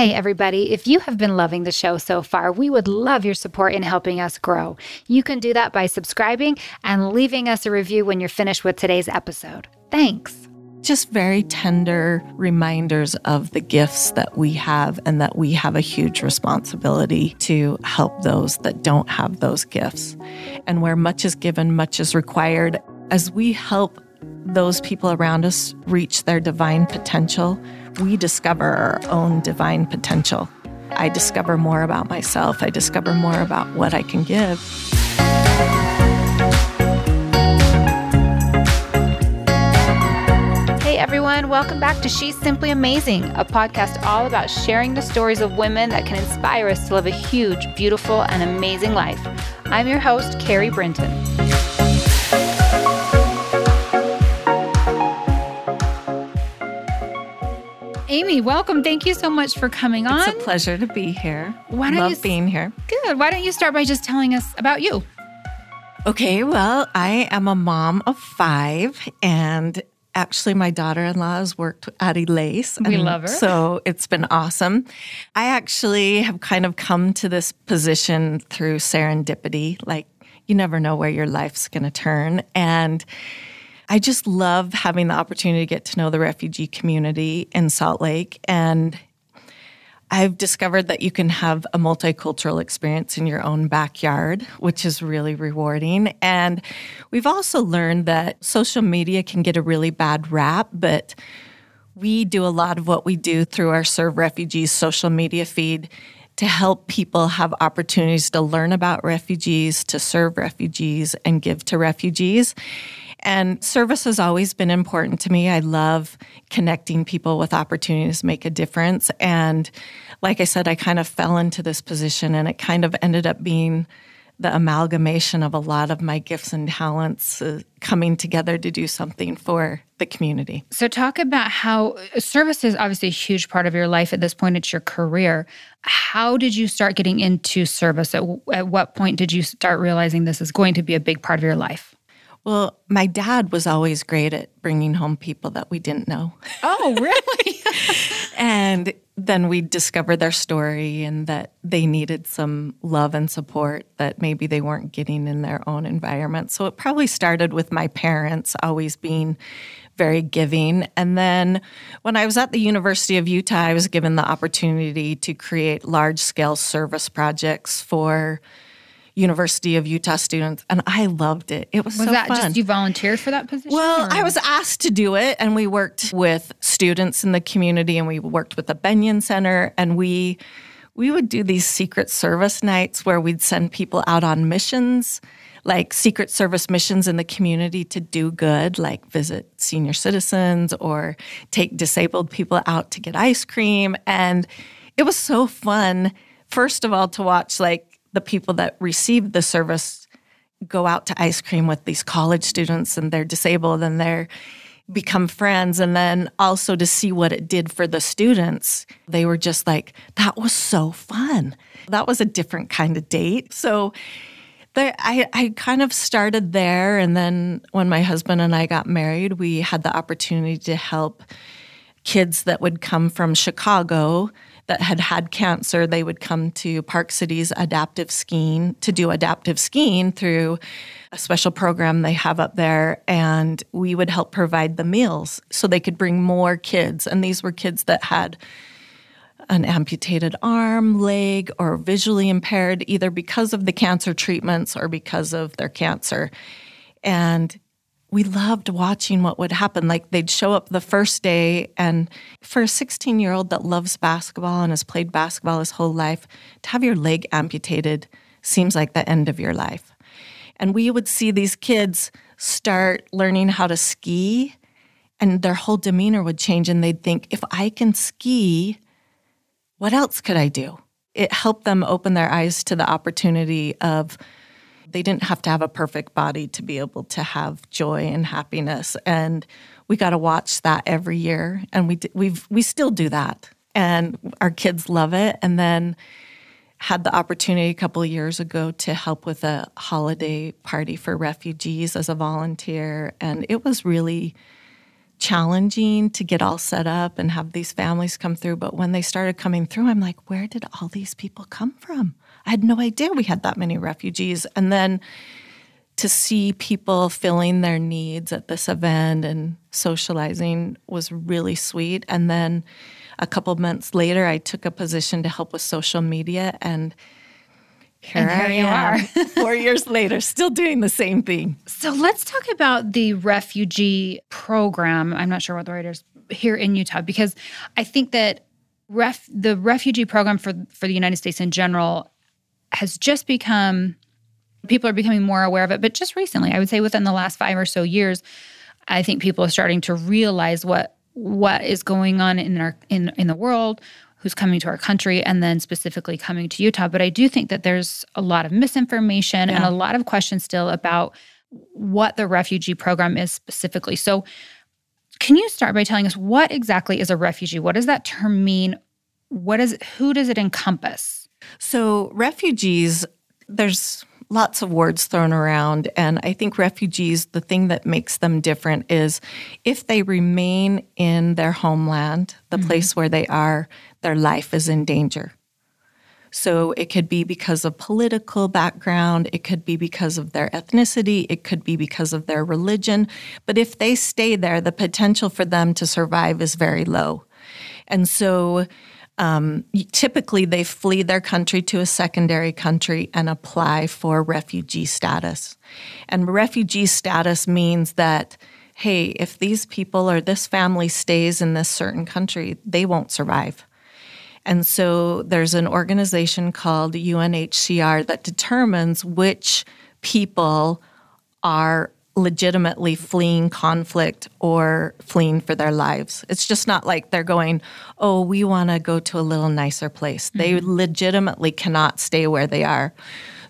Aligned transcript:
Hey, 0.00 0.14
everybody, 0.14 0.72
if 0.72 0.86
you 0.86 0.98
have 1.00 1.18
been 1.18 1.36
loving 1.36 1.64
the 1.64 1.72
show 1.72 1.98
so 1.98 2.22
far, 2.22 2.52
we 2.52 2.70
would 2.70 2.88
love 2.88 3.22
your 3.26 3.34
support 3.34 3.74
in 3.74 3.82
helping 3.82 4.18
us 4.18 4.38
grow. 4.38 4.78
You 5.08 5.22
can 5.22 5.40
do 5.40 5.52
that 5.52 5.74
by 5.74 5.84
subscribing 5.84 6.56
and 6.82 7.12
leaving 7.12 7.50
us 7.50 7.66
a 7.66 7.70
review 7.70 8.06
when 8.06 8.18
you're 8.18 8.30
finished 8.30 8.64
with 8.64 8.76
today's 8.76 9.08
episode. 9.08 9.68
Thanks. 9.90 10.48
Just 10.80 11.10
very 11.10 11.42
tender 11.42 12.22
reminders 12.32 13.14
of 13.26 13.50
the 13.50 13.60
gifts 13.60 14.12
that 14.12 14.38
we 14.38 14.54
have 14.54 14.98
and 15.04 15.20
that 15.20 15.36
we 15.36 15.52
have 15.52 15.76
a 15.76 15.82
huge 15.82 16.22
responsibility 16.22 17.34
to 17.40 17.76
help 17.84 18.22
those 18.22 18.56
that 18.62 18.82
don't 18.82 19.10
have 19.10 19.40
those 19.40 19.66
gifts. 19.66 20.16
And 20.66 20.80
where 20.80 20.96
much 20.96 21.26
is 21.26 21.34
given, 21.34 21.76
much 21.76 22.00
is 22.00 22.14
required. 22.14 22.80
As 23.10 23.30
we 23.30 23.52
help 23.52 24.02
those 24.46 24.80
people 24.80 25.12
around 25.12 25.44
us 25.44 25.74
reach 25.86 26.24
their 26.24 26.40
divine 26.40 26.86
potential, 26.86 27.62
we 27.98 28.16
discover 28.16 28.64
our 28.64 29.00
own 29.08 29.40
divine 29.40 29.86
potential. 29.86 30.48
I 30.92 31.08
discover 31.08 31.56
more 31.56 31.82
about 31.82 32.08
myself, 32.08 32.62
I 32.62 32.70
discover 32.70 33.14
more 33.14 33.40
about 33.40 33.66
what 33.74 33.94
I 33.94 34.02
can 34.02 34.22
give. 34.22 34.60
Hey 40.82 40.98
everyone, 40.98 41.48
welcome 41.48 41.80
back 41.80 42.00
to 42.02 42.08
She's 42.08 42.38
Simply 42.38 42.70
Amazing, 42.70 43.24
a 43.30 43.44
podcast 43.44 44.02
all 44.04 44.26
about 44.26 44.50
sharing 44.50 44.94
the 44.94 45.02
stories 45.02 45.40
of 45.40 45.56
women 45.56 45.90
that 45.90 46.06
can 46.06 46.16
inspire 46.16 46.68
us 46.68 46.88
to 46.88 46.94
live 46.94 47.06
a 47.06 47.10
huge, 47.10 47.74
beautiful, 47.76 48.22
and 48.22 48.42
amazing 48.42 48.94
life. 48.94 49.20
I'm 49.66 49.86
your 49.86 50.00
host, 50.00 50.38
Carrie 50.40 50.70
Brinton. 50.70 51.10
Amy, 58.10 58.40
welcome. 58.40 58.82
Thank 58.82 59.06
you 59.06 59.14
so 59.14 59.30
much 59.30 59.56
for 59.56 59.68
coming 59.68 60.08
on. 60.08 60.28
It's 60.28 60.36
a 60.36 60.44
pleasure 60.44 60.76
to 60.76 60.88
be 60.88 61.12
here. 61.12 61.54
Why 61.68 61.92
don't 61.92 62.00
Love 62.00 62.10
you, 62.10 62.16
being 62.16 62.48
here. 62.48 62.72
Good. 62.88 63.20
Why 63.20 63.30
don't 63.30 63.44
you 63.44 63.52
start 63.52 63.72
by 63.72 63.84
just 63.84 64.02
telling 64.02 64.34
us 64.34 64.44
about 64.58 64.82
you? 64.82 65.04
Okay, 66.08 66.42
well, 66.42 66.88
I 66.92 67.28
am 67.30 67.46
a 67.46 67.54
mom 67.54 68.02
of 68.08 68.18
five, 68.18 69.08
and 69.22 69.80
actually, 70.16 70.54
my 70.54 70.72
daughter 70.72 71.04
in 71.04 71.20
law 71.20 71.36
has 71.36 71.56
worked 71.56 71.88
at 72.00 72.16
Elase. 72.16 72.84
We 72.84 72.96
love 72.96 73.22
her. 73.22 73.28
So 73.28 73.80
it's 73.84 74.08
been 74.08 74.26
awesome. 74.28 74.86
I 75.36 75.44
actually 75.44 76.22
have 76.22 76.40
kind 76.40 76.66
of 76.66 76.74
come 76.74 77.12
to 77.14 77.28
this 77.28 77.52
position 77.52 78.40
through 78.40 78.78
serendipity. 78.78 79.78
Like, 79.86 80.08
you 80.46 80.56
never 80.56 80.80
know 80.80 80.96
where 80.96 81.10
your 81.10 81.28
life's 81.28 81.68
going 81.68 81.84
to 81.84 81.92
turn. 81.92 82.42
And 82.56 83.04
I 83.90 83.98
just 83.98 84.28
love 84.28 84.72
having 84.72 85.08
the 85.08 85.14
opportunity 85.14 85.62
to 85.62 85.66
get 85.66 85.84
to 85.86 85.98
know 85.98 86.10
the 86.10 86.20
refugee 86.20 86.68
community 86.68 87.48
in 87.50 87.70
Salt 87.70 88.00
Lake. 88.00 88.38
And 88.44 88.96
I've 90.12 90.38
discovered 90.38 90.86
that 90.86 91.02
you 91.02 91.10
can 91.10 91.28
have 91.28 91.66
a 91.74 91.78
multicultural 91.78 92.62
experience 92.62 93.18
in 93.18 93.26
your 93.26 93.42
own 93.42 93.66
backyard, 93.66 94.42
which 94.60 94.84
is 94.84 95.02
really 95.02 95.34
rewarding. 95.34 96.14
And 96.22 96.62
we've 97.10 97.26
also 97.26 97.62
learned 97.62 98.06
that 98.06 98.42
social 98.44 98.82
media 98.82 99.24
can 99.24 99.42
get 99.42 99.56
a 99.56 99.62
really 99.62 99.90
bad 99.90 100.30
rap, 100.30 100.68
but 100.72 101.16
we 101.96 102.24
do 102.24 102.46
a 102.46 102.48
lot 102.48 102.78
of 102.78 102.86
what 102.86 103.04
we 103.04 103.16
do 103.16 103.44
through 103.44 103.70
our 103.70 103.84
Serve 103.84 104.18
Refugees 104.18 104.70
social 104.70 105.10
media 105.10 105.44
feed 105.44 105.88
to 106.36 106.46
help 106.46 106.86
people 106.86 107.28
have 107.28 107.52
opportunities 107.60 108.30
to 108.30 108.40
learn 108.40 108.72
about 108.72 109.04
refugees, 109.04 109.84
to 109.84 109.98
serve 109.98 110.38
refugees, 110.38 111.14
and 111.24 111.42
give 111.42 111.64
to 111.66 111.76
refugees. 111.76 112.54
And 113.20 113.62
service 113.62 114.04
has 114.04 114.18
always 114.18 114.54
been 114.54 114.70
important 114.70 115.20
to 115.20 115.32
me. 115.32 115.48
I 115.48 115.60
love 115.60 116.16
connecting 116.48 117.04
people 117.04 117.38
with 117.38 117.52
opportunities 117.52 118.20
to 118.20 118.26
make 118.26 118.44
a 118.44 118.50
difference. 118.50 119.10
And 119.20 119.70
like 120.22 120.40
I 120.40 120.44
said, 120.44 120.68
I 120.68 120.74
kind 120.74 120.98
of 120.98 121.06
fell 121.06 121.36
into 121.36 121.62
this 121.62 121.80
position 121.80 122.34
and 122.34 122.48
it 122.48 122.58
kind 122.58 122.84
of 122.84 122.94
ended 123.02 123.26
up 123.26 123.42
being 123.42 123.86
the 124.40 124.54
amalgamation 124.54 125.42
of 125.42 125.52
a 125.52 125.58
lot 125.58 125.90
of 125.90 126.00
my 126.00 126.18
gifts 126.18 126.54
and 126.54 126.66
talents 126.66 127.42
uh, 127.42 127.60
coming 127.80 128.16
together 128.16 128.56
to 128.56 128.70
do 128.70 128.86
something 128.86 129.36
for 129.36 129.82
the 129.98 130.06
community. 130.06 130.64
So, 130.70 130.88
talk 130.88 131.18
about 131.18 131.50
how 131.50 131.96
service 132.18 132.64
is 132.64 132.74
obviously 132.74 133.08
a 133.08 133.12
huge 133.12 133.50
part 133.50 133.66
of 133.66 133.74
your 133.74 133.86
life 133.86 134.14
at 134.14 134.22
this 134.22 134.32
point. 134.32 134.56
It's 134.56 134.72
your 134.72 134.80
career. 134.80 135.46
How 135.82 136.38
did 136.38 136.56
you 136.56 136.68
start 136.68 136.96
getting 136.96 137.20
into 137.20 137.66
service? 137.66 138.14
At, 138.14 138.22
at 138.52 138.68
what 138.68 138.94
point 138.94 139.18
did 139.18 139.30
you 139.30 139.42
start 139.42 139.78
realizing 139.78 140.24
this 140.24 140.40
is 140.40 140.50
going 140.50 140.72
to 140.72 140.82
be 140.82 140.94
a 140.94 141.00
big 141.00 141.22
part 141.22 141.38
of 141.38 141.44
your 141.44 141.56
life? 141.56 141.89
Well, 142.44 142.78
my 142.88 143.06
dad 143.06 143.52
was 143.52 143.66
always 143.66 144.02
great 144.02 144.32
at 144.32 144.62
bringing 144.62 144.94
home 144.94 145.16
people 145.16 145.50
that 145.50 145.70
we 145.70 145.78
didn't 145.78 146.08
know. 146.08 146.32
Oh, 146.62 146.96
really? 146.98 147.60
and 148.38 148.94
then 149.16 149.48
we 149.48 149.60
discovered 149.60 150.16
their 150.16 150.32
story 150.32 151.04
and 151.04 151.26
that 151.26 151.52
they 151.62 151.86
needed 151.86 152.26
some 152.26 152.74
love 152.82 153.14
and 153.14 153.30
support 153.30 153.86
that 153.98 154.22
maybe 154.22 154.46
they 154.46 154.62
weren't 154.62 154.92
getting 154.92 155.28
in 155.28 155.42
their 155.42 155.66
own 155.68 155.84
environment. 155.84 156.50
So 156.50 156.64
it 156.64 156.78
probably 156.78 157.06
started 157.06 157.52
with 157.52 157.70
my 157.70 157.88
parents 157.88 158.56
always 158.62 158.96
being 158.96 159.36
very 159.96 160.22
giving. 160.22 160.88
And 160.96 161.18
then 161.18 161.60
when 162.02 162.16
I 162.16 162.24
was 162.24 162.38
at 162.38 162.52
the 162.52 162.60
University 162.60 163.18
of 163.18 163.28
Utah, 163.28 163.56
I 163.56 163.74
was 163.74 163.88
given 163.88 164.16
the 164.16 164.26
opportunity 164.26 165.14
to 165.16 165.34
create 165.34 165.84
large 165.84 166.20
scale 166.20 166.56
service 166.56 167.10
projects 167.10 167.82
for 167.82 168.40
University 169.14 169.76
of 169.76 169.86
Utah 169.86 170.16
students, 170.16 170.64
and 170.70 170.82
I 170.86 171.06
loved 171.06 171.50
it. 171.50 171.68
It 171.72 171.84
was, 171.84 171.96
was 171.98 172.06
so 172.06 172.12
that 172.12 172.28
fun. 172.28 172.36
just 172.36 172.56
you 172.56 172.64
volunteered 172.64 173.20
for 173.20 173.30
that 173.30 173.48
position? 173.48 173.72
Well, 173.72 174.06
or- 174.06 174.12
I 174.12 174.22
was 174.22 174.36
asked 174.38 174.80
to 174.82 174.90
do 174.90 175.16
it, 175.16 175.36
and 175.38 175.54
we 175.54 175.66
worked 175.66 176.12
with 176.12 176.52
students 176.60 177.24
in 177.24 177.32
the 177.32 177.40
community, 177.40 177.98
and 177.98 178.06
we 178.06 178.18
worked 178.18 178.56
with 178.56 178.66
the 178.66 178.74
Bennion 178.74 179.22
Center, 179.22 179.74
and 179.76 179.96
we 179.96 180.38
we 180.94 181.10
would 181.10 181.28
do 181.28 181.42
these 181.42 181.64
secret 181.66 182.10
service 182.10 182.62
nights 182.62 183.06
where 183.06 183.20
we'd 183.20 183.40
send 183.40 183.72
people 183.72 184.02
out 184.06 184.24
on 184.24 184.48
missions, 184.48 185.20
like 185.64 185.92
secret 185.92 186.30
service 186.30 186.68
missions 186.68 187.06
in 187.08 187.16
the 187.16 187.24
community 187.24 187.84
to 187.84 188.00
do 188.00 188.30
good, 188.32 188.78
like 188.78 189.06
visit 189.06 189.50
senior 189.56 189.92
citizens 189.92 190.74
or 190.74 191.16
take 191.52 191.76
disabled 191.76 192.30
people 192.30 192.60
out 192.66 192.90
to 192.90 193.00
get 193.00 193.16
ice 193.16 193.44
cream, 193.44 193.96
and 194.06 194.46
it 194.96 195.04
was 195.04 195.16
so 195.16 195.46
fun. 195.46 196.12
First 196.48 196.84
of 196.84 196.92
all, 196.92 197.08
to 197.08 197.22
watch 197.22 197.60
like 197.60 197.89
the 198.12 198.20
people 198.20 198.54
that 198.54 198.76
received 198.80 199.32
the 199.32 199.42
service 199.42 200.06
go 200.66 200.86
out 200.86 201.06
to 201.06 201.22
ice 201.22 201.40
cream 201.40 201.66
with 201.66 201.84
these 201.84 202.02
college 202.02 202.44
students 202.44 202.98
and 202.98 203.12
they're 203.12 203.24
disabled 203.24 203.82
and 203.82 204.00
they're 204.00 204.28
become 204.92 205.28
friends. 205.28 205.80
And 205.80 205.94
then 205.94 206.30
also 206.38 206.76
to 206.76 206.86
see 206.86 207.12
what 207.12 207.32
it 207.32 207.46
did 207.48 207.72
for 207.72 207.86
the 207.86 208.00
students 208.00 208.86
they 209.08 209.24
were 209.24 209.36
just 209.36 209.66
like 209.66 209.92
that 210.16 210.36
was 210.36 210.52
so 210.52 210.90
fun. 210.90 211.56
That 211.88 212.06
was 212.06 212.20
a 212.20 212.24
different 212.24 212.70
kind 212.70 212.96
of 212.96 213.08
date. 213.08 213.52
So 213.52 213.92
there, 214.74 214.94
I, 214.98 215.26
I 215.32 215.52
kind 215.56 215.82
of 215.82 215.92
started 215.92 216.52
there. 216.52 216.98
And 216.98 217.16
then 217.16 217.62
when 217.72 217.88
my 217.88 218.02
husband 218.02 218.40
and 218.40 218.54
i 218.54 218.66
got 218.66 218.86
married 218.86 219.34
we 219.34 219.60
had 219.60 219.82
the 219.82 219.96
opportunity 219.96 220.56
to 220.58 220.76
help 220.76 221.22
kids 222.04 222.44
that 222.44 222.60
would 222.60 222.80
come 222.80 223.10
from 223.10 223.34
chicago 223.34 224.30
that 224.70 224.80
had 224.80 225.00
had 225.00 225.32
cancer, 225.32 225.84
they 225.84 226.04
would 226.04 226.20
come 226.20 226.52
to 226.52 226.80
Park 226.82 227.10
City's 227.10 227.52
adaptive 227.56 228.08
skiing 228.08 228.76
to 228.82 228.92
do 228.92 229.10
adaptive 229.10 229.58
skiing 229.58 230.12
through 230.12 230.60
a 231.10 231.18
special 231.18 231.50
program 231.50 232.02
they 232.02 232.12
have 232.12 232.38
up 232.38 232.54
there. 232.54 233.02
And 233.08 233.60
we 233.72 233.96
would 233.96 234.08
help 234.08 234.30
provide 234.30 234.76
the 234.76 234.84
meals 234.84 235.42
so 235.50 235.66
they 235.66 235.80
could 235.80 235.98
bring 235.98 236.22
more 236.22 236.56
kids. 236.56 237.08
And 237.08 237.24
these 237.24 237.42
were 237.42 237.50
kids 237.50 237.84
that 237.84 238.04
had 238.04 238.36
an 239.48 239.64
amputated 239.64 240.36
arm, 240.40 241.00
leg, 241.00 241.50
or 241.58 241.76
visually 241.76 242.28
impaired, 242.28 242.84
either 242.86 243.10
because 243.10 243.52
of 243.52 243.66
the 243.66 243.72
cancer 243.72 244.14
treatments 244.14 244.76
or 244.76 244.86
because 244.86 245.32
of 245.32 245.56
their 245.56 245.68
cancer. 245.68 246.30
And 247.02 247.58
we 248.10 248.24
loved 248.24 248.68
watching 248.68 249.22
what 249.22 249.38
would 249.38 249.52
happen. 249.52 249.88
Like 249.88 250.10
they'd 250.10 250.30
show 250.30 250.52
up 250.52 250.68
the 250.68 250.80
first 250.80 251.22
day, 251.22 251.72
and 251.76 252.10
for 252.42 252.62
a 252.62 252.68
16 252.68 253.20
year 253.20 253.32
old 253.32 253.50
that 253.50 253.64
loves 253.64 253.96
basketball 253.96 254.62
and 254.62 254.72
has 254.72 254.82
played 254.82 255.12
basketball 255.12 255.60
his 255.60 255.72
whole 255.72 255.94
life, 255.94 256.26
to 256.62 256.70
have 256.70 256.84
your 256.84 256.96
leg 256.96 257.26
amputated 257.32 258.08
seems 258.42 258.74
like 258.74 258.92
the 258.92 259.08
end 259.08 259.28
of 259.28 259.38
your 259.38 259.54
life. 259.54 259.92
And 260.56 260.74
we 260.74 260.90
would 260.90 261.08
see 261.08 261.30
these 261.30 261.56
kids 261.56 262.10
start 262.36 263.08
learning 263.12 263.48
how 263.48 263.66
to 263.66 263.76
ski, 263.76 264.56
and 265.20 265.42
their 265.42 265.54
whole 265.54 265.76
demeanor 265.76 266.22
would 266.22 266.38
change, 266.38 266.68
and 266.68 266.82
they'd 266.82 267.02
think, 267.02 267.26
if 267.30 267.42
I 267.50 267.70
can 267.70 267.94
ski, 267.94 268.78
what 269.78 269.92
else 269.92 270.20
could 270.20 270.36
I 270.36 270.48
do? 270.48 270.78
It 271.14 271.32
helped 271.32 271.64
them 271.64 271.82
open 271.84 272.14
their 272.14 272.30
eyes 272.30 272.62
to 272.64 272.76
the 272.76 272.88
opportunity 272.88 273.74
of 273.80 274.16
they 274.92 275.02
didn't 275.02 275.24
have 275.24 275.42
to 275.42 275.50
have 275.50 275.62
a 275.62 275.68
perfect 275.68 276.14
body 276.14 276.46
to 276.48 276.62
be 276.62 276.78
able 276.78 277.04
to 277.04 277.22
have 277.22 277.68
joy 277.70 278.02
and 278.02 278.26
happiness. 278.26 278.96
And 279.06 279.46
we 279.88 279.96
got 279.96 280.10
to 280.10 280.18
watch 280.18 280.62
that 280.62 280.82
every 280.86 281.16
year. 281.16 281.62
And 281.72 281.88
we 281.88 281.98
we've 282.14 282.46
we 282.50 282.62
still 282.62 282.90
do 282.90 283.08
that. 283.08 283.50
And 283.74 284.18
our 284.40 284.50
kids 284.50 284.88
love 284.88 285.14
it. 285.14 285.36
And 285.42 285.58
then 285.58 285.96
had 286.78 287.04
the 287.04 287.14
opportunity 287.14 287.68
a 287.68 287.74
couple 287.74 288.02
of 288.02 288.08
years 288.08 288.40
ago 288.40 288.70
to 288.70 288.94
help 288.94 289.26
with 289.26 289.44
a 289.44 289.70
holiday 289.76 290.50
party 290.62 290.96
for 290.96 291.14
refugees 291.14 291.94
as 291.94 292.08
a 292.08 292.14
volunteer. 292.14 293.12
And 293.20 293.44
it 293.50 293.64
was 293.64 293.84
really 293.84 294.34
challenging 295.18 296.08
to 296.08 296.24
get 296.24 296.40
all 296.40 296.56
set 296.56 296.86
up 296.86 297.18
and 297.18 297.30
have 297.30 297.52
these 297.52 297.70
families 297.70 298.16
come 298.16 298.34
through. 298.34 298.56
But 298.56 298.74
when 298.74 298.92
they 298.92 299.02
started 299.02 299.36
coming 299.36 299.66
through, 299.66 299.88
I'm 299.88 300.00
like, 300.00 300.30
where 300.30 300.46
did 300.46 300.64
all 300.80 300.88
these 300.88 301.12
people 301.12 301.44
come 301.44 301.72
from? 301.72 302.14
I 302.50 302.54
had 302.54 302.64
no 302.64 302.80
idea 302.80 303.12
we 303.12 303.22
had 303.22 303.44
that 303.44 303.56
many 303.56 303.78
refugees. 303.78 304.44
And 304.56 304.72
then 304.72 305.00
to 305.94 306.08
see 306.08 306.52
people 306.54 307.08
filling 307.08 307.60
their 307.60 307.78
needs 307.78 308.32
at 308.32 308.48
this 308.48 308.68
event 308.68 309.24
and 309.24 309.56
socializing 309.70 310.76
was 310.88 311.12
really 311.12 311.54
sweet. 311.54 312.04
And 312.08 312.28
then 312.28 312.64
a 313.20 313.26
couple 313.28 313.54
months 313.54 313.94
later, 313.94 314.26
I 314.26 314.38
took 314.38 314.64
a 314.64 314.72
position 314.72 315.22
to 315.22 315.28
help 315.28 315.52
with 315.52 315.62
social 315.62 316.00
media 316.00 316.58
and 316.60 316.92
here, 318.00 318.22
and 318.22 318.30
here 318.32 318.48
I 318.48 318.52
you 318.52 318.66
am, 318.66 318.94
are. 318.94 319.24
four 319.28 319.54
years 319.54 319.86
later, 319.86 320.20
still 320.20 320.50
doing 320.50 320.80
the 320.80 320.88
same 320.88 321.22
thing. 321.22 321.56
So 321.66 321.90
let's 321.90 322.24
talk 322.24 322.50
about 322.50 322.94
the 322.94 323.14
refugee 323.14 324.18
program. 324.28 325.14
I'm 325.14 325.28
not 325.28 325.40
sure 325.40 325.54
what 325.54 325.66
the 325.66 325.72
right 325.72 325.86
is 325.86 326.02
here 326.30 326.56
in 326.56 326.74
Utah 326.74 327.02
because 327.02 327.36
I 327.76 327.84
think 327.84 328.10
that 328.10 328.46
ref, 328.88 329.24
the 329.32 329.56
refugee 329.56 330.04
program 330.04 330.36
for 330.36 330.52
for 330.70 330.88
the 330.88 330.94
United 330.94 331.16
States 331.16 331.40
in 331.40 331.52
general 331.52 332.10
has 332.72 332.98
just 332.98 333.26
become 333.26 333.96
people 334.68 334.88
are 334.88 334.94
becoming 334.94 335.22
more 335.22 335.42
aware 335.42 335.64
of 335.64 335.70
it. 335.70 335.80
But 335.80 335.94
just 335.94 336.16
recently, 336.16 336.52
I 336.52 336.58
would 336.58 336.68
say 336.68 336.80
within 336.80 337.04
the 337.04 337.12
last 337.12 337.36
five 337.36 337.56
or 337.56 337.66
so 337.66 337.82
years, 337.82 338.22
I 338.88 339.02
think 339.02 339.22
people 339.22 339.44
are 339.44 339.50
starting 339.50 339.80
to 339.82 339.94
realize 339.94 340.64
what 340.64 340.96
what 341.14 341.62
is 341.64 341.82
going 341.82 342.20
on 342.20 342.38
in 342.38 342.60
our 342.60 342.76
in 342.88 343.12
in 343.16 343.26
the 343.26 343.34
world 343.34 343.80
who's 344.16 344.34
coming 344.34 344.60
to 344.60 344.68
our 344.68 344.76
country 344.76 345.22
and 345.22 345.42
then 345.42 345.58
specifically 345.58 346.18
coming 346.18 346.46
to 346.46 346.62
Utah. 346.62 346.88
But 346.88 347.00
I 347.00 347.08
do 347.08 347.28
think 347.28 347.48
that 347.48 347.62
there's 347.62 348.04
a 348.14 348.20
lot 348.20 348.44
of 348.44 348.52
misinformation 348.52 349.48
yeah. 349.48 349.56
and 349.56 349.64
a 349.64 349.70
lot 349.70 349.94
of 349.94 350.04
questions 350.04 350.44
still 350.44 350.68
about 350.68 351.14
what 351.72 352.18
the 352.18 352.26
refugee 352.26 352.74
program 352.74 353.16
is 353.16 353.32
specifically. 353.32 353.96
So, 353.96 354.24
can 355.18 355.36
you 355.36 355.48
start 355.48 355.74
by 355.74 355.84
telling 355.84 356.06
us 356.06 356.16
what 356.16 356.50
exactly 356.52 357.00
is 357.00 357.10
a 357.10 357.16
refugee? 357.16 357.58
What 357.58 357.74
does 357.74 357.86
that 357.86 358.04
term 358.04 358.44
mean? 358.44 358.78
What 359.28 359.60
is 359.60 359.76
who 359.96 360.14
does 360.14 360.28
it 360.28 360.38
encompass? 360.38 361.19
So, 361.58 362.10
refugees 362.14 363.06
there's 363.50 364.04
lots 364.30 364.62
of 364.62 364.72
words 364.72 365.06
thrown 365.06 365.32
around. 365.32 365.88
And 365.96 366.20
I 366.22 366.32
think 366.32 366.56
refugees, 366.56 367.26
the 367.26 367.40
thing 367.40 367.68
that 367.68 367.84
makes 367.84 368.18
them 368.18 368.40
different 368.40 368.90
is 368.90 369.20
if 369.64 369.86
they 369.86 370.02
remain 370.02 370.86
in 370.96 371.34
their 371.34 371.52
homeland, 371.52 372.36
the 372.50 372.56
mm-hmm. 372.56 372.68
place 372.68 372.94
where 372.94 373.08
they 373.08 373.26
are, 373.26 373.68
their 374.02 374.14
life 374.14 374.54
is 374.54 374.68
in 374.68 374.84
danger. 374.84 375.32
So 376.32 376.70
it 376.76 376.86
could 376.86 377.08
be 377.08 377.24
because 377.24 377.64
of 377.64 377.76
political 377.76 378.46
background, 378.46 379.28
it 379.32 379.42
could 379.42 379.64
be 379.64 379.76
because 379.76 380.16
of 380.16 380.30
their 380.30 380.48
ethnicity, 380.50 381.26
it 381.28 381.42
could 381.42 381.64
be 381.64 381.74
because 381.74 382.12
of 382.12 382.26
their 382.26 382.44
religion. 382.44 383.08
But 383.46 383.58
if 383.58 383.78
they 383.78 383.96
stay 383.96 384.36
there, 384.36 384.60
the 384.60 384.70
potential 384.70 385.28
for 385.28 385.44
them 385.44 385.74
to 385.74 385.88
survive 385.88 386.40
is 386.40 386.54
very 386.54 386.84
low. 386.84 387.24
And 387.88 388.08
so 388.08 388.66
um, 389.20 389.64
typically 389.92 390.46
they 390.46 390.64
flee 390.64 391.02
their 391.02 391.20
country 391.20 391.60
to 391.60 391.78
a 391.78 391.86
secondary 391.86 392.52
country 392.52 393.10
and 393.12 393.28
apply 393.28 393.86
for 393.86 394.22
refugee 394.22 394.86
status. 394.86 395.58
And 396.08 396.26
refugee 396.26 396.86
status 396.86 397.46
means 397.46 397.92
that, 397.92 398.38
hey, 398.74 399.08
if 399.10 399.38
these 399.38 399.66
people 399.66 400.10
or 400.10 400.22
this 400.22 400.46
family 400.46 400.88
stays 400.88 401.42
in 401.42 401.52
this 401.52 401.68
certain 401.68 402.06
country, 402.06 402.56
they 402.64 402.86
won't 402.86 403.12
survive. 403.12 403.66
And 404.46 404.66
so 404.66 405.22
there's 405.24 405.52
an 405.52 405.68
organization 405.68 406.50
called 406.50 406.94
UNHCR 406.94 408.06
that 408.06 408.22
determines 408.22 409.04
which 409.04 409.66
people 410.00 410.80
are 411.42 411.92
legitimately 412.16 412.94
fleeing 412.94 413.48
conflict 413.50 414.28
or 414.40 414.94
fleeing 415.00 415.40
for 415.40 415.54
their 415.54 415.70
lives. 415.70 416.24
It's 416.28 416.46
just 416.46 416.66
not 416.66 416.86
like 416.86 417.10
they're 417.10 417.22
going, 417.22 417.62
oh, 417.98 418.20
we 418.22 418.44
want 418.44 418.70
to 418.70 418.78
go 418.78 418.98
to 419.00 419.18
a 419.18 419.22
little 419.22 419.48
nicer 419.48 419.88
place. 419.88 420.30
Mm-hmm. 420.30 420.38
They 420.38 420.60
legitimately 420.60 421.52
cannot 421.52 422.00
stay 422.00 422.26
where 422.26 422.46
they 422.46 422.64
are. 422.64 422.92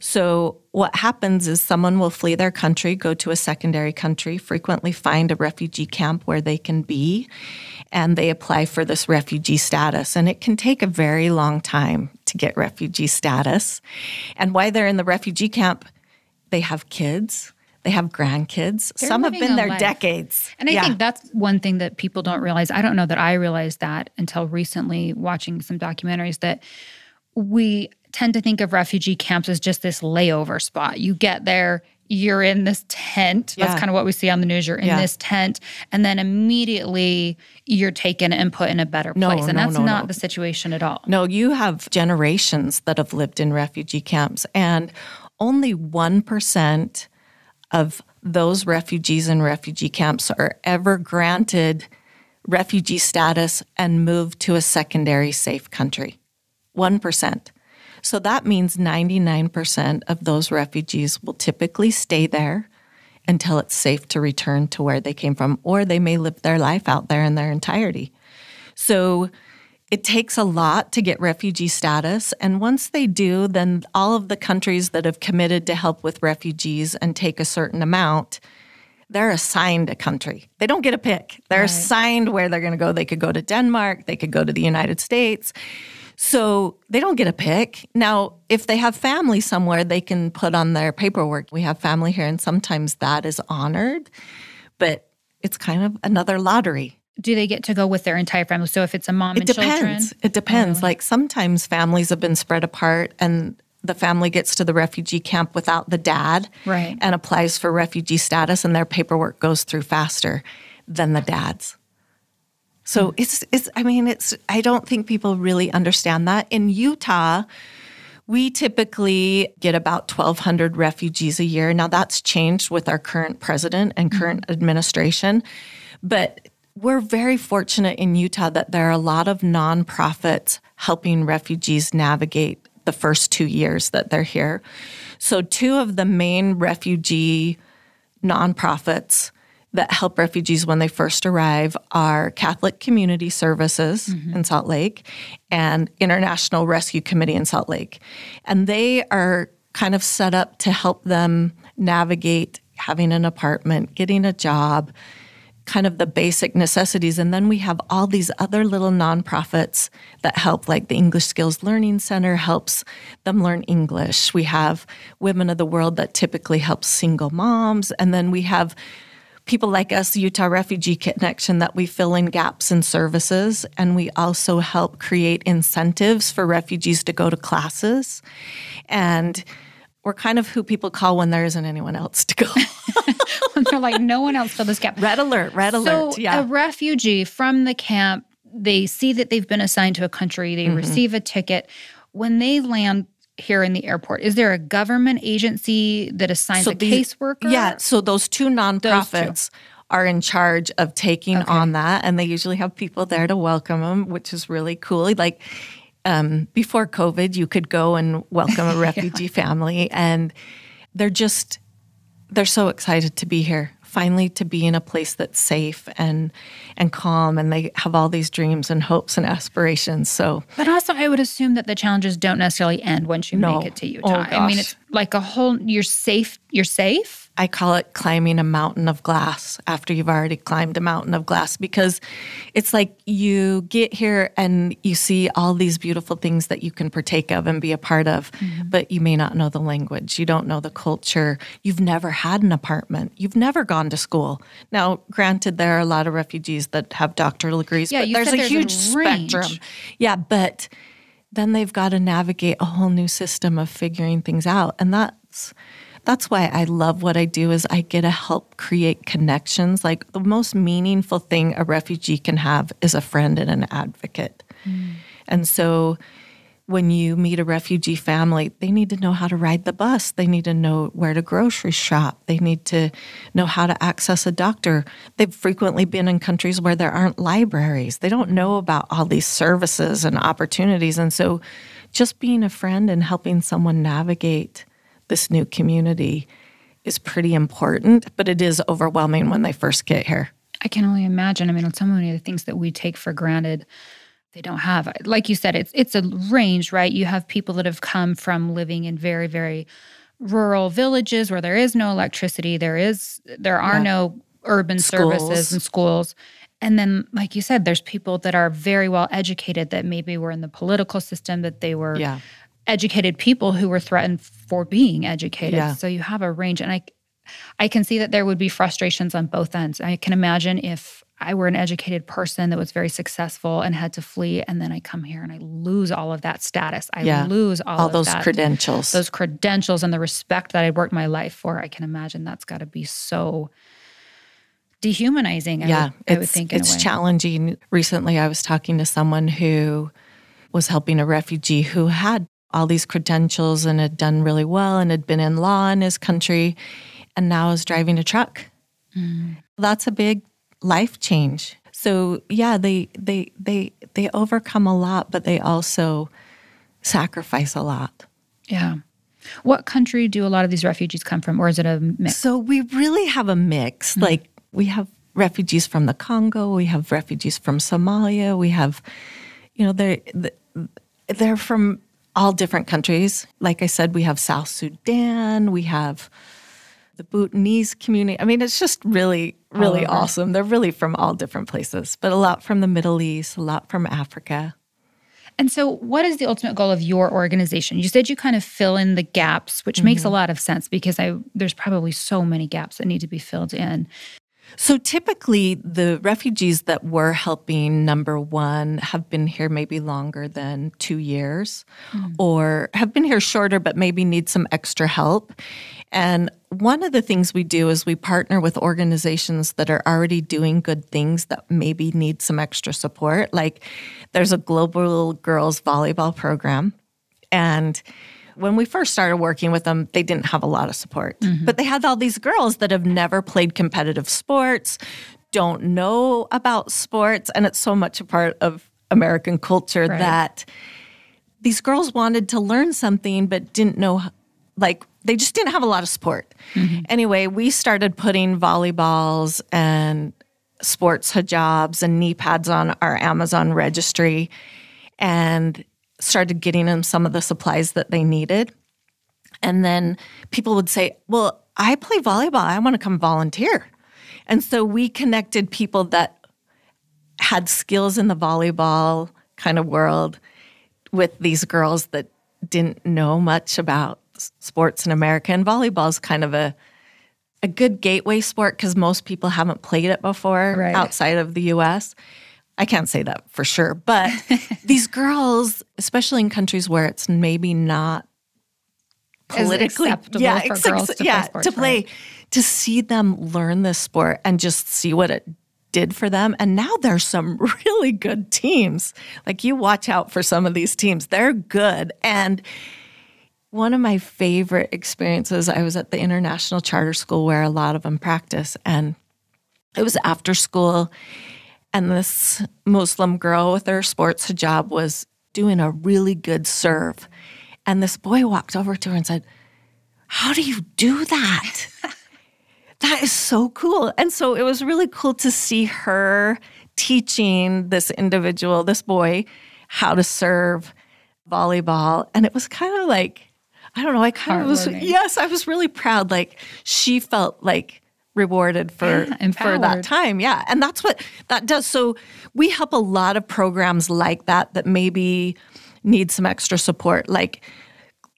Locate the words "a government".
194.53-195.21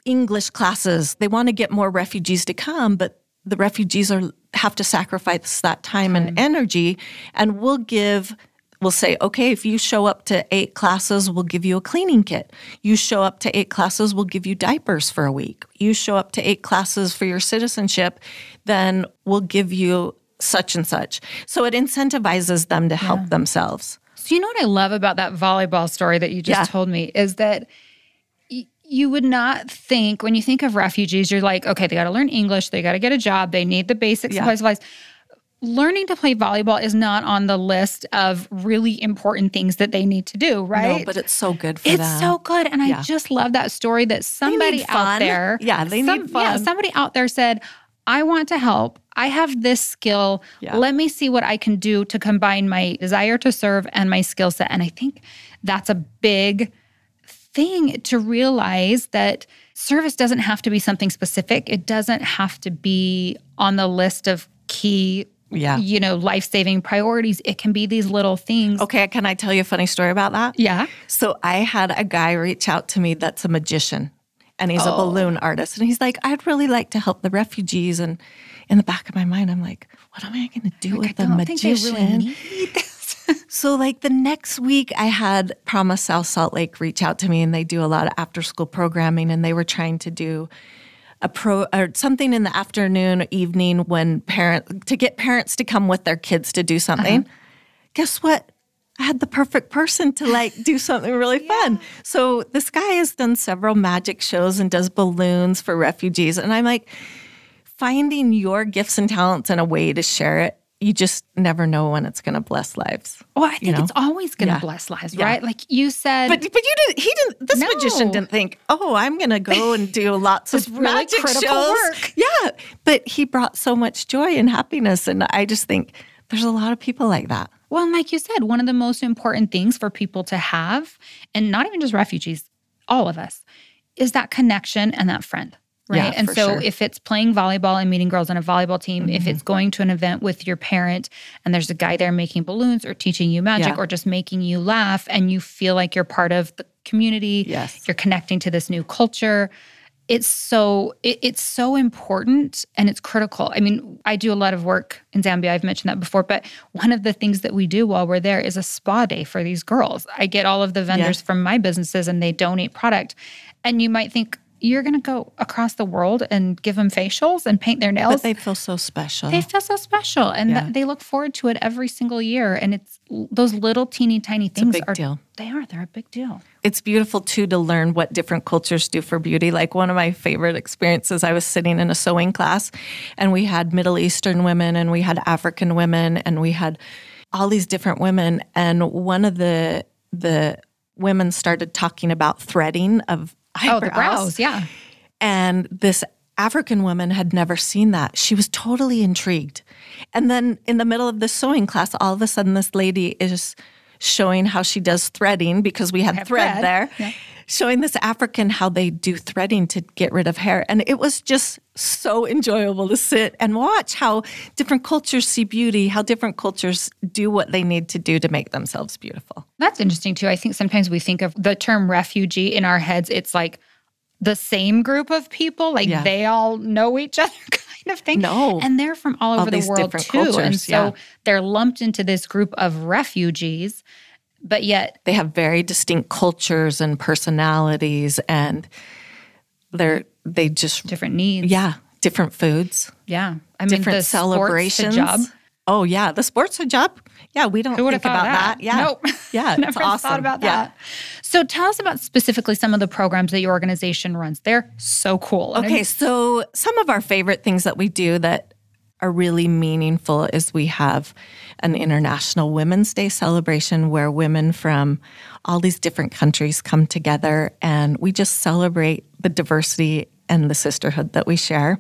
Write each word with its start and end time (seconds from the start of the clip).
English 0.05 0.51
classes. 0.51 1.15
They 1.15 1.29
want 1.29 1.47
to 1.49 1.53
get 1.53 1.71
more 1.71 1.89
refugees 1.89 2.45
to 2.47 2.55
come, 2.55 2.97
but 2.97 3.23
the 3.45 3.57
refugees 3.57 4.11
are 4.11 4.33
have 4.55 4.75
to 4.75 4.85
sacrifice 4.85 5.61
that 5.61 5.83
time 5.83 6.17
and 6.17 6.39
energy. 6.39 6.99
And 7.35 7.61
we'll 7.61 7.79
give 7.79 8.37
we'll 8.83 8.91
say, 8.91 9.17
okay, 9.21 9.51
if 9.53 9.65
you 9.65 9.79
show 9.79 10.07
up 10.07 10.25
to 10.27 10.45
eight 10.51 10.75
classes, 10.75 11.31
we'll 11.31 11.45
give 11.45 11.65
you 11.65 11.77
a 11.77 11.81
cleaning 11.81 12.23
kit. 12.25 12.53
You 12.83 12.97
show 12.97 13.23
up 13.23 13.39
to 13.41 13.57
eight 13.59 13.71
classes, 13.71 14.15
we'll 14.15 14.25
give 14.27 14.45
you 14.47 14.55
diapers 14.55 15.11
for 15.11 15.25
a 15.25 15.33
week. 15.33 15.65
You 15.79 15.95
show 15.95 16.17
up 16.17 16.33
to 16.33 16.43
eight 16.43 16.63
classes 16.63 17.15
for 17.15 17.25
your 17.25 17.41
citizenship, 17.41 18.21
then 18.67 19.07
we'll 19.25 19.41
give 19.41 19.73
you 19.73 20.15
such 20.41 20.75
and 20.75 20.87
such. 20.87 21.21
So 21.47 21.65
it 21.65 21.73
incentivizes 21.75 22.69
them 22.69 22.89
to 22.89 22.97
help 22.97 23.31
themselves. 23.31 23.99
So 24.17 24.35
you 24.35 24.41
know 24.41 24.49
what 24.49 24.63
I 24.63 24.67
love 24.67 24.93
about 24.93 25.17
that 25.17 25.33
volleyball 25.33 25.89
story 25.89 26.19
that 26.19 26.33
you 26.33 26.43
just 26.43 26.61
Yeah. 26.61 26.65
told 26.65 26.89
me 26.89 27.11
is 27.15 27.37
that 27.37 27.69
you 28.85 29.09
would 29.09 29.25
not 29.25 29.71
think 29.71 30.23
when 30.23 30.35
you 30.35 30.43
think 30.43 30.63
of 30.63 30.77
refugees, 30.77 31.31
you're 31.31 31.41
like, 31.41 31.67
okay, 31.67 31.87
they 31.87 31.95
got 31.97 32.05
to 32.05 32.11
learn 32.11 32.29
English, 32.29 32.69
they 32.69 32.83
got 32.83 32.93
to 32.93 32.99
get 32.99 33.11
a 33.13 33.17
job, 33.19 33.51
they 33.53 33.65
need 33.65 33.89
the 33.89 33.95
basic 33.95 34.33
Yeah. 34.33 34.41
supplies. 34.41 34.59
supplies. 34.59 34.81
Learning 35.65 36.09
to 36.09 36.17
play 36.17 36.35
volleyball 36.35 36.83
is 36.83 36.93
not 36.93 37.23
on 37.23 37.47
the 37.47 37.57
list 37.57 38.05
of 38.13 38.49
really 38.51 39.01
important 39.01 39.53
things 39.53 39.77
that 39.77 39.93
they 39.93 40.05
need 40.05 40.27
to 40.27 40.37
do, 40.37 40.65
right? 40.65 40.99
No, 40.99 41.05
but 41.05 41.17
it's 41.17 41.33
so 41.33 41.55
good 41.55 41.79
for 41.79 41.89
it's 41.89 41.99
them. 41.99 42.11
It's 42.11 42.21
so 42.21 42.39
good, 42.39 42.67
and 42.67 42.83
I 42.83 43.01
just 43.03 43.31
love 43.31 43.53
that 43.53 43.71
story 43.71 44.05
that 44.07 44.25
somebody 44.25 44.85
out 44.89 45.21
there, 45.21 45.59
Yeah, 45.63 45.85
they 45.85 46.03
need 46.03 46.31
Yeah, 46.31 46.55
fun. 46.55 46.65
somebody 46.65 46.91
out 46.95 47.15
there 47.15 47.29
said, 47.29 47.63
"I 48.09 48.25
want 48.25 48.49
to 48.49 48.59
help. 48.59 48.99
I 49.15 49.29
have 49.29 49.63
this 49.63 49.81
skill. 49.81 50.43
Yeah. 50.59 50.77
Let 50.77 50.97
me 50.97 51.09
see 51.09 51.29
what 51.29 51.45
I 51.45 51.57
can 51.57 51.77
do 51.77 52.05
to 52.07 52.19
combine 52.19 52.69
my 52.69 52.97
desire 52.99 53.39
to 53.39 53.53
serve 53.53 53.87
and 53.93 54.11
my 54.11 54.21
skill 54.23 54.51
set." 54.51 54.67
And 54.69 54.83
I 54.83 54.89
think 54.89 55.21
that's 55.63 55.89
a 55.89 55.95
big 55.95 56.73
thing 57.25 58.01
to 58.01 58.19
realize 58.19 59.07
that 59.09 59.47
service 59.75 60.17
doesn't 60.17 60.39
have 60.41 60.61
to 60.63 60.71
be 60.71 60.81
something 60.81 61.09
specific. 61.11 61.69
It 61.69 61.87
doesn't 61.87 62.23
have 62.23 62.59
to 62.63 62.71
be 62.73 63.37
on 63.59 63.77
the 63.77 63.87
list 63.87 64.27
of 64.27 64.49
key, 64.69 65.27
Yeah. 65.53 65.79
you 65.79 66.01
know, 66.01 66.17
life-saving 66.17 66.83
priorities. 66.83 67.41
It 67.45 67.59
can 67.59 67.73
be 67.73 67.87
these 67.87 68.09
little 68.09 68.37
things. 68.37 68.81
Okay, 68.81 69.07
can 69.09 69.27
I 69.27 69.35
tell 69.35 69.53
you 69.53 69.61
a 69.61 69.65
funny 69.65 69.87
story 69.87 70.11
about 70.11 70.33
that? 70.33 70.59
Yeah. 70.59 70.87
So 71.07 71.39
I 71.43 71.59
had 71.59 71.93
a 71.97 72.05
guy 72.05 72.33
reach 72.33 72.69
out 72.69 72.89
to 72.89 73.01
me 73.01 73.15
that's 73.15 73.45
a 73.45 73.49
magician 73.49 74.11
and 74.59 74.71
he's 74.71 74.87
a 74.87 74.93
oh. 74.93 75.07
balloon 75.07 75.37
artist. 75.39 75.77
And 75.77 75.87
he's 75.87 76.01
like, 76.01 76.19
I'd 76.23 76.47
really 76.47 76.69
like 76.69 76.91
to 76.91 77.01
help 77.01 77.23
the 77.23 77.31
refugees. 77.31 77.99
And 77.99 78.21
in 78.69 78.77
the 78.77 78.85
back 78.85 79.09
of 79.09 79.15
my 79.15 79.25
mind, 79.25 79.51
I'm 79.51 79.61
like, 79.61 79.89
what 80.13 80.25
am 80.25 80.33
I 80.35 80.49
going 80.49 80.71
to 80.71 80.77
do 80.81 80.99
with 80.99 81.19
I 81.19 81.25
a 81.25 81.27
don't 81.27 81.45
think 81.45 81.61
they 81.61 81.71
magician? 81.71 81.95
really 81.95 82.17
need 82.19 82.35
this. 82.75 83.45
So, 83.49 83.75
like 83.75 84.01
the 84.01 84.11
next 84.11 84.61
week, 84.61 84.93
I 84.97 85.07
had 85.07 85.55
Promise 85.65 86.03
South 86.03 86.27
Salt 86.27 86.55
Lake 86.55 86.81
reach 86.81 87.03
out 87.03 87.19
to 87.21 87.29
me, 87.29 87.43
and 87.43 87.55
they 87.55 87.65
do 87.65 87.85
a 87.85 87.87
lot 87.87 88.07
of 88.07 88.13
after 88.17 88.41
school 88.41 88.67
programming, 88.67 89.31
and 89.31 89.45
they 89.45 89.53
were 89.53 89.65
trying 89.65 89.99
to 90.01 90.11
do 90.11 90.49
a 91.23 91.29
pro 91.29 91.67
or 91.73 91.91
something 91.95 92.33
in 92.33 92.43
the 92.43 92.55
afternoon, 92.57 93.23
or 93.23 93.27
evening 93.31 93.81
when 93.81 94.21
parent 94.23 94.87
to 94.87 94.97
get 94.97 95.17
parents 95.17 95.57
to 95.57 95.65
come 95.65 95.89
with 95.89 96.05
their 96.05 96.17
kids 96.17 96.53
to 96.53 96.63
do 96.63 96.79
something. 96.79 97.21
Uh-huh. 97.21 97.35
Guess 97.95 98.23
what? 98.23 98.51
I 98.99 99.05
had 99.05 99.21
the 99.21 99.27
perfect 99.27 99.71
person 99.71 100.13
to 100.15 100.27
like 100.27 100.53
do 100.65 100.79
something 100.79 101.13
really 101.13 101.39
fun. 101.49 101.81
So 102.03 102.43
this 102.43 102.71
guy 102.71 102.93
has 102.95 103.15
done 103.15 103.37
several 103.37 103.75
magic 103.75 104.21
shows 104.21 104.61
and 104.61 104.71
does 104.71 104.91
balloons 104.91 105.61
for 105.61 105.77
refugees, 105.77 106.39
and 106.39 106.53
I'm 106.53 106.65
like 106.65 106.89
finding 107.65 108.33
your 108.33 108.65
gifts 108.65 108.99
and 108.99 109.09
talents 109.09 109.51
and 109.51 109.61
a 109.61 109.65
way 109.65 109.93
to 109.93 110.03
share 110.03 110.41
it. 110.41 110.59
You 110.83 110.93
just 110.93 111.25
never 111.37 111.67
know 111.67 111.91
when 111.91 112.05
it's 112.07 112.21
going 112.21 112.35
to 112.35 112.41
bless 112.41 112.77
lives. 112.77 113.23
Well, 113.37 113.45
I 113.45 113.57
think 113.59 113.77
know? 113.77 113.83
it's 113.85 113.93
always 113.95 114.35
going 114.35 114.49
to 114.49 114.55
Yeah. 114.55 114.61
bless 114.61 114.91
lives, 114.91 115.15
Yeah. 115.15 115.25
right? 115.27 115.43
Like 115.43 115.61
you 115.71 115.91
said, 115.91 116.27
But 116.29 116.41
but 116.41 116.55
you 116.55 116.75
didn't. 116.87 116.99
He 117.05 117.13
didn't. 117.15 117.47
This 117.49 117.59
No. 117.59 117.69
magician 117.75 118.11
didn't 118.11 118.31
think. 118.31 118.59
Oh, 118.69 118.95
I'm 118.97 119.17
going 119.17 119.31
to 119.31 119.39
go 119.41 119.73
and 119.77 119.93
do 119.93 120.13
lots 120.17 120.55
of 120.55 120.69
really 120.71 120.83
magic 120.95 121.21
critical 121.21 121.43
shows." 121.49 121.71
work. 121.89 122.13
Yeah, 122.17 122.51
but 122.85 123.07
he 123.07 123.25
brought 123.25 123.57
so 123.57 123.77
much 123.77 124.09
joy 124.09 124.31
and 124.37 124.51
happiness, 124.51 125.07
and 125.07 125.23
I 125.31 125.45
just 125.45 125.67
think 125.67 125.93
there's 126.31 126.43
a 126.45 126.51
lot 126.51 126.73
of 126.73 126.81
people 126.81 127.07
like 127.09 127.29
that. 127.29 127.51
well, 127.71 127.85
and 127.85 127.93
like 127.93 128.11
you 128.13 128.19
said, 128.19 128.43
one 128.45 128.59
of 128.61 128.67
the 128.67 128.73
most 128.73 129.03
important 129.05 129.53
things 129.53 129.79
for 129.79 129.89
people 129.89 130.25
to 130.25 130.37
have, 130.37 130.99
and 131.35 131.51
not 131.51 131.67
even 131.67 131.81
just 131.81 131.95
refugees, 131.95 132.45
all 132.89 133.09
of 133.09 133.17
us, 133.19 133.45
is 133.97 134.13
that 134.13 134.31
connection 134.31 134.93
and 134.95 135.09
that 135.09 135.23
friend. 135.23 135.57
Right. 135.93 135.99
Yeah, 136.13 136.13
and 136.17 136.29
so 136.29 136.35
sure. 136.35 136.49
Mm-hmm. 136.57 136.63
if 136.65 136.83
it's 136.83 136.99
playing 136.99 137.35
volleyball 137.35 137.81
and 137.81 137.91
meeting 137.91 138.09
girls 138.09 138.31
on 138.31 138.37
a 138.39 138.43
volleyball 138.43 138.81
team, 138.81 139.09
if 139.09 139.27
it's 139.27 139.43
going 139.43 139.71
to 139.73 139.83
an 139.83 139.91
event 139.91 140.23
with 140.23 140.47
your 140.47 140.57
parent 140.57 141.09
and 141.45 141.53
there's 141.55 141.69
a 141.71 141.75
guy 141.75 141.97
there 141.99 142.11
making 142.13 142.45
balloons 142.45 142.85
or 142.85 142.95
teaching 142.95 143.31
you 143.31 143.43
magic 143.43 143.69
Yeah. 143.69 143.77
or 143.77 143.87
just 143.87 144.07
making 144.07 144.41
you 144.41 144.59
laugh 144.59 145.07
and 145.11 145.31
you 145.31 145.39
feel 145.41 145.75
like 145.75 145.95
you're 145.95 146.05
part 146.05 146.33
of 146.33 146.55
the 146.57 146.65
community, 146.85 147.45
Yes. 147.47 147.87
you're 147.87 147.95
connecting 147.95 148.39
to 148.41 148.51
this 148.51 148.71
new 148.71 148.83
culture. 148.83 149.51
It's 150.09 150.27
so 150.27 150.95
it, 151.05 151.19
it's 151.23 151.41
so 151.41 151.77
important 151.77 152.65
and 152.77 152.89
it's 152.91 152.99
critical. 152.99 153.53
I 153.55 153.61
mean, 153.61 154.01
I 154.05 154.17
do 154.17 154.33
a 154.33 154.35
lot 154.35 154.53
of 154.53 154.65
work 154.65 155.01
in 155.13 155.23
Zambia. 155.23 155.51
I've 155.51 155.63
mentioned 155.63 155.91
that 155.91 156.01
before, 156.01 156.23
but 156.25 156.45
one 156.73 156.91
of 156.91 157.03
the 157.05 157.13
things 157.13 157.43
that 157.43 157.55
we 157.55 157.67
do 157.67 157.87
while 157.87 158.07
we're 158.07 158.19
there 158.19 158.41
is 158.41 158.57
a 158.57 158.63
spa 158.65 159.07
day 159.07 159.23
for 159.25 159.45
these 159.45 159.63
girls. 159.63 160.07
I 160.19 160.27
get 160.27 160.45
all 160.45 160.63
of 160.63 160.75
the 160.75 160.83
vendors 160.85 161.21
from 161.23 161.43
my 161.43 161.57
businesses 161.57 162.09
and 162.09 162.21
they 162.23 162.33
donate 162.33 162.75
product. 162.75 163.15
And 163.63 163.81
you 163.81 163.89
might 163.89 164.11
think 164.13 164.39
you're 164.63 164.83
going 164.83 164.95
to 164.95 165.01
go 165.01 165.33
across 165.39 165.75
the 165.75 165.85
world 165.85 166.23
and 166.31 166.61
give 166.63 166.77
them 166.77 166.89
facials 166.89 167.47
and 167.47 167.61
paint 167.61 167.81
their 167.81 167.91
nails. 167.93 168.15
But 168.15 168.23
they 168.23 168.35
feel 168.35 168.55
so 168.55 168.77
special. 168.77 169.31
They 169.31 169.43
feel 169.43 169.61
so 169.61 169.77
special, 169.77 170.29
and 170.31 170.51
Yeah. 170.51 170.61
th- 170.63 170.73
they 170.75 170.85
look 170.85 171.01
forward 171.01 171.35
to 171.35 171.49
it 171.49 171.59
every 171.61 171.89
single 171.89 172.23
year. 172.23 172.55
And 172.55 172.73
it's 172.75 173.01
those 173.31 173.53
little 173.55 173.87
teeny 173.87 174.21
tiny 174.21 174.49
things 174.49 174.73
big 174.73 174.85
are 174.89 174.95
deal. 174.95 175.19
they 175.37 175.51
are 175.51 175.67
they're 175.67 175.83
a 175.83 175.87
big 175.87 176.11
deal. 176.11 176.41
it's 176.63 176.81
beautiful 176.81 177.21
too 177.21 177.47
to 177.49 177.59
learn 177.59 177.93
what 177.95 178.13
different 178.13 178.45
cultures 178.45 178.89
do 178.89 179.03
for 179.03 179.19
beauty. 179.19 179.51
Like 179.51 179.75
one 179.75 179.91
of 179.91 179.97
my 179.97 180.13
favorite 180.13 180.57
experiences, 180.57 181.25
I 181.25 181.33
was 181.33 181.45
sitting 181.45 181.79
in 181.81 181.91
a 181.91 181.95
sewing 181.95 182.33
class 182.33 182.71
and 183.19 183.33
we 183.33 183.45
had 183.45 183.73
Middle 183.75 183.99
Eastern 183.99 184.45
women 184.45 184.77
and 184.77 184.91
we 184.91 185.03
had 185.03 185.19
African 185.27 185.75
women 185.75 186.19
and 186.19 186.41
we 186.41 186.53
had 186.53 186.79
all 187.33 187.49
these 187.49 187.67
different 187.67 188.01
women. 188.01 188.43
And 188.55 188.93
one 188.93 189.25
of 189.25 189.37
the 189.39 189.85
the 190.13 190.59
women 190.97 191.33
started 191.33 191.73
talking 191.75 192.11
about 192.11 192.41
threading 192.41 193.01
of 193.09 193.35
Oh, 193.57 193.81
the 193.81 193.87
eyebrows. 193.87 193.93
brows, 193.95 194.39
yeah. 194.39 194.67
And 195.21 195.69
this 195.71 196.05
African 196.39 196.83
woman 196.83 197.11
had 197.11 197.33
never 197.33 197.57
seen 197.57 197.91
that. 197.93 198.17
She 198.17 198.35
was 198.35 198.49
totally 198.49 199.03
intrigued. 199.03 199.63
And 200.13 200.31
then 200.31 200.59
in 200.67 200.79
the 200.79 200.85
middle 200.85 201.09
of 201.09 201.21
the 201.21 201.29
sewing 201.29 201.67
class, 201.67 201.95
all 202.01 202.15
of 202.15 202.23
a 202.23 202.27
sudden, 202.27 202.55
this 202.55 202.75
lady 202.75 203.17
is 203.21 203.55
showing 204.03 204.45
how 204.47 204.63
she 204.63 204.81
does 204.81 205.09
threading 205.11 205.63
because 205.63 205.93
we 205.93 206.03
had 206.03 206.15
thread, 206.27 206.27
thread. 206.27 206.65
there, 206.65 206.91
Yeah. 206.99 207.13
showing 207.47 207.81
this 207.81 207.95
African 208.03 208.51
how 208.51 208.69
they 208.69 208.91
do 208.91 209.17
threading 209.17 209.69
to 209.69 209.81
get 209.95 210.13
rid 210.13 210.27
of 210.27 210.37
hair. 210.39 210.65
And 210.69 210.83
it 210.89 210.99
was 210.99 211.21
just 211.21 211.61
so 211.77 212.27
enjoyable 212.27 212.89
to 212.89 212.97
sit 212.97 213.37
and 213.39 213.55
watch 213.55 213.95
how 213.95 214.23
different 214.57 214.83
cultures 214.83 215.29
see 215.29 215.45
beauty, 215.45 215.87
how 215.87 216.03
different 216.03 216.37
cultures 216.37 216.91
do 217.13 217.31
what 217.31 217.53
they 217.53 217.63
need 217.63 217.89
to 217.91 217.99
do 218.01 218.19
to 218.19 218.29
make 218.29 218.51
themselves 218.51 218.97
beautiful. 218.97 219.47
That's 219.61 219.79
interesting 219.79 220.17
too. 220.17 220.27
I 220.29 220.35
think 220.35 220.57
sometimes 220.57 220.91
we 220.91 220.99
think 220.99 221.23
of 221.23 221.33
the 221.41 221.55
term 221.55 221.89
refugee 221.89 222.49
in 222.55 222.65
our 222.65 222.81
heads. 222.81 223.09
It's 223.09 223.35
like 223.35 223.61
the 224.21 224.35
same 224.35 224.83
group 224.83 225.11
of 225.11 225.31
people, 225.31 225.73
like 225.75 225.89
Yeah. 225.89 226.03
they 226.03 226.27
all 226.27 226.57
know 226.59 226.99
each 226.99 227.19
other. 227.21 227.33
kind 227.85 227.99
of 227.99 228.05
thing. 228.05 228.21
No. 228.21 228.61
And 228.63 228.79
they're 228.79 228.95
from 228.95 229.17
all 229.21 229.33
over 229.35 229.41
All 229.41 229.45
the 229.47 229.51
these 229.53 229.69
world 229.69 229.93
too. 229.99 230.39
and 230.39 230.59
so 230.61 230.73
yeah. 230.73 230.91
they're 231.25 231.41
lumped 231.41 231.81
into 231.83 232.03
this 232.05 232.27
group 232.27 232.53
of 232.55 232.85
refugees, 232.85 233.83
but 234.43 234.63
yet 234.65 234.99
they 235.05 235.13
have 235.13 235.29
very 235.35 235.63
distinct 235.63 236.09
cultures 236.09 236.81
and 236.81 236.99
personalities 236.99 238.19
and 238.29 238.69
they're 239.73 240.05
they 240.25 240.49
just 240.49 240.87
different 240.87 241.15
needs. 241.15 241.51
yeah, 241.51 241.75
different 242.01 242.33
foods, 242.33 242.93
Yeah. 243.07 243.37
I 243.59 243.65
mean, 243.65 243.79
different 243.79 243.99
the 243.99 244.03
celebrations. 244.03 244.97
Oh 245.67 245.85
yeah, 245.85 246.13
the 246.13 246.23
sports 246.23 246.59
hijab. 246.59 246.91
Yeah, 247.35 247.47
we 247.47 247.63
don't 247.63 247.79
Who 247.79 247.89
think 247.91 248.05
about 248.05 248.25
that? 248.25 248.61
Yeah. 248.61 248.77
Nope. 248.85 249.05
Yeah, 249.33 249.57
Never 249.59 249.83
awesome. 249.83 250.11
thought 250.11 250.21
about 250.21 250.43
Yeah. 250.43 250.65
that. 250.67 250.77
So 251.23 251.43
tell 251.43 251.65
us 251.65 251.81
about 251.81 251.99
specifically 252.01 252.55
some 252.55 252.75
of 252.75 252.81
the 252.81 252.87
programs 252.89 253.33
that 253.33 253.41
your 253.41 253.53
organization 253.53 254.15
runs. 254.15 254.41
They're 254.41 254.71
so 254.77 255.17
cool. 255.19 255.55
Okay, 255.57 255.85
so 255.85 256.45
some 256.55 256.77
of 256.79 256.91
our 256.91 257.01
favorite 257.01 257.43
things 257.43 257.65
that 257.65 257.79
we 257.79 257.89
do 257.89 258.19
that 258.19 258.53
are 259.01 259.11
really 259.11 259.49
meaningful 259.49 260.25
is 260.35 260.53
we 260.53 260.67
have 260.67 261.15
an 261.61 261.75
International 261.75 262.53
Women's 262.53 262.93
Day 262.93 263.09
celebration 263.09 263.89
where 263.89 264.11
women 264.11 264.53
from 264.53 265.01
all 265.47 265.59
these 265.61 265.81
different 265.81 266.13
countries 266.13 266.61
come 266.61 266.87
together 266.87 267.53
and 267.63 267.97
we 267.97 268.13
just 268.13 268.41
celebrate 268.43 269.05
the 269.19 269.31
diversity 269.31 270.09
and 270.29 270.51
the 270.51 270.55
sisterhood 270.55 271.15
that 271.15 271.27
we 271.27 271.37
share. 271.37 271.79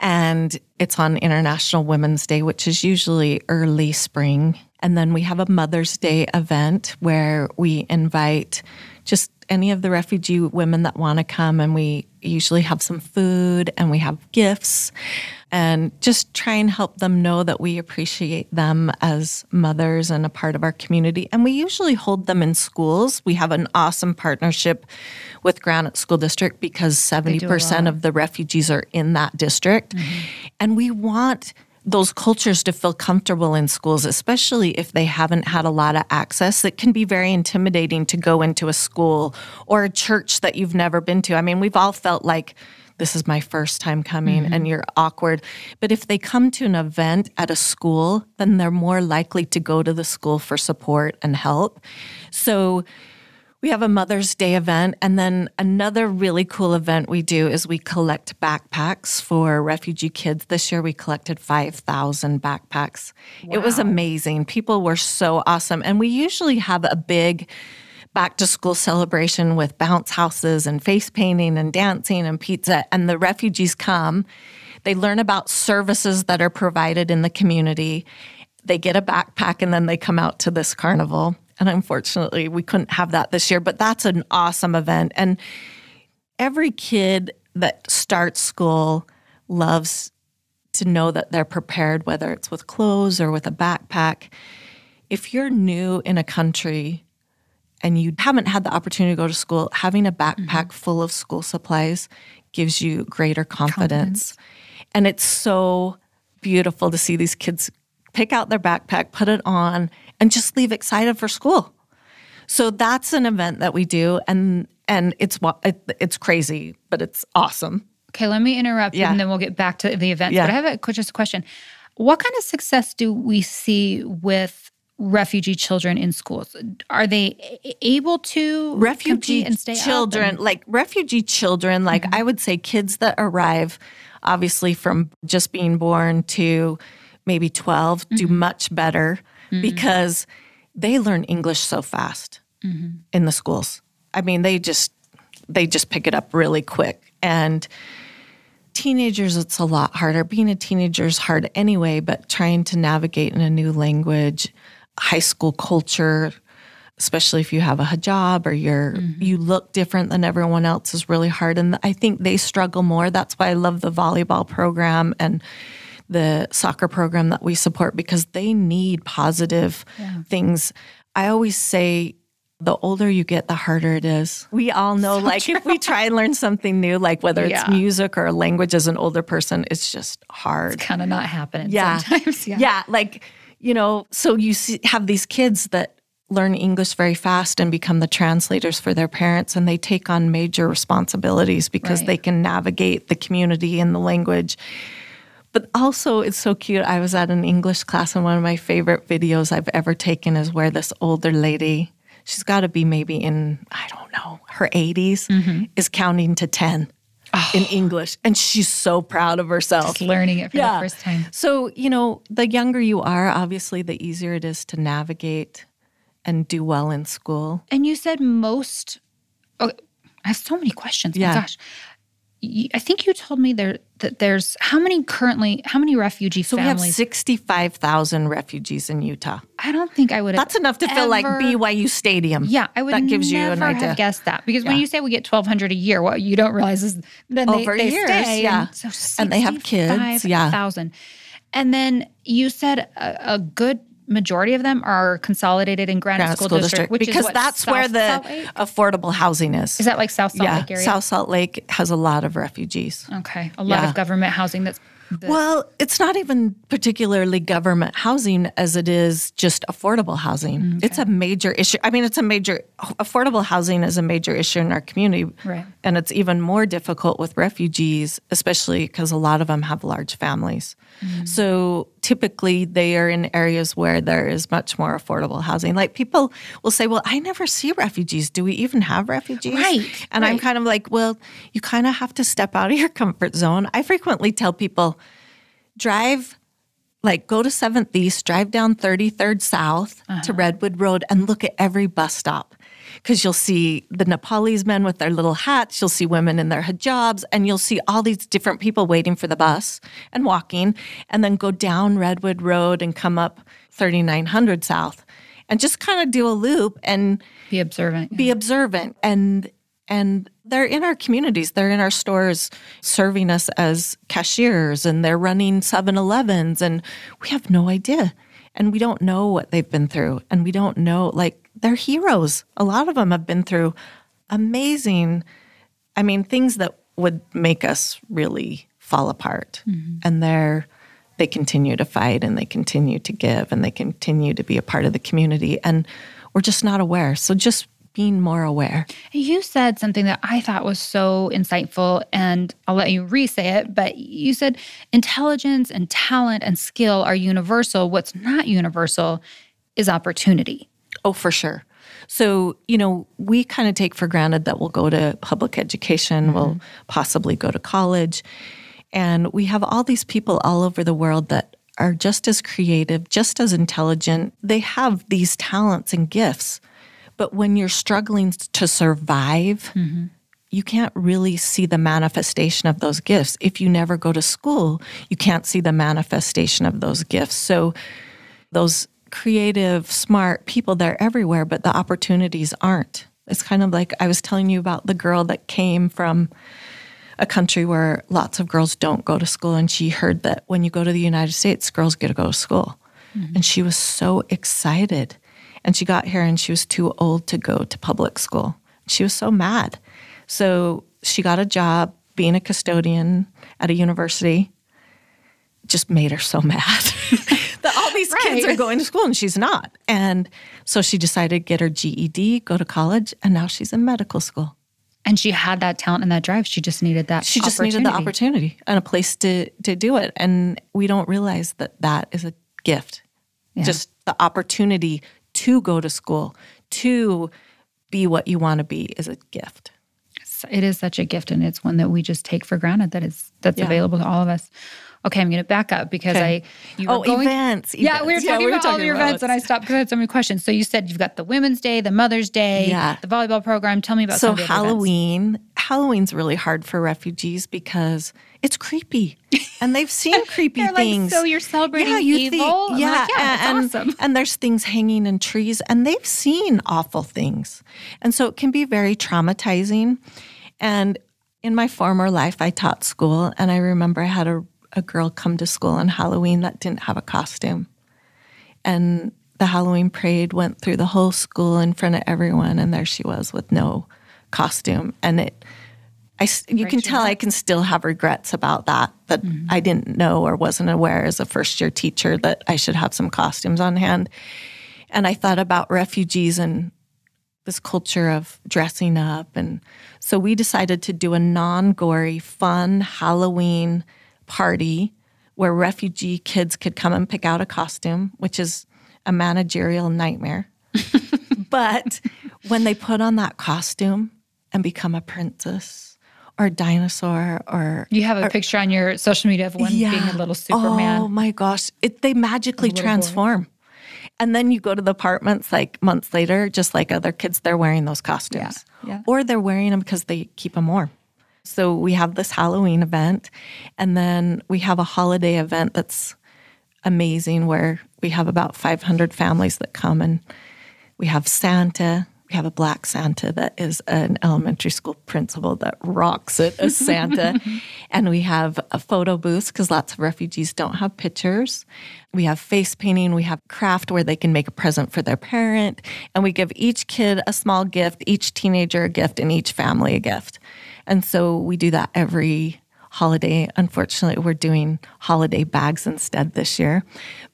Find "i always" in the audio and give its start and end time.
171.14-171.56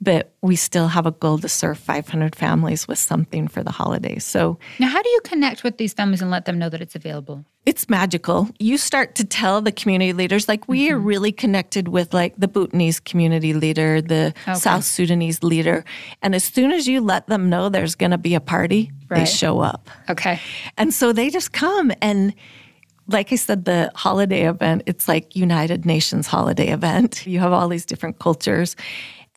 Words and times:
but 0.00 0.32
we 0.40 0.56
still 0.56 0.88
have 0.88 1.04
a 1.04 1.10
goal 1.10 1.36
to 1.36 1.50
serve 1.50 1.76
500 1.76 2.34
families 2.34 2.88
with 2.88 2.98
something 2.98 3.46
for 3.46 3.62
the 3.62 3.70
holidays. 3.70 4.24
So 4.24 4.58
now, 4.78 4.88
how 4.88 5.02
do 5.02 5.08
you 5.10 5.20
connect 5.22 5.62
with 5.62 5.76
these 5.76 5.92
families 5.92 6.22
and 6.22 6.30
let 6.30 6.46
them 6.46 6.58
know 6.58 6.70
that 6.70 6.80
it's 6.80 6.94
available? 6.94 7.44
It's 7.66 7.90
magical. 7.90 8.48
You 8.58 8.78
start 8.78 9.14
to 9.16 9.24
tell 9.24 9.60
the 9.60 9.70
community 9.70 10.14
leaders, 10.14 10.48
like 10.48 10.66
we 10.66 10.86
mm-hmm. 10.86 10.94
are 10.94 10.98
really 10.98 11.30
connected 11.30 11.88
with 11.88 12.14
like 12.14 12.34
the 12.38 12.48
Bhutanese 12.48 12.98
community 12.98 13.52
leader, 13.52 14.00
the 14.00 14.32
okay. 14.48 14.54
South 14.54 14.84
Sudanese 14.84 15.42
leader. 15.42 15.84
And 16.22 16.34
as 16.34 16.42
soon 16.42 16.72
as 16.72 16.88
you 16.88 17.02
let 17.02 17.26
them 17.26 17.50
know 17.50 17.68
there's 17.68 17.96
going 17.96 18.12
to 18.12 18.18
be 18.18 18.34
a 18.34 18.40
party, 18.40 18.92
right. 19.10 19.18
they 19.18 19.24
show 19.26 19.60
up. 19.60 19.90
Okay. 20.08 20.40
And 20.78 20.94
so 20.94 21.12
they 21.12 21.28
just 21.28 21.52
come 21.52 21.92
and 22.00 22.34
like 23.12 23.32
I 23.32 23.36
said, 23.36 23.64
the 23.64 23.90
holiday 23.94 24.48
event, 24.48 24.82
it's 24.86 25.08
like 25.08 25.34
United 25.34 25.84
Nations 25.84 26.26
holiday 26.26 26.68
event. 26.68 27.26
You 27.30 27.38
have 27.38 27.52
all 27.52 27.68
these 27.68 27.84
different 27.84 28.18
cultures 28.18 28.74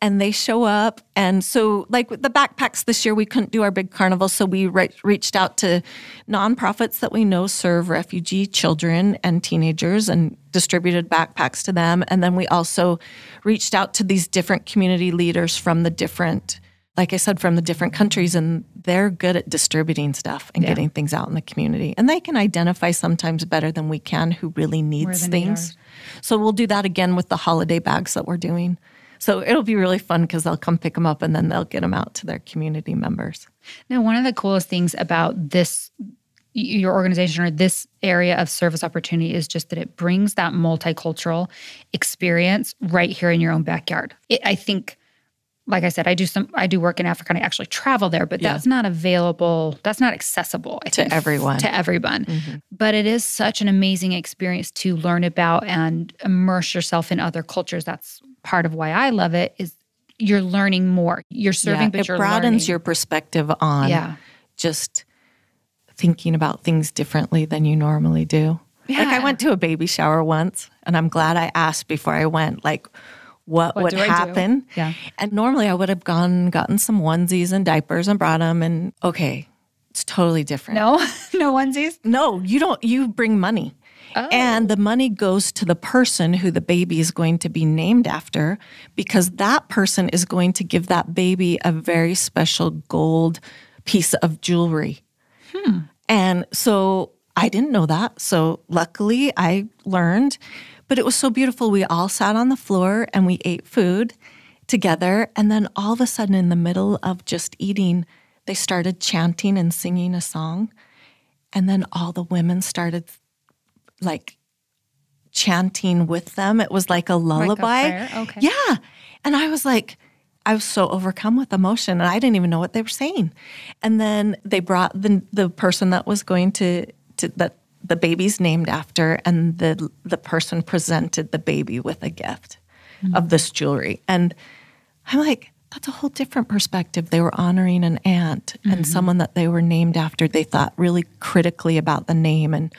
and 0.03 0.19
they 0.19 0.31
show 0.31 0.63
up. 0.63 0.99
And 1.15 1.45
so, 1.45 1.85
like 1.87 2.09
the 2.09 2.29
backpacks 2.29 2.83
this 2.83 3.05
year, 3.05 3.15
we 3.15 3.25
couldn't 3.25 3.51
do 3.51 3.63
our 3.63 3.71
big 3.71 3.89
carnival. 3.89 4.27
So 4.27 4.45
we 4.45 4.67
re- 4.67 4.89
reached 5.01 5.33
out 5.33 5.55
to 5.57 5.81
nonprofits 6.27 6.99
that 6.99 7.13
we 7.13 7.23
know 7.23 7.47
serve 7.47 7.87
refugee 7.87 8.45
children 8.45 9.17
and 9.23 9.41
teenagers 9.41 10.09
and 10.09 10.35
distributed 10.51 11.07
backpacks 11.07 11.63
to 11.63 11.71
them. 11.71 12.03
And 12.09 12.21
then 12.21 12.35
we 12.35 12.47
also 12.47 12.99
reached 13.45 13.73
out 13.73 13.93
to 13.93 14.03
these 14.03 14.27
different 14.27 14.65
community 14.65 15.11
leaders 15.11 15.55
from 15.55 15.83
the 15.83 15.89
different 15.89 16.59
like 16.95 17.11
I 17.11 17.17
said, 17.17 17.39
from 17.39 17.55
the 17.55 17.61
different 17.61 17.93
countries, 17.93 18.35
and 18.35 18.63
they're 18.75 19.09
good 19.09 19.35
at 19.35 19.49
distributing 19.49 20.13
stuff 20.13 20.51
and 20.53 20.63
yeah. 20.63 20.69
getting 20.69 20.89
things 20.89 21.13
out 21.13 21.27
in 21.27 21.33
the 21.33 21.41
community. 21.41 21.95
And 21.97 22.07
they 22.07 22.19
can 22.19 22.37
identify 22.37 22.91
sometimes 22.91 23.45
better 23.45 23.71
than 23.71 23.89
we 23.89 23.99
can 23.99 24.31
who 24.31 24.53
really 24.55 24.81
needs 24.81 25.25
things. 25.27 25.75
so 26.21 26.37
we'll 26.37 26.51
do 26.51 26.67
that 26.67 26.85
again 26.85 27.15
with 27.15 27.29
the 27.29 27.37
holiday 27.37 27.79
bags 27.79 28.13
that 28.13 28.27
we're 28.27 28.37
doing. 28.37 28.77
So 29.17 29.41
it'll 29.41 29.63
be 29.63 29.75
really 29.75 29.99
fun 29.99 30.23
because 30.23 30.43
they'll 30.43 30.57
come 30.57 30.77
pick 30.77 30.95
them 30.95 31.05
up 31.05 31.21
and 31.21 31.35
then 31.35 31.47
they'll 31.47 31.63
get 31.63 31.81
them 31.81 31.93
out 31.93 32.13
to 32.15 32.25
their 32.25 32.39
community 32.39 32.93
members. 32.93 33.47
Now, 33.89 34.01
one 34.01 34.17
of 34.17 34.25
the 34.25 34.33
coolest 34.33 34.67
things 34.67 34.93
about 34.99 35.49
this 35.49 35.91
your 36.55 36.93
organization 36.93 37.43
or 37.43 37.49
this 37.49 37.87
area 38.03 38.39
of 38.39 38.49
service 38.49 38.83
opportunity 38.83 39.33
is 39.33 39.47
just 39.47 39.69
that 39.69 39.79
it 39.79 39.95
brings 39.95 40.35
that 40.35 40.53
multicultural 40.53 41.49
experience 41.93 42.75
right 42.79 43.09
here 43.09 43.31
in 43.31 43.41
your 43.41 43.51
own 43.51 43.63
backyard. 43.63 44.15
It, 44.29 44.39
I 44.45 44.55
think 44.55 44.97
like 45.65 45.83
I 45.83 45.89
said, 45.89 46.07
I 46.07 46.13
do 46.13 46.25
some 46.25 46.49
I 46.53 46.67
do 46.67 46.79
work 46.79 46.99
in 46.99 47.05
Africa 47.05 47.31
and 47.31 47.37
I 47.37 47.41
actually 47.41 47.67
travel 47.67 48.09
there, 48.09 48.25
but 48.25 48.41
yeah. 48.41 48.53
that's 48.53 48.65
not 48.65 48.85
available, 48.85 49.77
that's 49.83 49.99
not 49.99 50.13
accessible 50.13 50.79
I 50.85 50.89
to 50.89 51.01
think, 51.03 51.13
everyone. 51.13 51.59
To 51.59 51.73
everyone. 51.73 52.25
Mm-hmm. 52.25 52.55
But 52.71 52.95
it 52.95 53.05
is 53.05 53.23
such 53.23 53.61
an 53.61 53.67
amazing 53.67 54.11
experience 54.11 54.71
to 54.71 54.95
learn 54.97 55.23
about 55.23 55.65
and 55.65 56.13
immerse 56.23 56.75
yourself 56.75 57.11
in 57.11 57.19
other 57.19 57.43
cultures. 57.43 57.85
That's 57.85 58.21
part 58.43 58.65
of 58.65 58.73
why 58.73 58.91
I 58.91 59.11
love 59.11 59.33
it 59.33 59.55
is 59.57 59.73
you're 60.19 60.41
learning 60.41 60.89
more. 60.89 61.23
You're 61.29 61.53
serving, 61.53 61.81
yeah, 61.81 61.89
but 61.89 61.99
it 62.01 62.07
you're 62.07 62.17
broadens 62.17 62.43
learning. 62.43 62.67
your 62.67 62.79
perspective 62.79 63.51
on 63.61 63.89
yeah. 63.89 64.15
just 64.57 65.05
thinking 65.95 66.35
about 66.35 66.63
things 66.63 66.91
differently 66.91 67.45
than 67.45 67.65
you 67.65 67.75
normally 67.75 68.25
do. 68.25 68.59
Yeah. 68.87 68.99
Like 68.99 69.07
I 69.07 69.19
went 69.23 69.39
to 69.41 69.51
a 69.51 69.57
baby 69.57 69.85
shower 69.85 70.23
once 70.23 70.69
and 70.83 70.97
I'm 70.97 71.07
glad 71.07 71.37
I 71.37 71.51
asked 71.55 71.87
before 71.87 72.13
I 72.13 72.25
went, 72.25 72.65
like, 72.65 72.87
what, 73.45 73.75
what 73.75 73.83
would 73.83 73.93
happen. 73.93 74.65
Yeah. 74.75 74.93
And 75.17 75.33
normally 75.33 75.67
I 75.67 75.73
would 75.73 75.89
have 75.89 76.03
gone 76.03 76.49
gotten 76.49 76.77
some 76.77 77.01
onesies 77.01 77.51
and 77.51 77.65
diapers 77.65 78.07
and 78.07 78.17
brought 78.17 78.39
them 78.39 78.63
and 78.63 78.93
okay, 79.03 79.47
it's 79.89 80.03
totally 80.03 80.43
different. 80.43 80.79
No, 80.79 80.97
no 81.33 81.53
onesies? 81.53 81.99
No, 82.03 82.39
you 82.39 82.59
don't 82.59 82.83
you 82.83 83.07
bring 83.07 83.39
money. 83.39 83.75
Oh. 84.15 84.27
And 84.31 84.69
the 84.69 84.77
money 84.77 85.09
goes 85.09 85.51
to 85.53 85.65
the 85.65 85.75
person 85.75 86.33
who 86.33 86.51
the 86.51 86.61
baby 86.61 86.99
is 86.99 87.11
going 87.11 87.39
to 87.39 87.49
be 87.49 87.65
named 87.65 88.07
after 88.07 88.59
because 88.95 89.31
that 89.31 89.69
person 89.69 90.09
is 90.09 90.25
going 90.25 90.53
to 90.53 90.63
give 90.63 90.87
that 90.87 91.13
baby 91.15 91.57
a 91.65 91.71
very 91.71 92.13
special 92.13 92.71
gold 92.71 93.39
piece 93.85 94.13
of 94.15 94.39
jewelry. 94.39 95.01
Hmm. 95.51 95.79
And 96.07 96.45
so 96.51 97.11
I 97.35 97.49
didn't 97.49 97.71
know 97.71 97.85
that. 97.85 98.19
So 98.21 98.59
luckily 98.67 99.33
I 99.35 99.67
learned 99.85 100.37
but 100.87 100.99
it 100.99 101.05
was 101.05 101.15
so 101.15 101.29
beautiful. 101.29 101.71
We 101.71 101.83
all 101.83 102.09
sat 102.09 102.35
on 102.35 102.49
the 102.49 102.55
floor 102.55 103.07
and 103.13 103.25
we 103.25 103.39
ate 103.45 103.67
food 103.67 104.13
together. 104.67 105.29
And 105.35 105.51
then 105.51 105.67
all 105.75 105.93
of 105.93 106.01
a 106.01 106.07
sudden, 106.07 106.35
in 106.35 106.49
the 106.49 106.55
middle 106.55 106.99
of 107.03 107.25
just 107.25 107.55
eating, 107.59 108.05
they 108.45 108.53
started 108.53 108.99
chanting 108.99 109.57
and 109.57 109.73
singing 109.73 110.13
a 110.13 110.21
song. 110.21 110.71
And 111.51 111.69
then 111.69 111.85
all 111.91 112.11
the 112.11 112.23
women 112.23 112.61
started 112.61 113.05
like 114.01 114.37
chanting 115.31 116.07
with 116.07 116.35
them. 116.35 116.59
It 116.59 116.71
was 116.71 116.89
like 116.89 117.09
a 117.09 117.15
lullaby. 117.15 117.83
Like 117.83 118.13
a 118.13 118.19
okay. 118.21 118.39
Yeah. 118.41 118.75
And 119.23 119.35
I 119.35 119.47
was 119.49 119.65
like, 119.65 119.97
I 120.45 120.53
was 120.53 120.63
so 120.63 120.89
overcome 120.89 121.37
with 121.37 121.53
emotion 121.53 122.01
and 122.01 122.09
I 122.09 122.19
didn't 122.19 122.35
even 122.35 122.49
know 122.49 122.59
what 122.59 122.73
they 122.73 122.81
were 122.81 122.89
saying. 122.89 123.33
And 123.81 123.99
then 123.99 124.35
they 124.43 124.59
brought 124.59 124.99
the 124.99 125.21
the 125.31 125.49
person 125.49 125.91
that 125.91 126.05
was 126.05 126.23
going 126.23 126.51
to, 126.53 126.85
to 127.17 127.29
that 127.37 127.57
the 127.83 127.95
baby's 127.95 128.39
named 128.39 128.69
after, 128.69 129.19
and 129.25 129.57
the 129.57 129.89
the 130.03 130.17
person 130.17 130.61
presented 130.61 131.31
the 131.31 131.39
baby 131.39 131.79
with 131.79 132.01
a 132.03 132.09
gift 132.09 132.57
mm-hmm. 133.03 133.15
of 133.15 133.29
this 133.29 133.49
jewelry. 133.51 134.01
And 134.07 134.33
I'm 135.07 135.19
like, 135.19 135.51
that's 135.71 135.87
a 135.87 135.91
whole 135.91 136.09
different 136.09 136.47
perspective. 136.47 137.09
They 137.09 137.21
were 137.21 137.33
honoring 137.39 137.83
an 137.83 137.97
aunt 138.05 138.55
mm-hmm. 138.59 138.71
and 138.71 138.87
someone 138.87 139.17
that 139.17 139.35
they 139.35 139.47
were 139.47 139.61
named 139.61 139.97
after. 139.97 140.27
They 140.27 140.43
thought 140.43 140.73
really 140.77 141.03
critically 141.19 141.77
about 141.77 142.07
the 142.07 142.13
name 142.13 142.53
and 142.53 142.73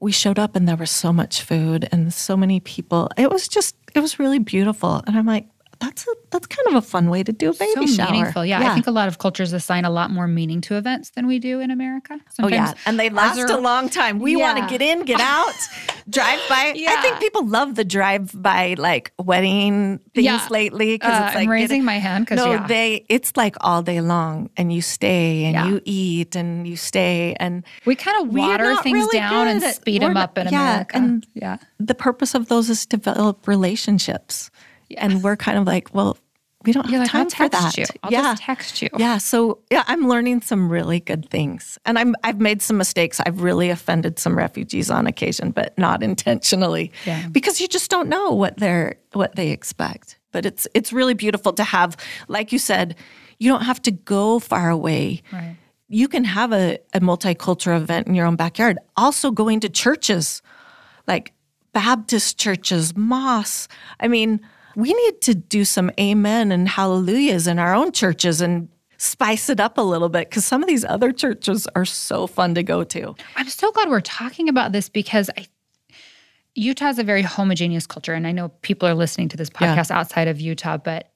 we 0.00 0.12
showed 0.12 0.38
up 0.38 0.56
and 0.56 0.66
there 0.66 0.76
was 0.76 0.90
so 0.90 1.12
much 1.12 1.42
food 1.42 1.86
and 1.92 2.12
so 2.12 2.36
many 2.36 2.58
people. 2.60 3.10
It 3.18 3.30
was 3.30 3.48
just 3.48 3.76
it 3.94 4.00
was 4.00 4.18
really 4.18 4.38
beautiful. 4.38 5.02
And 5.06 5.16
I'm 5.16 5.26
like, 5.26 5.46
that's 5.80 6.06
a, 6.06 6.14
that's 6.30 6.46
kind 6.46 6.68
of 6.68 6.74
a 6.74 6.82
fun 6.82 7.08
way 7.08 7.22
to 7.22 7.32
do 7.32 7.50
a 7.50 7.54
baby 7.54 7.86
so 7.86 7.94
shower. 7.94 8.10
Meaningful, 8.10 8.44
yeah. 8.44 8.60
yeah. 8.60 8.70
I 8.70 8.74
think 8.74 8.86
a 8.86 8.90
lot 8.90 9.08
of 9.08 9.18
cultures 9.18 9.52
assign 9.52 9.84
a 9.84 9.90
lot 9.90 10.10
more 10.10 10.28
meaning 10.28 10.60
to 10.62 10.76
events 10.76 11.10
than 11.10 11.26
we 11.26 11.38
do 11.38 11.58
in 11.58 11.70
America. 11.70 12.20
Sometimes 12.30 12.70
oh 12.70 12.74
yeah, 12.74 12.74
and 12.86 13.00
they 13.00 13.08
last 13.08 13.38
are, 13.38 13.46
a 13.46 13.56
long 13.56 13.88
time. 13.88 14.18
We 14.18 14.36
yeah. 14.36 14.52
want 14.52 14.68
to 14.68 14.78
get 14.78 14.82
in, 14.82 15.04
get 15.04 15.20
out, 15.20 15.54
drive 16.08 16.40
by. 16.48 16.74
Yeah. 16.76 16.94
I 16.96 17.02
think 17.02 17.18
people 17.18 17.46
love 17.46 17.74
the 17.74 17.84
drive 17.84 18.30
by 18.40 18.74
like 18.78 19.12
wedding 19.18 19.98
things 20.14 20.24
yeah. 20.26 20.46
lately 20.50 20.96
because 20.96 21.14
uh, 21.14 21.24
it's 21.26 21.34
like 21.34 21.44
I'm 21.44 21.50
raising 21.50 21.84
my 21.84 21.98
hand 21.98 22.26
because 22.26 22.44
no, 22.44 22.64
they 22.66 23.06
it's 23.08 23.36
like 23.36 23.56
all 23.62 23.82
day 23.82 24.02
long, 24.02 24.50
and 24.56 24.72
you 24.72 24.82
stay 24.82 25.46
and 25.46 25.70
you 25.70 25.80
eat 25.84 26.36
and 26.36 26.68
you 26.68 26.76
stay 26.76 27.34
and 27.40 27.64
we 27.86 27.94
kind 27.96 28.22
of 28.22 28.34
water 28.34 28.76
things 28.82 28.98
really 28.98 29.18
down 29.18 29.48
and 29.48 29.62
speed 29.62 30.02
them 30.02 30.16
up 30.16 30.36
in 30.36 30.46
America. 30.46 30.96
And 30.96 31.26
yeah, 31.34 31.56
the 31.78 31.94
purpose 31.94 32.34
of 32.34 32.48
those 32.48 32.68
is 32.68 32.84
to 32.86 32.98
develop 32.98 33.48
relationships. 33.48 34.50
And 34.96 35.22
we're 35.22 35.36
kind 35.36 35.58
of 35.58 35.66
like, 35.66 35.94
well, 35.94 36.16
we 36.64 36.72
don't 36.72 36.90
You're 36.90 37.00
have 37.00 37.14
like, 37.14 37.30
time 37.30 37.30
for 37.30 37.48
that. 37.48 37.78
You. 37.78 37.86
I'll 38.02 38.12
yeah. 38.12 38.22
just 38.22 38.42
text 38.42 38.82
you. 38.82 38.90
Yeah. 38.98 39.16
So 39.16 39.60
yeah, 39.70 39.82
I'm 39.86 40.08
learning 40.08 40.42
some 40.42 40.68
really 40.68 41.00
good 41.00 41.28
things. 41.30 41.78
And 41.86 41.98
I'm 41.98 42.14
I've 42.22 42.38
made 42.38 42.60
some 42.60 42.76
mistakes. 42.76 43.18
I've 43.24 43.42
really 43.42 43.70
offended 43.70 44.18
some 44.18 44.36
refugees 44.36 44.90
on 44.90 45.06
occasion, 45.06 45.52
but 45.52 45.76
not 45.78 46.02
intentionally. 46.10 46.92
Yeah. 47.06 47.28
Because 47.28 47.60
you 47.60 47.68
just 47.68 47.90
don't 47.90 48.08
know 48.08 48.30
what 48.32 48.58
they're 48.58 48.96
what 49.12 49.36
they 49.36 49.50
expect. 49.50 50.18
But 50.32 50.44
it's 50.44 50.68
it's 50.74 50.92
really 50.92 51.14
beautiful 51.14 51.54
to 51.54 51.64
have, 51.64 51.96
like 52.28 52.52
you 52.52 52.58
said, 52.58 52.94
you 53.38 53.50
don't 53.50 53.62
have 53.62 53.80
to 53.82 53.90
go 53.90 54.38
far 54.38 54.68
away. 54.68 55.22
Right. 55.32 55.56
You 55.88 56.08
can 56.08 56.24
have 56.24 56.52
a, 56.52 56.78
a 56.92 57.00
multicultural 57.00 57.80
event 57.80 58.06
in 58.06 58.14
your 58.14 58.26
own 58.26 58.36
backyard. 58.36 58.78
Also 58.96 59.32
going 59.32 59.60
to 59.60 59.68
churches, 59.68 60.40
like 61.08 61.32
Baptist 61.72 62.38
churches, 62.38 62.96
mosques. 62.96 63.66
I 63.98 64.06
mean, 64.08 64.40
we 64.76 64.92
need 64.92 65.20
to 65.22 65.34
do 65.34 65.64
some 65.64 65.90
amen 65.98 66.52
and 66.52 66.68
hallelujahs 66.68 67.46
in 67.46 67.58
our 67.58 67.74
own 67.74 67.92
churches 67.92 68.40
and 68.40 68.68
spice 68.98 69.48
it 69.48 69.60
up 69.60 69.78
a 69.78 69.82
little 69.82 70.08
bit 70.08 70.28
because 70.28 70.44
some 70.44 70.62
of 70.62 70.68
these 70.68 70.84
other 70.84 71.10
churches 71.10 71.66
are 71.74 71.84
so 71.84 72.26
fun 72.26 72.54
to 72.54 72.62
go 72.62 72.84
to. 72.84 73.14
I'm 73.36 73.48
so 73.48 73.72
glad 73.72 73.88
we're 73.88 74.00
talking 74.00 74.48
about 74.48 74.72
this 74.72 74.88
because 74.88 75.30
I 75.36 75.46
Utah 76.54 76.88
is 76.88 76.98
a 76.98 77.04
very 77.04 77.22
homogeneous 77.22 77.86
culture. 77.86 78.12
And 78.12 78.26
I 78.26 78.32
know 78.32 78.48
people 78.62 78.88
are 78.88 78.94
listening 78.94 79.28
to 79.28 79.36
this 79.36 79.50
podcast 79.50 79.90
yeah. 79.90 79.98
outside 79.98 80.28
of 80.28 80.40
Utah, 80.40 80.76
but 80.76 81.12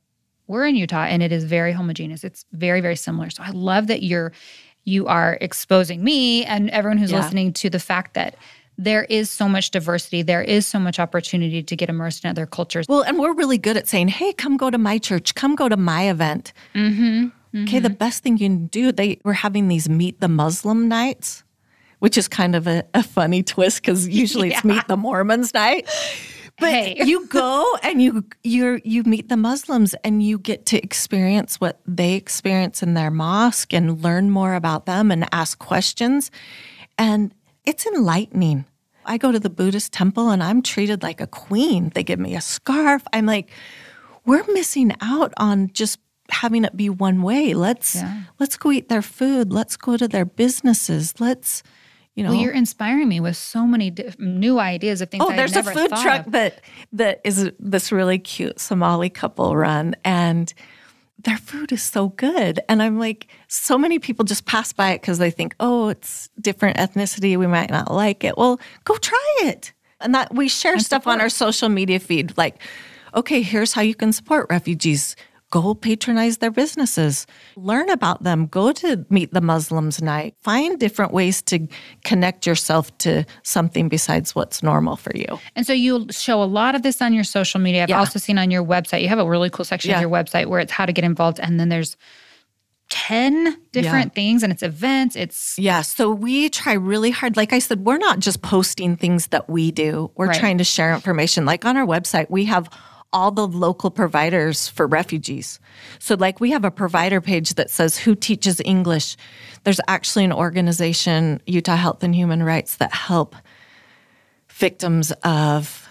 we're 0.46 0.66
in 0.66 0.76
Utah 0.76 1.04
and 1.04 1.22
it 1.22 1.32
is 1.32 1.44
very 1.44 1.72
homogeneous. 1.72 2.24
It's 2.24 2.44
very, 2.52 2.80
very 2.80 2.96
similar. 2.96 3.30
So 3.30 3.42
I 3.42 3.50
love 3.50 3.88
that 3.88 4.02
you're 4.02 4.32
you 4.86 5.06
are 5.06 5.38
exposing 5.40 6.04
me 6.04 6.44
and 6.44 6.68
everyone 6.70 6.98
who's 6.98 7.10
yeah. 7.10 7.20
listening 7.20 7.54
to 7.54 7.70
the 7.70 7.78
fact 7.78 8.14
that 8.14 8.36
there 8.76 9.04
is 9.04 9.30
so 9.30 9.48
much 9.48 9.70
diversity. 9.70 10.22
There 10.22 10.42
is 10.42 10.66
so 10.66 10.78
much 10.78 10.98
opportunity 10.98 11.62
to 11.62 11.76
get 11.76 11.88
immersed 11.88 12.24
in 12.24 12.30
other 12.30 12.46
cultures. 12.46 12.86
Well, 12.88 13.02
and 13.02 13.18
we're 13.18 13.34
really 13.34 13.58
good 13.58 13.76
at 13.76 13.88
saying, 13.88 14.08
hey, 14.08 14.32
come 14.32 14.56
go 14.56 14.70
to 14.70 14.78
my 14.78 14.98
church, 14.98 15.34
come 15.34 15.54
go 15.54 15.68
to 15.68 15.76
my 15.76 16.08
event. 16.10 16.52
Mm-hmm. 16.74 17.26
Mm-hmm. 17.54 17.62
Okay, 17.64 17.78
the 17.78 17.90
best 17.90 18.22
thing 18.22 18.36
you 18.36 18.48
can 18.48 18.66
do, 18.66 18.90
they 18.90 19.20
were 19.24 19.32
having 19.32 19.68
these 19.68 19.88
meet 19.88 20.20
the 20.20 20.28
Muslim 20.28 20.88
nights, 20.88 21.44
which 22.00 22.18
is 22.18 22.26
kind 22.26 22.56
of 22.56 22.66
a, 22.66 22.84
a 22.94 23.02
funny 23.02 23.44
twist 23.44 23.80
because 23.80 24.08
usually 24.22 24.50
yeah. 24.50 24.56
it's 24.56 24.64
meet 24.64 24.88
the 24.88 24.96
Mormons 24.96 25.54
night. 25.54 25.88
But 26.58 26.70
hey. 26.70 26.96
you 27.04 27.26
go 27.28 27.76
and 27.82 28.02
you 28.02 28.24
you 28.42 28.80
you 28.84 29.04
meet 29.04 29.28
the 29.28 29.36
Muslims 29.36 29.94
and 30.02 30.20
you 30.22 30.38
get 30.38 30.66
to 30.66 30.82
experience 30.82 31.60
what 31.60 31.80
they 31.86 32.14
experience 32.14 32.82
in 32.82 32.94
their 32.94 33.10
mosque 33.10 33.72
and 33.72 34.02
learn 34.02 34.30
more 34.30 34.54
about 34.54 34.86
them 34.86 35.12
and 35.12 35.28
ask 35.32 35.58
questions. 35.58 36.32
And 36.98 37.32
it's 37.64 37.86
enlightening. 37.86 38.64
I 39.06 39.18
go 39.18 39.32
to 39.32 39.38
the 39.38 39.50
Buddhist 39.50 39.92
temple 39.92 40.30
and 40.30 40.42
I'm 40.42 40.62
treated 40.62 41.02
like 41.02 41.20
a 41.20 41.26
queen. 41.26 41.90
They 41.94 42.02
give 42.02 42.18
me 42.18 42.34
a 42.36 42.40
scarf. 42.40 43.02
I'm 43.12 43.26
like, 43.26 43.50
we're 44.24 44.44
missing 44.52 44.92
out 45.02 45.32
on 45.36 45.68
just 45.72 45.98
having 46.30 46.64
it 46.64 46.74
be 46.76 46.88
one 46.88 47.20
way. 47.22 47.52
Let's 47.54 47.96
Yeah. 47.96 48.22
let's 48.38 48.56
go 48.56 48.72
eat 48.72 48.88
their 48.88 49.02
food. 49.02 49.52
Let's 49.52 49.76
go 49.76 49.96
to 49.98 50.08
their 50.08 50.24
businesses. 50.24 51.14
Let's, 51.20 51.62
you 52.14 52.24
know. 52.24 52.30
Well, 52.30 52.40
you're 52.40 52.52
inspiring 52.54 53.08
me 53.08 53.20
with 53.20 53.36
so 53.36 53.66
many 53.66 53.90
diff- 53.90 54.18
new 54.18 54.58
ideas 54.58 55.02
of 55.02 55.10
things. 55.10 55.22
oh, 55.22 55.30
I'd 55.30 55.38
there's 55.38 55.52
a 55.52 55.56
never 55.56 55.72
food 55.72 55.90
truck 55.90 56.26
of. 56.26 56.32
that 56.32 56.62
that 56.92 57.20
is 57.24 57.50
this 57.58 57.92
really 57.92 58.18
cute 58.18 58.58
Somali 58.58 59.10
couple 59.10 59.54
run 59.54 59.94
and 60.02 60.52
their 61.24 61.36
food 61.38 61.72
is 61.72 61.82
so 61.82 62.08
good. 62.10 62.60
And 62.68 62.82
I'm 62.82 62.98
like, 62.98 63.28
so 63.48 63.76
many 63.76 63.98
people 63.98 64.24
just 64.24 64.46
pass 64.46 64.72
by 64.72 64.92
it 64.92 65.00
because 65.00 65.18
they 65.18 65.30
think, 65.30 65.54
oh, 65.60 65.88
it's 65.88 66.28
different 66.40 66.76
ethnicity. 66.76 67.36
We 67.36 67.46
might 67.46 67.70
not 67.70 67.92
like 67.92 68.24
it. 68.24 68.36
Well, 68.38 68.60
go 68.84 68.96
try 68.96 69.34
it. 69.42 69.72
And 70.00 70.14
that 70.14 70.34
we 70.34 70.48
share 70.48 70.78
stuff 70.78 71.06
on 71.06 71.20
our 71.20 71.28
social 71.28 71.68
media 71.68 71.98
feed 71.98 72.36
like, 72.36 72.60
okay, 73.14 73.42
here's 73.42 73.72
how 73.72 73.82
you 73.82 73.94
can 73.94 74.12
support 74.12 74.46
refugees. 74.50 75.16
Go 75.54 75.72
patronize 75.72 76.38
their 76.38 76.50
businesses, 76.50 77.28
learn 77.54 77.88
about 77.88 78.24
them, 78.24 78.46
go 78.46 78.72
to 78.72 79.06
Meet 79.08 79.32
the 79.32 79.40
Muslims 79.40 80.02
night, 80.02 80.34
find 80.40 80.80
different 80.80 81.12
ways 81.12 81.42
to 81.42 81.68
connect 82.02 82.44
yourself 82.44 82.90
to 82.98 83.24
something 83.44 83.88
besides 83.88 84.34
what's 84.34 84.64
normal 84.64 84.96
for 84.96 85.12
you. 85.14 85.38
And 85.54 85.64
so 85.64 85.72
you 85.72 86.08
show 86.10 86.42
a 86.42 86.50
lot 86.60 86.74
of 86.74 86.82
this 86.82 87.00
on 87.00 87.14
your 87.14 87.22
social 87.22 87.60
media. 87.60 87.84
I've 87.84 87.88
Yeah. 87.90 88.00
also 88.00 88.18
seen 88.18 88.36
on 88.36 88.50
your 88.50 88.64
website. 88.64 89.02
You 89.02 89.08
have 89.10 89.20
a 89.20 89.28
really 89.28 89.48
cool 89.48 89.64
section 89.64 89.90
Yeah. 89.90 89.98
of 89.98 90.00
your 90.00 90.10
website 90.10 90.46
where 90.46 90.58
it's 90.58 90.72
how 90.72 90.86
to 90.86 90.92
get 90.92 91.04
involved, 91.04 91.38
and 91.38 91.60
then 91.60 91.68
there's 91.68 91.96
ten 92.90 93.56
different 93.70 94.12
things, 94.16 94.42
and 94.42 94.52
it's 94.52 94.64
events. 94.64 95.14
It's 95.14 95.56
Yeah, 95.56 95.82
so 95.82 96.10
we 96.10 96.48
try 96.48 96.72
really 96.72 97.12
hard. 97.12 97.36
Like 97.36 97.52
I 97.52 97.60
said, 97.60 97.84
we're 97.86 97.98
not 97.98 98.18
just 98.18 98.42
posting 98.42 98.96
things 98.96 99.28
that 99.28 99.48
we 99.48 99.70
do, 99.70 100.10
we're 100.16 100.26
Right. 100.26 100.40
trying 100.40 100.58
to 100.58 100.64
share 100.64 100.92
information. 100.92 101.44
Like 101.46 101.64
on 101.64 101.76
our 101.76 101.86
website, 101.86 102.26
we 102.28 102.46
have 102.46 102.68
all 103.14 103.30
the 103.30 103.46
local 103.46 103.90
providers 103.90 104.68
for 104.68 104.86
refugees. 104.86 105.58
So, 105.98 106.16
like, 106.16 106.40
we 106.40 106.50
have 106.50 106.64
a 106.64 106.70
provider 106.70 107.20
page 107.22 107.54
that 107.54 107.70
says 107.70 107.96
who 107.96 108.14
teaches 108.14 108.60
English. 108.64 109.16
There's 109.62 109.80
actually 109.88 110.24
an 110.24 110.32
organization, 110.32 111.40
Utah 111.46 111.76
Health 111.76 112.02
and 112.02 112.14
Human 112.14 112.42
Rights, 112.42 112.76
that 112.76 112.92
help 112.92 113.36
victims 114.50 115.12
of, 115.22 115.88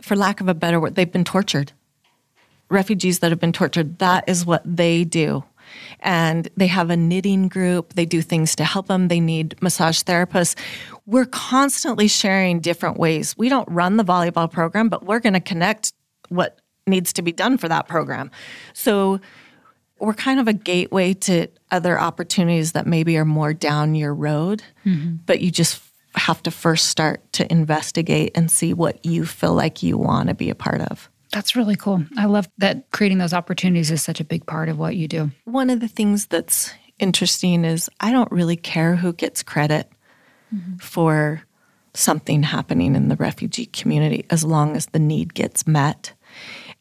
for 0.00 0.16
lack 0.16 0.40
of 0.40 0.48
a 0.48 0.54
better 0.54 0.80
word, 0.80 0.96
they've 0.96 1.12
been 1.12 1.24
tortured 1.24 1.72
refugees 2.72 3.20
that 3.20 3.30
have 3.30 3.38
been 3.38 3.52
tortured. 3.52 3.98
That 3.98 4.28
is 4.28 4.44
what 4.44 4.62
they 4.64 5.04
do. 5.04 5.44
And 6.00 6.48
they 6.56 6.66
have 6.66 6.90
a 6.90 6.96
knitting 6.96 7.48
group. 7.48 7.94
They 7.94 8.06
do 8.06 8.20
things 8.20 8.56
to 8.56 8.64
help 8.64 8.88
them. 8.88 9.08
They 9.08 9.20
need 9.20 9.60
massage 9.62 10.02
therapists. 10.02 10.56
We're 11.06 11.26
constantly 11.26 12.08
sharing 12.08 12.60
different 12.60 12.98
ways. 12.98 13.36
We 13.36 13.48
don't 13.48 13.68
run 13.70 13.96
the 13.96 14.04
volleyball 14.04 14.50
program, 14.50 14.88
but 14.88 15.04
we're 15.04 15.20
going 15.20 15.34
to 15.34 15.40
connect 15.40 15.92
what 16.28 16.58
needs 16.86 17.12
to 17.14 17.22
be 17.22 17.32
done 17.32 17.58
for 17.58 17.68
that 17.68 17.88
program. 17.88 18.30
So 18.72 19.20
we're 19.98 20.14
kind 20.14 20.40
of 20.40 20.48
a 20.48 20.52
gateway 20.52 21.14
to 21.14 21.46
other 21.70 21.98
opportunities 21.98 22.72
that 22.72 22.86
maybe 22.86 23.16
are 23.16 23.24
more 23.24 23.54
down 23.54 23.94
your 23.94 24.14
road, 24.14 24.62
mm-hmm. 24.84 25.16
but 25.26 25.40
you 25.40 25.50
just 25.50 25.82
have 26.14 26.42
to 26.42 26.50
first 26.50 26.88
start 26.88 27.32
to 27.32 27.50
investigate 27.50 28.32
and 28.34 28.50
see 28.50 28.74
what 28.74 29.04
you 29.06 29.24
feel 29.24 29.54
like 29.54 29.82
you 29.82 29.96
want 29.96 30.28
to 30.28 30.34
be 30.34 30.50
a 30.50 30.54
part 30.54 30.80
of. 30.82 31.08
that's 31.32 31.56
really 31.56 31.76
cool. 31.76 32.04
I 32.18 32.26
love 32.26 32.46
that 32.58 32.90
creating 32.90 33.18
those 33.18 33.32
opportunities 33.32 33.90
is 33.90 34.02
such 34.02 34.20
a 34.20 34.24
big 34.24 34.44
part 34.46 34.68
of 34.68 34.78
what 34.78 34.96
you 34.96 35.08
do. 35.08 35.30
One 35.44 35.70
of 35.70 35.80
the 35.80 35.88
things 35.88 36.26
that's 36.26 36.74
interesting 36.98 37.64
is 37.64 37.88
I 38.00 38.12
don't 38.12 38.30
really 38.30 38.56
care 38.56 38.96
who 38.96 39.14
gets 39.14 39.42
credit 39.42 39.90
mm-hmm. 40.54 40.76
for 40.76 41.42
something 41.94 42.42
happening 42.42 42.94
in 42.94 43.08
the 43.08 43.16
refugee 43.16 43.66
community 43.66 44.24
as 44.30 44.44
long 44.44 44.76
as 44.76 44.86
the 44.86 44.98
need 44.98 45.34
gets 45.34 45.66
met. 45.66 46.12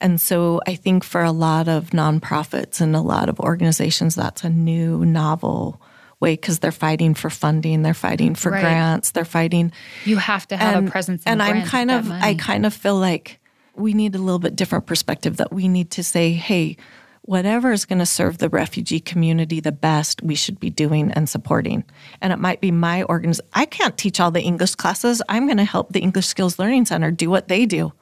And 0.02 0.20
so 0.20 0.60
I 0.68 0.76
think 0.76 1.04
for 1.04 1.22
a 1.24 1.32
lot 1.32 1.68
of 1.70 1.92
nonprofits 1.92 2.82
and 2.82 2.96
a 2.96 3.02
lot 3.02 3.30
of 3.30 3.40
organizations, 3.40 4.16
that's 4.16 4.44
a 4.44 4.50
new, 4.50 5.06
novel 5.06 5.80
way 6.20 6.34
because 6.34 6.60
they're 6.60 6.72
fighting 6.72 7.14
for 7.14 7.30
funding, 7.30 7.84
they're 7.84 7.94
fighting 7.94 8.36
for 8.36 8.52
Right. 8.52 8.62
grants, 8.62 9.12
they're 9.12 9.26
fighting 9.26 9.72
You 10.06 10.18
have 10.18 10.48
to 10.50 10.58
have 10.58 10.88
a 10.88 10.90
presence. 10.90 11.24
In 11.24 11.34
and 11.34 11.44
I'm 11.44 11.64
kind 11.64 11.92
of, 11.92 12.08
that 12.08 12.24
I 12.24 12.36
kind 12.36 12.66
of 12.66 12.74
feel 12.74 12.98
like 12.98 13.40
we 13.76 13.94
need 13.94 14.16
a 14.16 14.20
little 14.20 14.40
bit 14.40 14.56
different 14.56 14.86
perspective 14.86 15.38
that 15.38 15.54
we 15.54 15.68
need 15.68 15.92
to 15.92 16.04
say, 16.04 16.34
hey, 16.34 16.78
whatever 17.24 17.72
is 17.72 17.86
going 17.86 18.00
to 18.00 18.06
serve 18.06 18.40
the 18.40 18.50
refugee 18.50 19.00
community 19.00 19.60
the 19.60 19.72
best, 19.72 20.22
we 20.24 20.36
should 20.36 20.60
be 20.60 20.70
doing 20.70 21.12
and 21.12 21.30
supporting. 21.30 21.84
And 22.22 22.34
it 22.34 22.40
might 22.40 22.62
be 22.62 22.72
my 22.72 23.04
organization. 23.04 23.50
I 23.54 23.66
can't 23.66 23.98
teach 23.98 24.20
all 24.20 24.32
the 24.32 24.42
English 24.42 24.76
classes. 24.76 25.22
I'm 25.30 25.46
going 25.46 25.58
to 25.58 25.64
help 25.64 25.94
the 25.94 26.02
English 26.02 26.28
Skills 26.28 26.60
Learning 26.60 26.86
Center 26.86 27.12
do 27.12 27.30
what 27.30 27.48
they 27.48 27.66
do. 27.66 27.94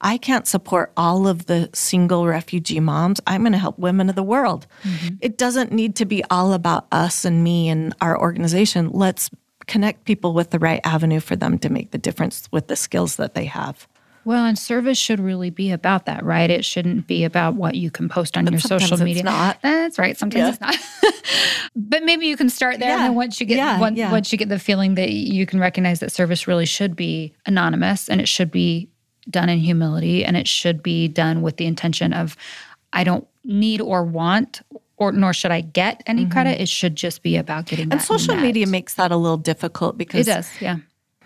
I 0.00 0.18
can't 0.18 0.46
support 0.46 0.92
all 0.96 1.26
of 1.26 1.46
the 1.46 1.70
single 1.74 2.26
refugee 2.26 2.80
moms. 2.80 3.20
I'm 3.26 3.42
going 3.42 3.52
to 3.52 3.58
help 3.58 3.78
women 3.78 4.08
of 4.08 4.14
the 4.16 4.22
world. 4.22 4.66
Mm-hmm. 4.82 5.16
It 5.20 5.38
doesn't 5.38 5.72
need 5.72 5.96
to 5.96 6.04
be 6.04 6.22
all 6.30 6.52
about 6.52 6.86
us 6.92 7.24
and 7.24 7.42
me 7.42 7.68
and 7.68 7.94
our 8.00 8.18
organization. 8.20 8.90
Let's 8.92 9.30
connect 9.66 10.04
people 10.04 10.32
with 10.32 10.50
the 10.50 10.58
right 10.58 10.80
avenue 10.84 11.20
for 11.20 11.34
them 11.36 11.58
to 11.58 11.68
make 11.70 11.90
the 11.90 11.98
difference 11.98 12.48
with 12.52 12.68
the 12.68 12.76
skills 12.76 13.16
that 13.16 13.34
they 13.34 13.46
have. 13.46 13.88
Well, 14.24 14.44
and 14.44 14.58
service 14.58 14.98
should 14.98 15.20
really 15.20 15.50
be 15.50 15.70
about 15.70 16.06
that, 16.06 16.24
right? 16.24 16.50
It 16.50 16.64
shouldn't 16.64 17.06
be 17.06 17.22
about 17.22 17.54
what 17.54 17.76
you 17.76 17.92
can 17.92 18.08
post 18.08 18.36
on 18.36 18.44
your 18.46 18.58
sometimes 18.58 18.82
social 18.82 18.94
it's 18.96 19.04
media. 19.04 19.22
not. 19.22 19.58
That's 19.62 20.00
right. 20.00 20.16
Sometimes 20.18 20.58
Yeah. 20.60 20.70
it's 20.72 21.04
not. 21.04 21.14
but 21.76 22.02
maybe 22.02 22.26
you 22.26 22.36
can 22.36 22.50
start 22.50 22.80
there, 22.80 22.90
and 22.90 23.02
then 23.02 23.14
once 23.14 23.40
you 23.40 23.46
get 23.46 23.56
Yeah, 23.58 23.78
once, 23.78 23.96
yeah. 23.96 24.10
once 24.10 24.32
you 24.32 24.38
get 24.38 24.48
the 24.48 24.58
feeling 24.58 24.96
that 24.96 25.10
you 25.10 25.46
can 25.46 25.60
recognize 25.60 26.00
that 26.00 26.10
service 26.10 26.48
really 26.48 26.66
should 26.66 26.96
be 26.96 27.34
anonymous 27.46 28.08
and 28.08 28.20
it 28.20 28.26
should 28.26 28.50
be 28.50 28.88
done 29.30 29.48
in 29.48 29.58
humility 29.58 30.24
and 30.24 30.36
it 30.36 30.46
should 30.46 30.82
be 30.82 31.08
done 31.08 31.42
with 31.42 31.56
the 31.56 31.66
intention 31.66 32.12
of 32.12 32.36
I 32.92 33.04
don't 33.04 33.26
need 33.44 33.80
or 33.80 34.04
want 34.04 34.62
or 34.96 35.12
nor 35.12 35.32
should 35.32 35.50
I 35.50 35.60
get 35.60 36.02
any 36.06 36.26
credit. 36.26 36.60
It 36.60 36.68
should 36.68 36.96
just 36.96 37.22
be 37.22 37.36
about 37.36 37.66
getting 37.66 37.86
Mm-hmm. 37.86 37.92
And 37.92 38.02
social 38.02 38.34
met. 38.34 38.42
media 38.42 38.66
makes 38.66 38.94
that 38.94 39.12
a 39.12 39.16
little 39.16 39.36
difficult 39.36 39.98
because 39.98 40.26
It 40.26 40.32
does, 40.32 40.50
yeah. 40.60 40.76
You, 40.76 40.82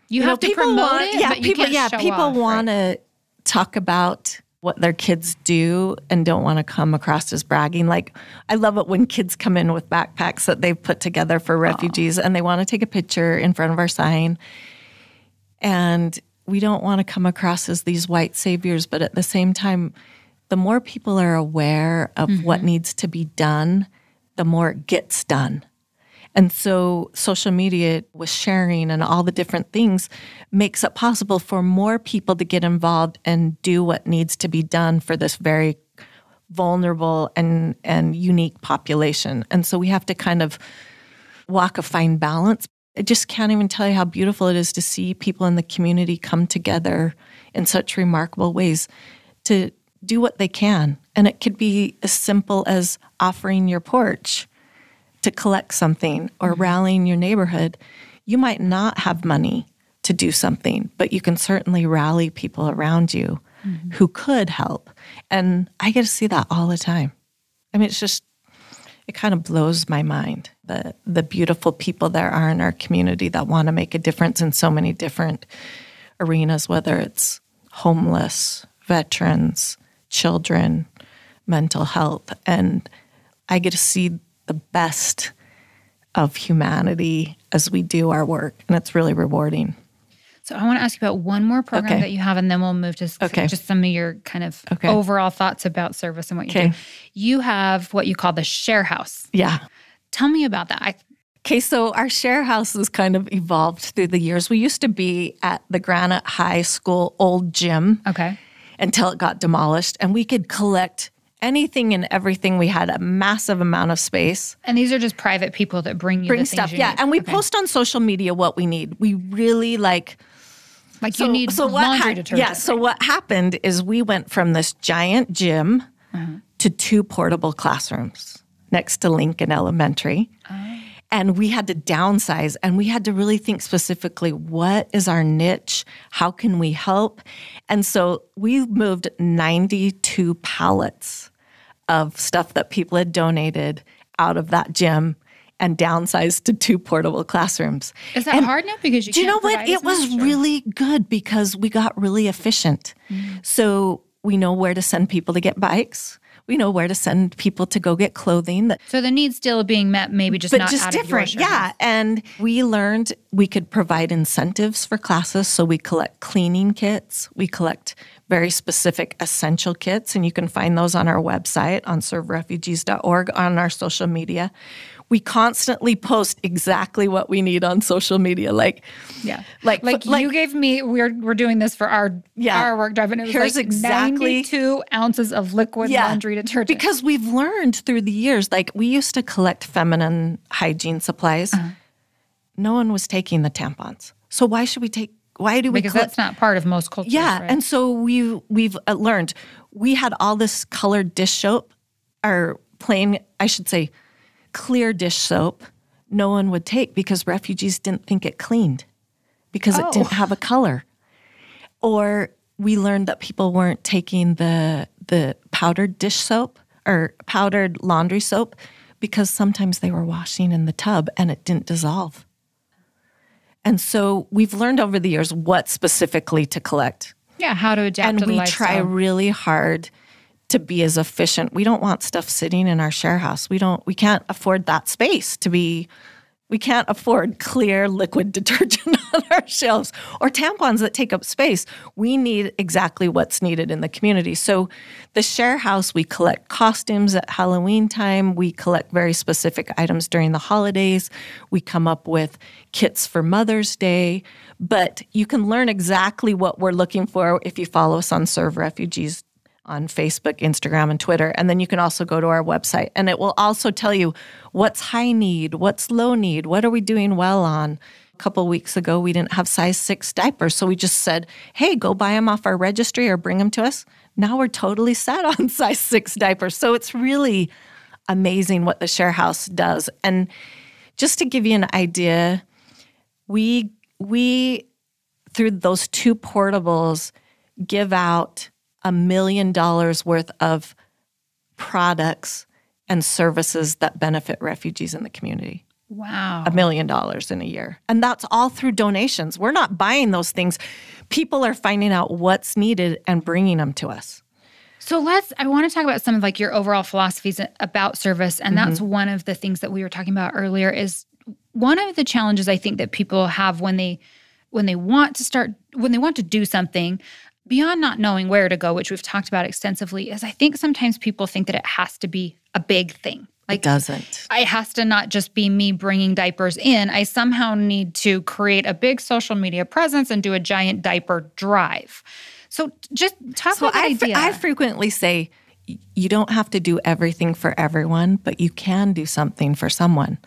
you 0.09 0.21
know, 0.23 0.29
have 0.31 0.41
to 0.41 0.47
people 0.49 0.65
promote 0.65 0.91
want, 0.91 1.05
it, 1.05 1.21
yeah, 1.21 1.35
people, 1.35 1.67
yeah, 1.69 1.89
people 1.89 2.13
off, 2.13 2.35
right? 2.35 2.41
want 2.41 2.67
to 2.67 2.99
talk 3.45 3.77
about 3.77 4.41
what 4.61 4.79
their 4.81 4.93
kids 4.93 5.37
do 5.45 5.97
and 6.11 6.27
don't 6.27 6.43
want 6.43 6.59
to 6.59 6.65
come 6.65 6.95
across 6.95 7.33
as 7.33 7.43
bragging. 7.43 7.87
Like, 7.87 8.17
I 8.49 8.57
love 8.57 8.77
it 8.77 8.89
when 8.89 9.07
kids 9.07 9.37
come 9.37 9.57
in 9.57 9.73
with 9.73 9.89
backpacks 9.89 10.47
that 10.47 10.61
they've 10.61 10.81
put 10.81 11.01
together 11.01 11.39
for 11.39 11.57
refugees 11.57 12.19
and 12.19 12.35
they 12.37 12.43
want 12.43 12.61
to 12.61 12.67
take 12.67 12.83
a 12.83 12.87
picture 12.87 13.39
in 13.39 13.55
front 13.55 13.73
of 13.73 13.79
our 13.79 13.89
sign. 13.89 14.37
And 15.63 16.19
we 16.51 16.61
don't 16.61 16.83
want 16.83 16.99
to 16.99 17.05
come 17.05 17.27
across 17.27 17.69
as 17.69 17.83
these 17.85 18.09
white 18.09 18.37
saviors, 18.37 18.87
but 18.87 19.03
at 19.03 19.15
the 19.15 19.23
same 19.23 19.55
time, 19.55 19.95
the 20.49 20.57
more 20.57 20.81
people 20.81 21.19
are 21.19 21.35
aware 21.35 22.11
of 22.17 22.29
Mm-hmm. 22.29 22.43
what 22.43 22.63
needs 22.63 22.93
to 22.95 23.09
be 23.09 23.25
done, 23.37 23.87
the 24.37 24.45
more 24.45 24.71
it 24.71 24.87
gets 24.87 25.25
done. 25.25 25.65
And 26.35 26.53
so 26.53 27.11
social 27.13 27.51
media 27.51 28.05
with 28.13 28.31
sharing 28.31 28.91
and 28.91 29.03
all 29.03 29.23
the 29.25 29.33
different 29.33 29.73
things 29.73 30.09
makes 30.53 30.85
it 30.85 30.95
possible 30.95 31.39
for 31.39 31.63
more 31.63 31.99
people 31.99 32.37
to 32.37 32.45
get 32.45 32.63
involved 32.65 33.19
and 33.25 33.61
do 33.63 33.83
what 33.83 34.07
needs 34.07 34.37
to 34.37 34.49
be 34.49 34.63
done 34.63 35.01
for 35.01 35.17
this 35.17 35.37
very 35.37 35.77
vulnerable 36.51 37.31
and, 37.37 37.75
and 37.83 38.15
unique 38.15 38.61
population. 38.61 39.45
And 39.51 39.67
so 39.67 39.79
we 39.79 39.89
have 39.89 40.07
to 40.07 40.15
kind 40.15 40.43
of 40.43 40.59
walk 41.49 41.79
a 41.79 41.83
fine 41.83 42.17
balance. 42.17 42.67
I 42.97 43.03
just 43.03 43.29
can't 43.29 43.53
even 43.53 43.69
tell 43.69 43.89
you 43.89 43.95
how 43.95 44.05
beautiful 44.05 44.49
it 44.49 44.57
is 44.57 44.73
to 44.73 44.83
see 44.83 45.15
people 45.15 45.47
in 45.47 45.55
the 45.55 45.63
community 45.63 46.17
come 46.17 46.47
together 46.47 47.15
in 47.55 47.67
such 47.67 47.97
remarkable 47.97 48.53
ways 48.53 48.89
to 49.45 49.71
do 50.05 50.21
what 50.21 50.39
they 50.39 50.49
can. 50.49 50.99
And 51.15 51.29
it 51.29 51.41
could 51.41 51.57
be 51.57 51.97
as 52.03 52.13
simple 52.13 52.65
as 52.67 52.99
offering 53.21 53.69
your 53.69 53.81
porch 53.81 54.49
to 55.23 55.31
collect 55.31 55.75
something 55.75 56.31
or 56.41 56.53
mm-hmm. 56.53 56.63
rallying 56.63 57.07
your 57.07 57.17
neighborhood. 57.17 57.77
You 58.25 58.39
might 58.39 58.61
not 58.61 58.99
have 58.99 59.25
money 59.25 59.67
to 60.03 60.13
do 60.13 60.33
something, 60.33 60.91
but 60.97 61.13
you 61.13 61.21
can 61.21 61.37
certainly 61.37 61.87
rally 61.87 62.31
people 62.31 62.71
around 62.71 63.13
you 63.13 63.41
mm-hmm. 63.65 63.91
who 63.91 64.09
could 64.09 64.49
help. 64.49 64.91
And 65.31 65.69
I 65.79 65.91
get 65.91 66.03
to 66.03 66.09
see 66.09 66.27
that 66.29 66.47
all 66.51 66.67
the 66.67 66.79
time. 66.79 67.13
I 67.75 67.79
mean, 67.79 67.87
it's 67.87 68.01
just, 68.01 68.25
it 69.07 69.13
kind 69.13 69.35
of 69.35 69.43
blows 69.43 69.89
my 69.89 70.03
mind 70.03 70.51
the, 70.71 70.95
the 71.07 71.23
beautiful 71.25 71.73
people 71.73 72.09
there 72.11 72.31
are 72.31 72.49
in 72.49 72.61
our 72.61 72.71
community 72.73 73.29
that 73.31 73.49
want 73.49 73.67
to 73.67 73.73
make 73.73 73.95
a 73.95 73.99
difference 73.99 74.41
in 74.41 74.53
so 74.53 74.71
many 74.71 74.93
different 74.93 75.45
arenas, 76.21 76.69
whether 76.69 76.97
it's 76.97 77.41
homeless, 77.73 78.67
veterans, 78.87 79.77
children, 80.11 80.87
mental 81.47 81.85
health. 81.85 82.33
And 82.47 82.89
I 83.49 83.59
get 83.59 83.73
to 83.73 83.79
see 83.79 84.19
the 84.47 84.55
best 84.55 85.33
of 86.15 86.37
humanity 86.37 87.37
as 87.53 87.71
we 87.71 87.83
do 87.83 88.11
our 88.11 88.25
work. 88.25 88.55
And 88.69 88.77
it's 88.77 88.95
really 88.95 89.13
rewarding. 89.15 89.75
So 90.43 90.55
I 90.57 90.65
want 90.65 90.79
to 90.79 90.83
ask 90.83 91.01
you 91.01 91.07
about 91.07 91.19
one 91.19 91.45
more 91.45 91.63
program 91.63 91.93
Okay. 91.95 92.01
that 92.03 92.11
you 92.11 92.19
have, 92.19 92.37
and 92.37 92.51
then 92.51 92.61
we'll 92.61 92.75
move 92.75 92.97
to 92.97 93.11
Okay. 93.23 93.47
just 93.47 93.67
some 93.67 93.79
of 93.81 93.85
your 93.91 94.15
kind 94.25 94.43
of 94.45 94.65
Okay. 94.73 94.89
overall 94.89 95.31
thoughts 95.31 95.67
about 95.67 95.95
service 95.95 96.31
and 96.31 96.39
what 96.39 96.47
you 96.47 96.53
do. 96.71 96.73
You 97.13 97.41
have 97.41 97.93
what 97.93 98.07
you 98.07 98.15
call 98.15 98.33
the 98.33 98.43
Share 98.45 98.83
House. 98.85 99.29
Yeah. 99.33 99.59
Tell 100.11 100.29
me 100.29 100.45
about 100.45 100.69
that. 100.69 100.83
I 100.83 100.95
Okay, 101.47 101.59
so 101.61 101.91
our 101.95 102.11
share 102.11 102.43
house 102.45 102.75
has 102.75 102.91
kind 102.91 103.17
of 103.17 103.27
evolved 103.33 103.81
through 103.81 104.09
the 104.09 104.19
years. 104.19 104.51
We 104.51 104.59
used 104.59 104.83
to 104.83 104.89
be 104.89 105.37
at 105.43 105.63
the 105.71 105.79
Granite 105.79 106.27
High 106.27 106.61
School 106.61 107.15
old 107.19 107.55
gym 107.55 108.03
Okay. 108.07 108.39
until 108.79 109.09
it 109.09 109.17
got 109.19 109.41
demolished, 109.41 109.97
and 110.01 110.13
we 110.13 110.23
could 110.23 110.51
collect 110.51 111.11
anything 111.41 111.95
and 111.95 112.07
everything. 112.11 112.59
We 112.59 112.69
had 112.69 112.91
a 112.91 112.99
massive 112.99 113.63
amount 113.63 113.91
of 113.91 113.99
space. 113.99 114.57
And 114.65 114.77
these 114.77 114.93
are 114.93 114.99
just 114.99 115.17
private 115.17 115.55
people 115.55 115.81
that 115.81 115.97
bring 115.97 116.25
you 116.25 116.29
Bring 116.29 116.45
stuff, 116.45 116.73
yeah, 116.73 116.91
need. 116.91 117.01
and 117.01 117.11
we 117.11 117.21
Okay. 117.21 117.33
post 117.33 117.55
on 117.57 117.67
social 117.67 118.01
media 118.01 118.35
what 118.35 118.55
we 118.59 118.67
need. 118.67 118.97
We 118.99 119.15
really 119.15 119.79
like 119.79 120.19
like 121.01 121.19
you 121.19 121.27
need 121.27 121.51
what 121.57 121.71
laundry 121.73 121.99
hap- 122.09 122.17
detergent. 122.17 122.39
Yeah. 122.39 122.53
So 122.53 122.77
what 122.77 123.03
happened 123.03 123.59
is 123.63 123.83
we 123.83 124.03
went 124.03 124.31
from 124.31 124.53
this 124.53 124.75
giant 124.83 125.33
gym 125.33 125.83
Uh-huh. 126.13 126.27
to 126.59 126.69
two 126.69 127.03
portable 127.03 127.55
classrooms 127.55 128.43
next 128.71 128.99
to 128.99 129.11
Lincoln 129.11 129.53
Elementary. 129.53 130.31
Oh. 130.51 130.81
And 131.13 131.37
we 131.37 131.49
had 131.49 131.67
to 131.67 131.75
downsize 131.75 132.57
and 132.63 132.77
we 132.77 132.87
had 132.87 133.05
to 133.07 133.13
really 133.13 133.39
think 133.39 133.63
specifically 133.63 134.33
what 134.33 134.89
is 134.93 135.09
our 135.09 135.25
niche? 135.25 135.85
How 136.11 136.31
can 136.31 136.61
we 136.61 136.71
help? 136.71 137.21
And 137.69 137.85
so 137.85 138.23
we 138.37 138.65
moved 138.67 139.09
92 139.19 140.35
pallets 140.37 141.33
of 141.89 142.17
stuff 142.19 142.55
that 142.55 142.71
people 142.71 142.97
had 142.97 143.11
donated 143.11 143.83
out 144.21 144.37
of 144.37 144.51
that 144.51 144.73
gym 144.73 145.17
and 145.59 145.77
downsized 145.77 146.45
to 146.45 146.53
two 146.53 146.79
portable 146.79 147.25
classrooms. 147.25 147.93
Is 148.15 148.25
that 148.25 148.37
And 148.37 148.45
hard 148.45 148.65
now 148.65 148.77
because 148.81 149.07
you 149.07 149.13
do 149.13 149.21
you 149.21 149.27
know 149.27 149.41
what? 149.41 149.69
It 149.69 149.83
was 149.83 150.17
really 150.17 150.61
good 150.75 151.09
because 151.09 151.57
we 151.57 151.69
got 151.69 152.01
really 152.01 152.29
efficient. 152.29 152.95
Mm. 153.11 153.45
So 153.45 154.03
we 154.23 154.37
know 154.37 154.53
where 154.53 154.75
to 154.75 154.83
send 154.83 155.09
people 155.09 155.35
to 155.35 155.41
get 155.41 155.59
bikes. 155.59 156.20
We 156.51 156.57
know 156.57 156.73
where 156.73 156.89
to 156.89 156.97
send 156.97 157.37
people 157.37 157.65
to 157.67 157.79
go 157.79 157.95
get 157.95 158.15
clothing 158.15 158.67
that 158.69 158.81
So 158.89 159.01
the 159.01 159.13
needs 159.13 159.37
still 159.37 159.63
being 159.63 159.93
met, 159.93 160.13
maybe 160.13 160.37
just 160.37 160.51
but 160.51 160.59
not 160.59 160.71
just 160.71 160.83
out 160.85 160.89
of 160.89 160.95
your 160.95 161.03
different. 161.05 161.35
Yeah. 161.37 161.75
And 161.79 162.25
we 162.41 162.65
learned 162.65 163.13
we 163.31 163.47
could 163.47 163.71
provide 163.71 164.11
incentives 164.11 164.85
for 164.85 164.99
classes. 164.99 165.47
So 165.47 165.65
we 165.65 165.79
collect 165.79 166.19
cleaning 166.19 166.73
kits, 166.73 167.29
we 167.37 167.47
collect 167.47 167.95
very 168.29 168.51
specific 168.51 169.15
essential 169.21 169.75
kits, 169.75 170.17
and 170.17 170.25
you 170.25 170.33
can 170.33 170.49
find 170.49 170.77
those 170.77 170.97
on 170.97 171.07
our 171.07 171.23
website 171.23 171.83
on 171.85 172.01
serverefugees.org 172.01 173.31
on 173.37 173.57
our 173.57 173.71
social 173.71 174.09
media. 174.09 174.51
We 175.11 175.19
constantly 175.21 175.97
post 175.97 176.39
exactly 176.45 177.09
what 177.09 177.29
we 177.29 177.43
need 177.43 177.65
on 177.65 177.81
social 177.83 178.19
media. 178.21 178.53
Like, 178.53 178.83
Yeah. 179.23 179.43
Like- 179.65 179.83
like, 179.83 180.07
like- 180.07 180.23
you 180.23 180.31
gave 180.33 180.55
me 180.55 180.83
we're 180.83 181.13
we're 181.13 181.35
doing 181.35 181.59
this 181.59 181.75
for 181.75 181.89
our 181.89 182.23
Yeah. 182.37 182.63
our 182.63 182.77
work 182.79 182.95
drive 182.95 183.11
and 183.13 183.21
it 183.21 183.25
was 183.25 183.33
Here's 183.33 183.57
like 183.57 183.65
exactly- 183.67 184.45
two 184.45 184.83
ounces 184.95 185.33
of 185.33 185.53
liquid 185.53 185.91
laundry 185.91 186.37
detergent. 186.37 186.69
Because 186.69 187.03
we've 187.03 187.27
learned 187.27 187.77
through 187.85 188.03
the 188.03 188.13
years, 188.13 188.51
like 188.53 188.71
we 188.75 188.87
used 188.87 189.13
to 189.15 189.23
collect 189.23 189.65
feminine 189.65 190.39
hygiene 190.53 191.01
supplies. 191.01 191.53
Uh-huh. 191.53 191.71
No 192.57 192.75
one 192.75 192.93
was 192.93 193.09
taking 193.09 193.43
the 193.43 193.51
tampons. 193.51 194.13
So 194.29 194.47
why 194.47 194.65
should 194.65 194.83
we 194.83 194.89
take? 194.89 195.13
Why 195.39 195.61
do 195.61 195.73
we? 195.73 195.79
because 195.81 195.93
collect- 195.93 196.17
that's 196.17 196.19
not 196.19 196.37
part 196.37 196.57
of 196.57 196.67
most 196.67 196.91
cultures. 196.93 197.13
yeah, 197.13 197.41
right? 197.41 197.51
and 197.51 197.65
so 197.65 197.91
we 197.91 198.35
we've 198.49 198.77
uh, 198.87 198.93
learned. 198.93 199.35
We 199.73 199.95
had 199.97 200.15
all 200.21 200.37
this 200.37 200.65
colored 200.67 201.15
dish 201.15 201.33
soap, 201.33 201.73
or 202.23 202.61
plain, 202.79 203.19
I 203.41 203.47
should 203.47 203.69
say, 203.69 203.91
clear 204.53 204.93
dish 204.93 205.17
soap. 205.17 205.63
No 206.11 206.29
one 206.31 206.51
would 206.51 206.67
take 206.67 206.95
because 206.95 207.27
refugees 207.27 207.79
didn't 207.79 208.07
think 208.07 208.25
it 208.27 208.39
cleaned 208.39 208.85
because 209.53 209.79
Oh. 209.79 209.87
it 209.89 209.93
didn't 209.93 210.13
oh. 210.13 210.17
have 210.17 210.33
a 210.33 210.37
color. 210.37 210.85
Or 211.83 212.31
we 212.59 212.77
learned 212.77 213.07
that 213.07 213.21
people 213.21 213.53
weren't 213.53 213.83
taking 213.85 214.35
the 214.35 214.89
the 215.09 215.37
powdered 215.51 215.99
dish 215.99 216.17
soap 216.17 216.59
or 216.87 217.15
powdered 217.27 217.83
laundry 217.83 218.21
soap 218.21 218.55
because 219.01 219.31
sometimes 219.31 219.79
they 219.81 219.91
were 219.91 220.05
washing 220.05 220.53
in 220.53 220.67
the 220.67 220.73
tub 220.73 221.09
and 221.17 221.31
it 221.31 221.45
didn't 221.45 221.67
dissolve. 221.67 222.27
And 223.65 223.81
so 223.81 224.27
we've 224.31 224.55
learned 224.55 224.81
over 224.81 224.99
the 224.99 225.09
years 225.11 225.33
what 225.33 225.69
specifically 225.69 226.47
to 226.47 226.61
collect. 226.61 227.15
yeah, 227.39 227.55
how 227.55 227.75
to 227.75 227.83
adapt 227.83 228.09
And 228.09 228.19
to 228.21 228.27
we 228.27 228.35
lifestyle. 228.37 228.67
try 228.67 228.77
really 228.79 229.29
hard 229.31 229.91
to 230.51 230.59
be 230.59 230.83
as 230.83 230.99
efficient. 230.99 231.53
We 231.53 231.65
don't 231.65 231.83
want 231.83 232.03
stuff 232.03 232.29
sitting 232.29 232.69
in 232.69 232.81
our 232.81 232.91
share 232.91 233.19
house. 233.19 233.49
We 233.51 233.59
don't 233.59 233.85
we 233.87 233.95
can't 233.95 234.23
afford 234.29 234.67
that 234.67 234.89
space 234.89 235.37
to 235.39 235.51
be 235.51 235.89
we 236.51 236.59
can't 236.59 236.89
afford 236.91 237.39
clear 237.39 237.89
liquid 237.89 238.33
detergent 238.41 238.99
on 239.15 239.23
our 239.31 239.47
shelves 239.47 239.93
or 240.21 240.29
tampons 240.29 240.81
that 240.81 240.93
take 240.93 241.13
up 241.13 241.25
space. 241.25 241.65
We 241.97 242.17
need 242.17 242.53
exactly 242.59 243.09
what's 243.09 243.41
needed 243.41 243.71
in 243.71 243.81
the 243.81 243.89
community. 243.89 244.35
So, 244.35 244.69
the 245.15 245.23
share 245.23 245.57
house, 245.57 245.95
we 245.95 246.05
collect 246.05 246.49
costumes 246.49 247.15
at 247.15 247.31
Halloween 247.31 247.89
time. 247.89 248.35
We 248.35 248.53
collect 248.53 248.93
very 248.93 249.13
specific 249.13 249.73
items 249.79 250.09
during 250.09 250.33
the 250.33 250.39
holidays. 250.39 251.11
We 251.51 251.61
come 251.61 251.89
up 251.89 252.07
with 252.07 252.37
kits 252.73 253.07
for 253.07 253.23
Mother's 253.23 253.77
Day. 253.77 254.23
But 254.59 255.03
you 255.13 255.27
can 255.27 255.49
learn 255.49 255.69
exactly 255.69 256.35
what 256.35 256.59
we're 256.59 256.73
looking 256.73 257.07
for 257.07 257.41
if 257.43 257.59
you 257.59 257.67
follow 257.67 257.99
us 257.99 258.13
on 258.13 258.27
Serve 258.27 258.57
Refugees 258.57 259.25
on 259.71 259.87
Facebook, 259.87 260.39
Instagram, 260.41 260.91
and 260.91 261.01
Twitter. 261.01 261.33
And 261.37 261.49
then 261.49 261.61
you 261.61 261.67
can 261.67 261.79
also 261.79 262.05
go 262.05 262.21
to 262.21 262.27
our 262.27 262.43
website 262.43 262.91
and 262.97 263.09
it 263.09 263.19
will 263.19 263.35
also 263.39 263.71
tell 263.71 263.95
you 263.95 264.13
what's 264.53 264.81
high 264.81 265.13
need, 265.13 265.55
what's 265.55 265.91
low 265.91 266.15
need, 266.15 266.45
what 266.45 266.65
are 266.65 266.71
we 266.71 266.81
doing 266.81 267.17
well 267.17 267.45
on. 267.45 267.79
A 268.15 268.19
couple 268.19 268.47
weeks 268.49 268.77
ago, 268.77 269.01
we 269.01 269.15
didn't 269.15 269.33
have 269.33 269.49
size 269.49 269.79
six 269.79 270.13
diapers. 270.13 270.55
So 270.55 270.67
we 270.67 270.77
just 270.77 270.99
said, 270.99 271.27
hey, 271.55 271.75
go 271.77 271.95
buy 271.95 272.11
them 272.11 272.29
off 272.29 272.45
our 272.45 272.57
registry 272.57 273.09
or 273.09 273.17
bring 273.17 273.39
them 273.39 273.51
to 273.53 273.63
us. 273.63 273.87
Now 274.17 274.37
we're 274.37 274.49
totally 274.49 274.93
set 274.93 275.25
on 275.25 275.49
size 275.61 275.79
six 275.79 276.17
diapers. 276.17 276.57
So 276.57 276.75
it's 276.75 276.93
really 276.93 277.49
amazing 278.09 278.65
what 278.65 278.81
the 278.81 278.89
share 278.89 279.13
house 279.13 279.47
does. 279.47 279.89
And 280.05 280.29
just 280.97 281.19
to 281.21 281.25
give 281.25 281.47
you 281.47 281.55
an 281.55 281.67
idea, 281.73 282.43
we 283.27 283.71
we 283.99 284.67
through 285.33 285.53
those 285.53 285.87
two 285.89 286.15
portables 286.15 287.13
give 287.67 287.93
out 287.93 288.51
a 288.83 288.93
million 288.93 289.53
dollars 289.53 290.05
worth 290.05 290.31
of 290.41 290.75
products 291.57 292.47
and 292.89 293.05
services 293.05 293.77
that 293.77 294.01
benefit 294.01 294.39
refugees 294.41 294.95
in 294.95 295.03
the 295.05 295.11
community. 295.11 295.65
wow. 295.89 296.45
A 296.47 296.51
million 296.51 296.87
dollars 296.87 297.31
in 297.31 297.41
a 297.41 297.45
year. 297.45 297.81
And 297.89 298.03
that's 298.03 298.25
all 298.31 298.49
through 298.49 298.73
donations. 298.73 299.39
We're 299.39 299.53
not 299.53 299.79
buying 299.79 300.11
those 300.11 300.33
things. 300.33 300.59
People 301.09 301.45
are 301.45 301.55
finding 301.55 301.93
out 301.93 302.13
what's 302.13 302.57
needed 302.57 303.01
and 303.07 303.25
bringing 303.25 303.59
them 303.59 303.73
to 303.75 303.89
us. 303.89 304.23
So 304.79 304.99
let's 304.99 305.33
I 305.39 305.47
want 305.47 305.71
to 305.71 305.75
talk 305.75 305.85
about 305.85 306.03
some 306.03 306.15
of 306.15 306.23
like 306.23 306.41
your 306.41 306.53
overall 306.53 306.83
philosophies 306.83 307.41
about 307.61 307.99
service 307.99 308.41
and 308.41 308.57
that's 308.57 308.81
mm-hmm. 308.81 308.89
one 308.89 309.09
of 309.09 309.25
the 309.25 309.35
things 309.35 309.61
that 309.61 309.71
we 309.71 309.83
were 309.83 309.89
talking 309.89 310.13
about 310.13 310.33
earlier 310.35 310.71
is 310.71 311.07
one 311.53 311.79
of 311.79 311.97
the 311.97 312.05
challenges 312.05 312.49
I 312.49 312.57
think 312.57 312.79
that 312.79 312.91
people 312.91 313.27
have 313.27 313.61
when 313.61 313.77
they 313.77 314.01
when 314.51 314.67
they 314.67 314.75
want 314.75 315.17
to 315.17 315.25
start 315.25 315.51
when 315.75 315.93
they 315.93 315.99
want 315.99 316.17
to 316.17 316.23
do 316.23 316.45
something 316.45 317.01
beyond 317.51 317.81
not 317.83 317.99
knowing 317.99 318.29
where 318.29 318.49
to 318.49 318.57
go 318.57 318.73
which 318.73 318.91
we've 318.91 319.03
talked 319.03 319.29
about 319.29 319.45
extensively 319.45 320.11
is 320.11 320.25
I 320.25 320.31
think 320.31 320.57
sometimes 320.57 320.97
people 320.97 321.27
think 321.27 321.47
that 321.49 321.57
it 321.57 321.67
has 321.67 321.99
to 321.99 322.09
be 322.09 322.37
a 322.55 322.61
big 322.61 322.93
thing. 322.93 323.29
Like, 323.49 323.59
It 323.59 323.63
doesn't. 323.63 324.27
it 324.31 324.47
has 324.47 324.73
to 324.75 324.85
not 324.85 325.09
just 325.09 325.35
be 325.35 325.49
me 325.51 325.73
bringing 325.73 326.15
diapers 326.15 326.57
in. 326.57 326.89
I 326.89 327.03
somehow 327.03 327.55
need 327.57 327.95
to 327.97 328.23
create 328.23 328.65
a 328.65 328.73
big 328.73 329.01
social 329.01 329.35
media 329.37 329.65
presence 329.65 330.09
and 330.11 330.23
do 330.23 330.33
a 330.35 330.39
giant 330.41 330.83
diaper 330.83 331.31
drive. 331.37 332.03
So 332.49 332.71
just 332.93 333.15
talk 333.35 333.57
So 333.57 333.69
about 333.69 333.81
I, 333.83 333.89
idea. 333.89 334.15
I 334.17 334.33
frequently 334.33 334.89
say 334.89 335.31
you 335.95 336.09
don't 336.09 336.31
have 336.31 336.49
to 336.51 336.61
do 336.61 336.79
everything 336.85 337.35
for 337.35 337.59
everyone, 337.59 338.17
but 338.17 338.41
you 338.41 338.51
can 338.51 338.93
do 338.93 339.05
something 339.07 339.55
for 339.57 339.69
someone. 339.69 340.19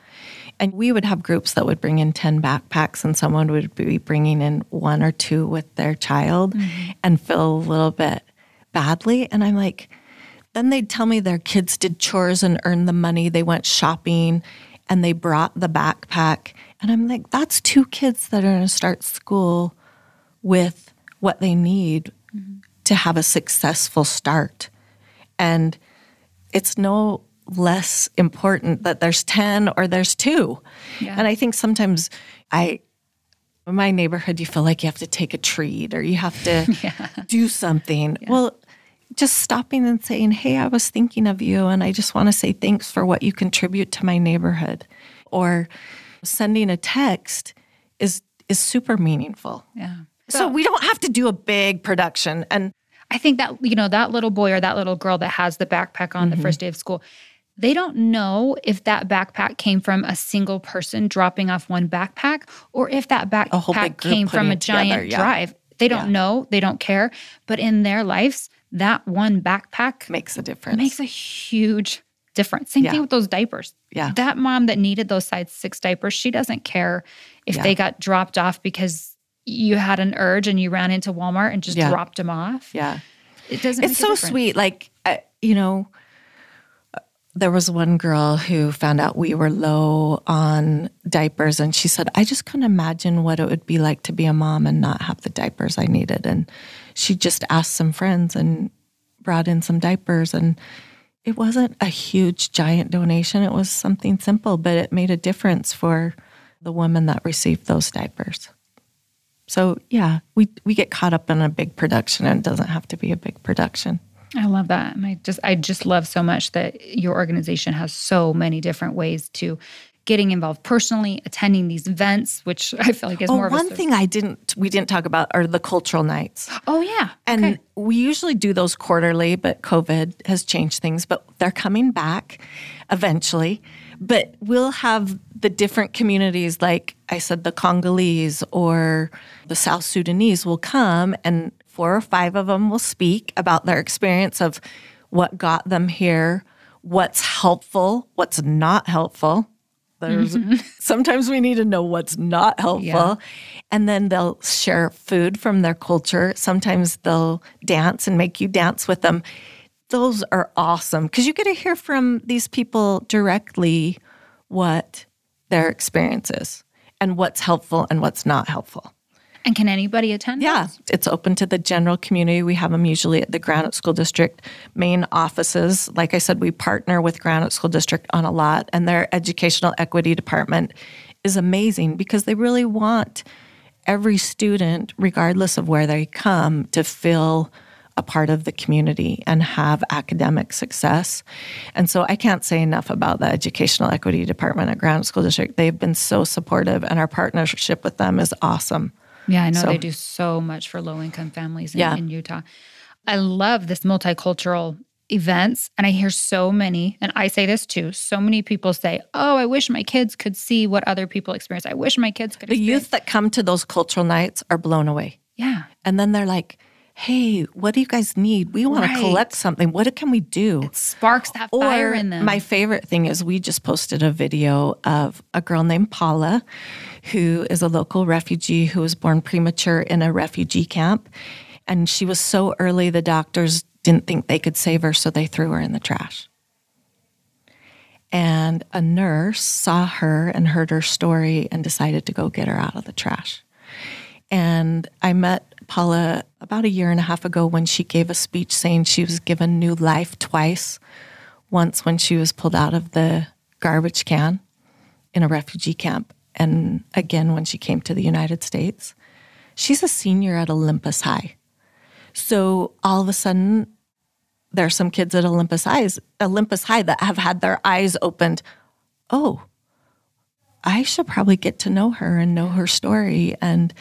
And 0.60 0.74
we 0.74 0.92
would 0.92 1.06
have 1.06 1.24
groups 1.24 1.54
that 1.54 1.66
would 1.66 1.82
bring 1.82 2.00
in 2.00 2.14
10 2.14 2.42
backpacks, 2.42 3.04
and 3.04 3.18
someone 3.18 3.52
would 3.52 3.74
be 3.76 3.98
bringing 3.98 4.42
in 4.42 4.64
one 4.70 5.04
or 5.04 5.12
two 5.12 5.48
with 5.48 5.74
their 5.76 5.96
child 5.96 6.56
mm-hmm. 6.56 6.92
and 7.04 7.20
feel 7.20 7.56
a 7.56 7.58
little 7.58 7.92
bit 7.92 8.24
badly. 8.72 9.32
And 9.32 9.44
I'm 9.44 9.56
like, 9.56 9.90
then 10.54 10.70
they'd 10.70 10.90
tell 10.90 11.06
me 11.06 11.20
their 11.20 11.40
kids 11.40 11.78
did 11.78 12.00
chores 12.00 12.44
and 12.44 12.60
earned 12.64 12.88
the 12.88 12.94
money. 12.94 13.30
They 13.30 13.44
went 13.44 13.66
shopping 13.66 14.44
and 14.90 15.04
they 15.04 15.14
brought 15.14 15.60
the 15.60 15.70
backpack. 15.70 16.54
And 16.82 16.92
I'm 16.92 17.08
like, 17.08 17.30
that's 17.30 17.60
two 17.62 17.86
kids 17.86 18.30
that 18.30 18.44
are 18.44 18.48
going 18.48 18.62
to 18.62 18.68
start 18.68 19.04
school 19.04 19.76
with 20.42 20.94
what 21.20 21.40
they 21.40 21.56
need 21.56 22.12
mm-hmm. 22.36 22.60
to 22.84 22.96
have 22.96 23.18
a 23.18 23.24
successful 23.24 24.04
start. 24.04 24.70
And 25.40 25.78
it's 26.54 26.78
no 26.78 27.22
less 27.56 28.10
important 28.18 28.84
that 28.84 29.00
there's 29.00 29.24
10 29.24 29.70
or 29.78 29.88
there's 29.88 30.16
two. 30.16 30.62
Yeah. 31.00 31.16
And 31.18 31.28
I 31.28 31.36
think 31.36 31.54
sometimes 31.54 32.10
I, 32.52 32.80
in 33.68 33.76
my 33.76 33.92
neighborhood, 33.92 34.40
you 34.40 34.46
feel 34.46 34.64
like 34.64 34.84
you 34.84 34.88
have 34.88 34.98
to 35.00 35.08
take 35.08 35.34
a 35.34 35.38
treat 35.38 35.94
or 35.94 36.02
you 36.02 36.16
have 36.18 36.42
to 36.44 36.66
do 37.28 37.48
something. 37.48 38.18
Well, 38.28 38.58
just 39.16 39.38
stopping 39.38 39.86
and 39.86 40.04
saying, 40.04 40.32
Hey, 40.32 40.58
I 40.58 40.68
was 40.68 40.90
thinking 40.90 41.28
of 41.28 41.42
you, 41.42 41.68
and 41.68 41.84
I 41.84 41.92
just 41.92 42.16
want 42.16 42.28
to 42.30 42.34
say 42.34 42.52
thanks 42.52 42.90
for 42.92 43.06
what 43.06 43.22
you 43.22 43.32
contribute 43.32 43.92
to 43.94 44.06
my 44.06 44.18
neighborhood. 44.18 44.88
Or 45.32 45.68
sending 46.24 46.70
a 46.70 46.78
text 46.78 47.54
is 48.00 48.22
is 48.50 48.60
super 48.60 48.98
meaningful. 48.98 49.66
yeah. 49.76 49.96
So 50.30 50.48
we 50.48 50.64
don't 50.64 50.84
have 50.84 51.00
to 51.02 51.10
do 51.10 51.28
a 51.28 51.34
big 51.34 51.84
production. 51.84 52.46
And 52.50 52.72
I 53.12 53.18
think 53.20 53.38
that 53.38 53.56
you 53.62 53.76
know 53.76 53.88
that 53.88 54.10
little 54.12 54.32
boy 54.32 54.52
or 54.54 54.60
that 54.60 54.76
little 54.78 54.96
girl 54.96 55.18
that 55.20 55.30
has 55.30 55.58
the 55.58 55.66
backpack 55.68 56.16
on 56.16 56.30
the 56.30 56.36
Mm-hmm. 56.36 56.42
first 56.44 56.60
day 56.60 56.68
of 56.68 56.76
school, 56.76 57.04
they 57.58 57.74
don't 57.74 57.96
know 57.96 58.56
if 58.64 58.84
that 58.86 59.08
backpack 59.08 59.58
came 59.58 59.80
from 59.80 60.04
a 60.04 60.16
single 60.16 60.60
person 60.60 61.08
dropping 61.08 61.50
off 61.50 61.70
one 61.70 61.88
backpack 61.88 62.50
or 62.72 62.90
if 62.90 63.08
that 63.10 63.30
backpack 63.30 63.98
came 64.00 64.28
from 64.28 64.52
a 64.52 64.56
giant 64.56 64.90
together, 64.90 65.06
yeah. 65.06 65.18
drive. 65.18 65.56
They 65.78 65.88
don't 65.88 66.06
yeah. 66.06 66.12
know, 66.12 66.48
they 66.50 66.60
don't 66.60 66.80
care. 66.80 67.12
But 67.46 67.60
in 67.60 67.84
their 67.84 68.04
lives, 68.04 68.50
that 68.72 69.08
one 69.08 69.42
backpack 69.42 70.10
makes 70.10 70.38
a 70.38 70.42
difference. 70.42 70.78
Makes 70.78 71.00
a 71.00 71.06
huge 71.06 72.02
difference. 72.34 72.72
Same 72.72 72.86
yeah. 72.86 72.92
thing 72.92 73.02
with 73.02 73.12
those 73.12 73.28
diapers. 73.28 73.76
Yeah. 73.92 74.12
That 74.16 74.38
mom 74.38 74.66
that 74.66 74.80
needed 74.80 75.08
those 75.08 75.26
size 75.26 75.52
six 75.52 75.80
diapers, 75.80 76.14
she 76.14 76.32
doesn't 76.32 76.64
care 76.64 77.04
if 77.46 77.62
they 77.62 77.76
got 77.76 78.00
dropped 78.00 78.38
off 78.38 78.62
because 78.64 79.16
you 79.46 79.76
had 79.76 80.00
an 80.00 80.16
urge 80.16 80.48
and 80.48 80.60
you 80.60 80.70
ran 80.70 80.90
into 80.90 81.14
Walmart 81.14 81.54
and 81.54 81.62
just 81.62 81.78
dropped 81.78 82.18
them 82.18 82.30
off. 82.30 82.74
Yeah. 82.74 83.00
It 83.50 83.62
doesn't. 83.62 83.84
It's 83.84 83.98
so 83.98 84.16
sweet. 84.16 84.56
Like, 84.56 84.90
uh, 85.06 85.18
you 85.42 85.54
know, 85.54 85.90
there 87.36 87.52
was 87.52 87.70
one 87.70 87.98
girl 87.98 88.38
who 88.38 88.72
found 88.72 89.02
out 89.02 89.18
we 89.18 89.34
were 89.34 89.50
low 89.50 90.22
on 90.28 90.90
diapers 91.08 91.60
and 91.60 91.74
she 91.74 91.88
said 91.88 92.10
i 92.16 92.24
just 92.24 92.46
couldn't 92.46 92.66
imagine 92.66 93.24
what 93.24 93.40
it 93.40 93.50
would 93.50 93.66
be 93.66 93.80
like 93.80 94.04
to 94.04 94.14
be 94.14 94.26
a 94.26 94.34
mom 94.34 94.68
and 94.68 94.80
not 94.80 95.02
have 95.02 95.22
the 95.22 95.30
diapers 95.30 95.78
i 95.78 95.86
needed. 95.86 96.26
And 96.26 96.50
she 96.94 97.16
just 97.16 97.44
asked 97.50 97.74
some 97.74 97.92
friends 97.92 98.36
and 98.36 98.70
brought 99.22 99.48
in 99.48 99.62
some 99.62 99.80
diapers 99.80 100.34
and 100.34 100.60
it 101.24 101.38
wasn't 101.38 101.78
a 101.80 101.86
huge 101.86 102.52
giant 102.52 102.92
donation. 102.92 103.44
It 103.44 103.54
was 103.54 103.70
something 103.70 104.20
simple 104.20 104.58
but 104.58 104.78
it 104.78 104.92
made 104.92 105.10
a 105.10 105.18
difference 105.18 105.74
for 105.74 106.14
the 106.62 106.72
woman 106.72 107.08
that 107.08 107.26
received 107.26 107.66
those 107.66 107.90
diapers. 107.90 108.50
So 109.48 109.78
yeah 109.90 110.20
we 110.36 110.50
we 110.66 110.76
get 110.76 110.92
caught 110.92 111.14
up 111.14 111.30
in 111.30 111.42
a 111.42 111.50
big 111.50 111.76
production 111.76 112.28
and 112.28 112.40
it 112.40 112.50
doesn't 112.50 112.68
have 112.68 112.88
to 112.90 112.98
be 112.98 113.12
a 113.12 113.18
big 113.18 113.42
production 113.42 114.00
I 114.36 114.46
love 114.46 114.68
that. 114.70 114.96
And 114.96 115.06
I 115.06 115.20
just 115.24 115.40
I 115.44 115.56
just 115.56 115.86
love 115.86 116.08
so 116.08 116.24
much 116.24 116.52
that 116.52 116.98
your 116.98 117.14
organization 117.14 117.74
has 117.74 117.94
so 117.94 118.34
many 118.34 118.62
different 118.62 118.96
ways 118.96 119.30
to 119.30 119.58
getting 120.06 120.32
involved 120.32 120.64
personally, 120.64 121.22
attending 121.26 121.68
these 121.70 121.88
events, 121.88 122.42
which 122.46 122.74
I 122.80 122.92
feel 122.92 123.10
like 123.10 123.22
is 123.22 123.30
oh, 123.30 123.36
more. 123.36 123.50
One 123.50 123.70
thing 123.70 123.94
I 123.94 124.06
didn't 124.06 124.54
we 124.58 124.70
didn't 124.70 124.90
talk 124.90 125.06
about 125.06 125.30
are 125.34 125.48
the 125.48 125.60
cultural 125.60 126.04
nights. 126.04 126.50
Oh 126.68 126.82
yeah, 126.82 127.12
and 127.26 127.46
okay. 127.46 127.58
we 127.76 127.96
usually 127.96 128.36
do 128.36 128.54
those 128.54 128.76
quarterly, 128.76 129.36
but 129.36 129.62
COVID 129.62 130.26
has 130.28 130.44
changed 130.44 130.82
things. 130.82 131.06
But 131.06 131.26
they're 131.40 131.52
coming 131.52 131.92
back 131.92 132.40
eventually. 132.92 133.62
But 134.00 134.36
we'll 134.42 134.72
have 134.72 135.18
the 135.40 135.50
different 135.50 135.94
communities, 135.94 136.62
like 136.62 136.96
I 137.10 137.20
said, 137.20 137.44
the 137.44 137.52
Congolese 137.52 138.44
or 138.52 139.12
the 139.48 139.56
South 139.56 139.84
Sudanese 139.84 140.46
will 140.46 140.58
come 140.58 141.16
and 141.24 141.52
four 141.74 141.96
or 141.96 142.02
five 142.02 142.36
of 142.36 142.46
them 142.46 142.70
will 142.70 142.78
speak 142.78 143.34
about 143.36 143.66
their 143.66 143.80
experience 143.80 144.40
of 144.42 144.62
what 145.10 145.40
got 145.40 145.68
them 145.68 145.88
here, 145.88 146.46
what's 146.82 147.22
helpful, 147.22 148.08
what's 148.14 148.44
not 148.44 148.88
helpful. 148.88 149.48
There's 150.00 150.36
mm-hmm. 150.36 150.56
sometimes 150.80 151.32
we 151.32 151.40
need 151.40 151.56
to 151.56 151.66
know 151.66 151.82
what's 151.82 152.16
not 152.16 152.60
helpful. 152.60 152.86
Yeah. 152.86 153.16
And 153.72 153.90
then 153.90 154.10
they'll 154.10 154.40
share 154.42 154.92
food 154.92 155.40
from 155.40 155.64
their 155.64 155.74
culture. 155.74 156.34
Sometimes 156.36 156.98
they'll 156.98 157.42
dance 157.66 158.08
and 158.08 158.20
make 158.20 158.40
you 158.40 158.48
dance 158.48 158.88
with 158.88 159.02
them. 159.02 159.24
Those 159.90 160.24
are 160.32 160.52
awesome 160.56 161.06
because 161.08 161.26
you 161.26 161.34
get 161.34 161.46
to 161.46 161.54
hear 161.54 161.76
from 161.76 162.22
these 162.24 162.48
people 162.48 163.00
directly 163.08 163.98
what 164.48 165.08
their 165.50 165.70
experience 165.70 166.30
is 166.30 166.64
and 167.02 167.18
what's 167.18 167.42
helpful 167.42 167.88
and 167.90 168.00
what's 168.00 168.28
not 168.28 168.48
helpful. 168.48 168.94
And 169.46 169.56
can 169.56 169.68
anybody 169.68 170.14
attend? 170.14 170.42
Yeah, 170.42 170.68
those? 170.68 170.80
it's 170.90 171.08
open 171.08 171.36
to 171.36 171.46
the 171.46 171.58
general 171.58 171.98
community. 171.98 172.44
We 172.44 172.56
have 172.56 172.72
them 172.72 172.86
usually 172.86 173.22
at 173.22 173.32
the 173.32 173.40
Granite 173.40 173.76
School 173.76 173.94
District 173.94 174.42
main 174.74 175.06
offices. 175.12 175.90
Like 175.96 176.14
I 176.14 176.18
said, 176.18 176.40
we 176.40 176.52
partner 176.52 177.02
with 177.02 177.22
Granite 177.22 177.52
School 177.52 177.70
District 177.70 178.06
on 178.14 178.24
a 178.24 178.32
lot, 178.32 178.70
and 178.72 178.88
their 178.88 179.14
educational 179.14 179.74
equity 179.78 180.16
department 180.16 180.74
is 181.24 181.36
amazing 181.36 181.98
because 181.98 182.24
they 182.24 182.36
really 182.36 182.66
want 182.66 183.24
every 183.86 184.18
student, 184.18 184.94
regardless 184.98 185.58
of 185.58 185.68
where 185.68 185.88
they 185.88 186.06
come, 186.06 186.66
to 186.68 186.84
feel 186.84 187.52
a 187.96 188.04
part 188.04 188.30
of 188.30 188.46
the 188.46 188.52
community 188.52 189.22
and 189.28 189.44
have 189.44 189.84
academic 189.92 190.52
success. 190.52 191.24
And 191.76 191.90
so 191.90 192.06
I 192.10 192.16
can't 192.16 192.44
say 192.44 192.62
enough 192.62 192.90
about 192.90 193.20
the 193.20 193.28
Educational 193.28 193.92
Equity 193.92 194.26
Department 194.26 194.72
at 194.72 194.80
Granite 194.80 195.06
School 195.06 195.24
District. 195.24 195.58
They've 195.58 195.78
been 195.78 195.96
so 195.96 196.24
supportive, 196.24 196.84
and 196.84 196.98
our 196.98 197.08
partnership 197.08 197.84
with 197.84 197.98
them 197.98 198.20
is 198.20 198.34
awesome. 198.42 198.94
Yeah, 199.28 199.44
I 199.44 199.50
know 199.50 199.62
so, 199.62 199.68
they 199.68 199.78
do 199.78 199.92
so 199.92 200.42
much 200.42 200.70
for 200.70 200.82
low 200.82 201.02
income 201.02 201.32
families 201.32 201.74
in, 201.74 201.80
yeah. 201.80 201.96
in 201.96 202.08
Utah. 202.08 202.42
I 203.08 203.18
love 203.18 203.68
this 203.68 203.82
multicultural 203.82 204.78
events 205.10 205.70
and 205.78 205.86
I 205.86 205.92
hear 205.92 206.10
so 206.10 206.52
many 206.52 206.98
and 207.02 207.12
I 207.16 207.28
say 207.28 207.46
this 207.46 207.66
too 207.66 207.92
so 207.92 208.22
many 208.22 208.42
people 208.42 208.74
say 208.74 209.02
oh 209.14 209.36
I 209.36 209.46
wish 209.46 209.70
my 209.70 209.84
kids 209.84 210.16
could 210.16 210.38
see 210.38 210.66
what 210.66 210.88
other 210.88 211.08
people 211.08 211.34
experience 211.34 211.66
I 211.66 211.74
wish 211.74 211.98
my 211.98 212.10
kids 212.10 212.38
could 212.38 212.48
The 212.48 212.54
experience. 212.54 212.84
youth 212.84 212.92
that 212.92 213.06
come 213.06 213.30
to 213.32 213.44
those 213.44 213.66
cultural 213.66 214.06
nights 214.06 214.44
are 214.50 214.58
blown 214.58 214.88
away. 214.88 215.20
Yeah. 215.36 215.64
And 215.84 216.00
then 216.00 216.14
they're 216.14 216.26
like 216.26 216.58
hey, 216.96 217.44
what 217.54 217.74
do 217.74 217.80
you 217.80 217.88
guys 217.88 218.16
need? 218.16 218.54
We 218.54 218.66
want 218.66 218.86
right. 218.86 218.96
to 218.96 219.02
collect 219.02 219.34
something. 219.34 219.72
What 219.72 219.94
can 219.96 220.12
we 220.12 220.20
do? 220.20 220.62
It 220.64 220.76
sparks 220.76 221.32
that 221.32 221.50
fire 221.50 221.94
in 221.94 222.12
them. 222.12 222.24
My 222.24 222.40
favorite 222.40 222.88
thing 222.88 223.08
is 223.08 223.24
we 223.24 223.40
just 223.40 223.64
posted 223.64 224.04
a 224.04 224.12
video 224.12 224.78
of 224.84 225.24
a 225.34 225.42
girl 225.42 225.64
named 225.64 225.92
Paula 225.92 226.44
who 227.12 227.48
is 227.50 227.62
a 227.62 227.68
local 227.68 228.06
refugee 228.06 228.66
who 228.66 228.82
was 228.82 228.96
born 228.96 229.22
premature 229.22 229.82
in 229.82 230.02
a 230.02 230.14
refugee 230.14 230.66
camp. 230.66 231.10
And 231.68 231.90
she 231.90 232.06
was 232.06 232.20
so 232.20 232.56
early, 232.60 232.90
the 232.90 233.02
doctors 233.02 233.64
didn't 233.84 234.08
think 234.08 234.28
they 234.28 234.40
could 234.40 234.56
save 234.56 234.82
her, 234.84 234.94
so 234.94 235.10
they 235.10 235.26
threw 235.26 235.52
her 235.52 235.60
in 235.60 235.74
the 235.74 235.80
trash. 235.80 236.30
And 238.12 238.64
a 238.72 238.82
nurse 238.82 239.42
saw 239.42 239.88
her 239.88 240.30
and 240.30 240.48
heard 240.48 240.70
her 240.70 240.82
story 240.82 241.48
and 241.52 241.64
decided 241.64 242.06
to 242.06 242.14
go 242.14 242.30
get 242.30 242.48
her 242.48 242.58
out 242.58 242.76
of 242.76 242.86
the 242.86 242.94
trash. 242.94 243.44
And 244.30 244.88
I 245.02 245.14
met 245.14 245.53
Paula 245.68 246.24
about 246.42 246.66
a 246.66 246.70
year 246.70 246.92
and 246.92 247.00
a 247.00 247.04
half 247.04 247.26
ago 247.26 247.46
when 247.46 247.66
she 247.66 247.84
gave 247.84 248.10
a 248.10 248.14
speech 248.14 248.54
saying 248.54 248.86
she 248.86 249.04
was 249.04 249.20
given 249.20 249.60
new 249.60 249.76
life 249.76 250.18
twice. 250.20 250.80
Once 251.50 251.86
when 251.86 251.98
she 251.98 252.16
was 252.16 252.32
pulled 252.32 252.56
out 252.56 252.74
of 252.74 252.92
the 252.92 253.28
garbage 253.60 254.06
can 254.06 254.40
in 255.14 255.24
a 255.24 255.28
refugee 255.28 255.74
camp, 255.74 256.14
and 256.36 256.84
again 256.96 257.34
when 257.34 257.46
she 257.46 257.58
came 257.58 257.80
to 257.82 257.94
the 257.94 258.02
United 258.02 258.44
States. 258.44 258.96
She's 259.56 259.84
a 259.84 259.88
senior 259.88 260.36
at 260.36 260.50
Olympus 260.50 261.02
High. 261.02 261.36
So 262.14 262.74
all 262.84 263.02
of 263.02 263.10
a 263.10 263.14
sudden, 263.14 263.68
there 264.52 264.66
are 264.66 264.72
some 264.72 264.92
kids 264.92 265.16
at 265.16 265.26
Olympus 265.26 265.64
High, 265.64 265.88
Olympus 266.22 266.64
High 266.64 266.84
that 266.84 267.02
have 267.02 267.18
had 267.18 267.42
their 267.42 267.60
eyes 267.64 267.98
opened. 268.02 268.42
Oh, 269.10 269.44
I 270.64 270.84
should 270.84 271.08
probably 271.08 271.38
get 271.38 271.60
to 271.60 271.70
know 271.70 271.92
her 271.92 272.18
and 272.18 272.34
know 272.34 272.48
her 272.48 272.68
story. 272.68 273.36
And 273.42 273.74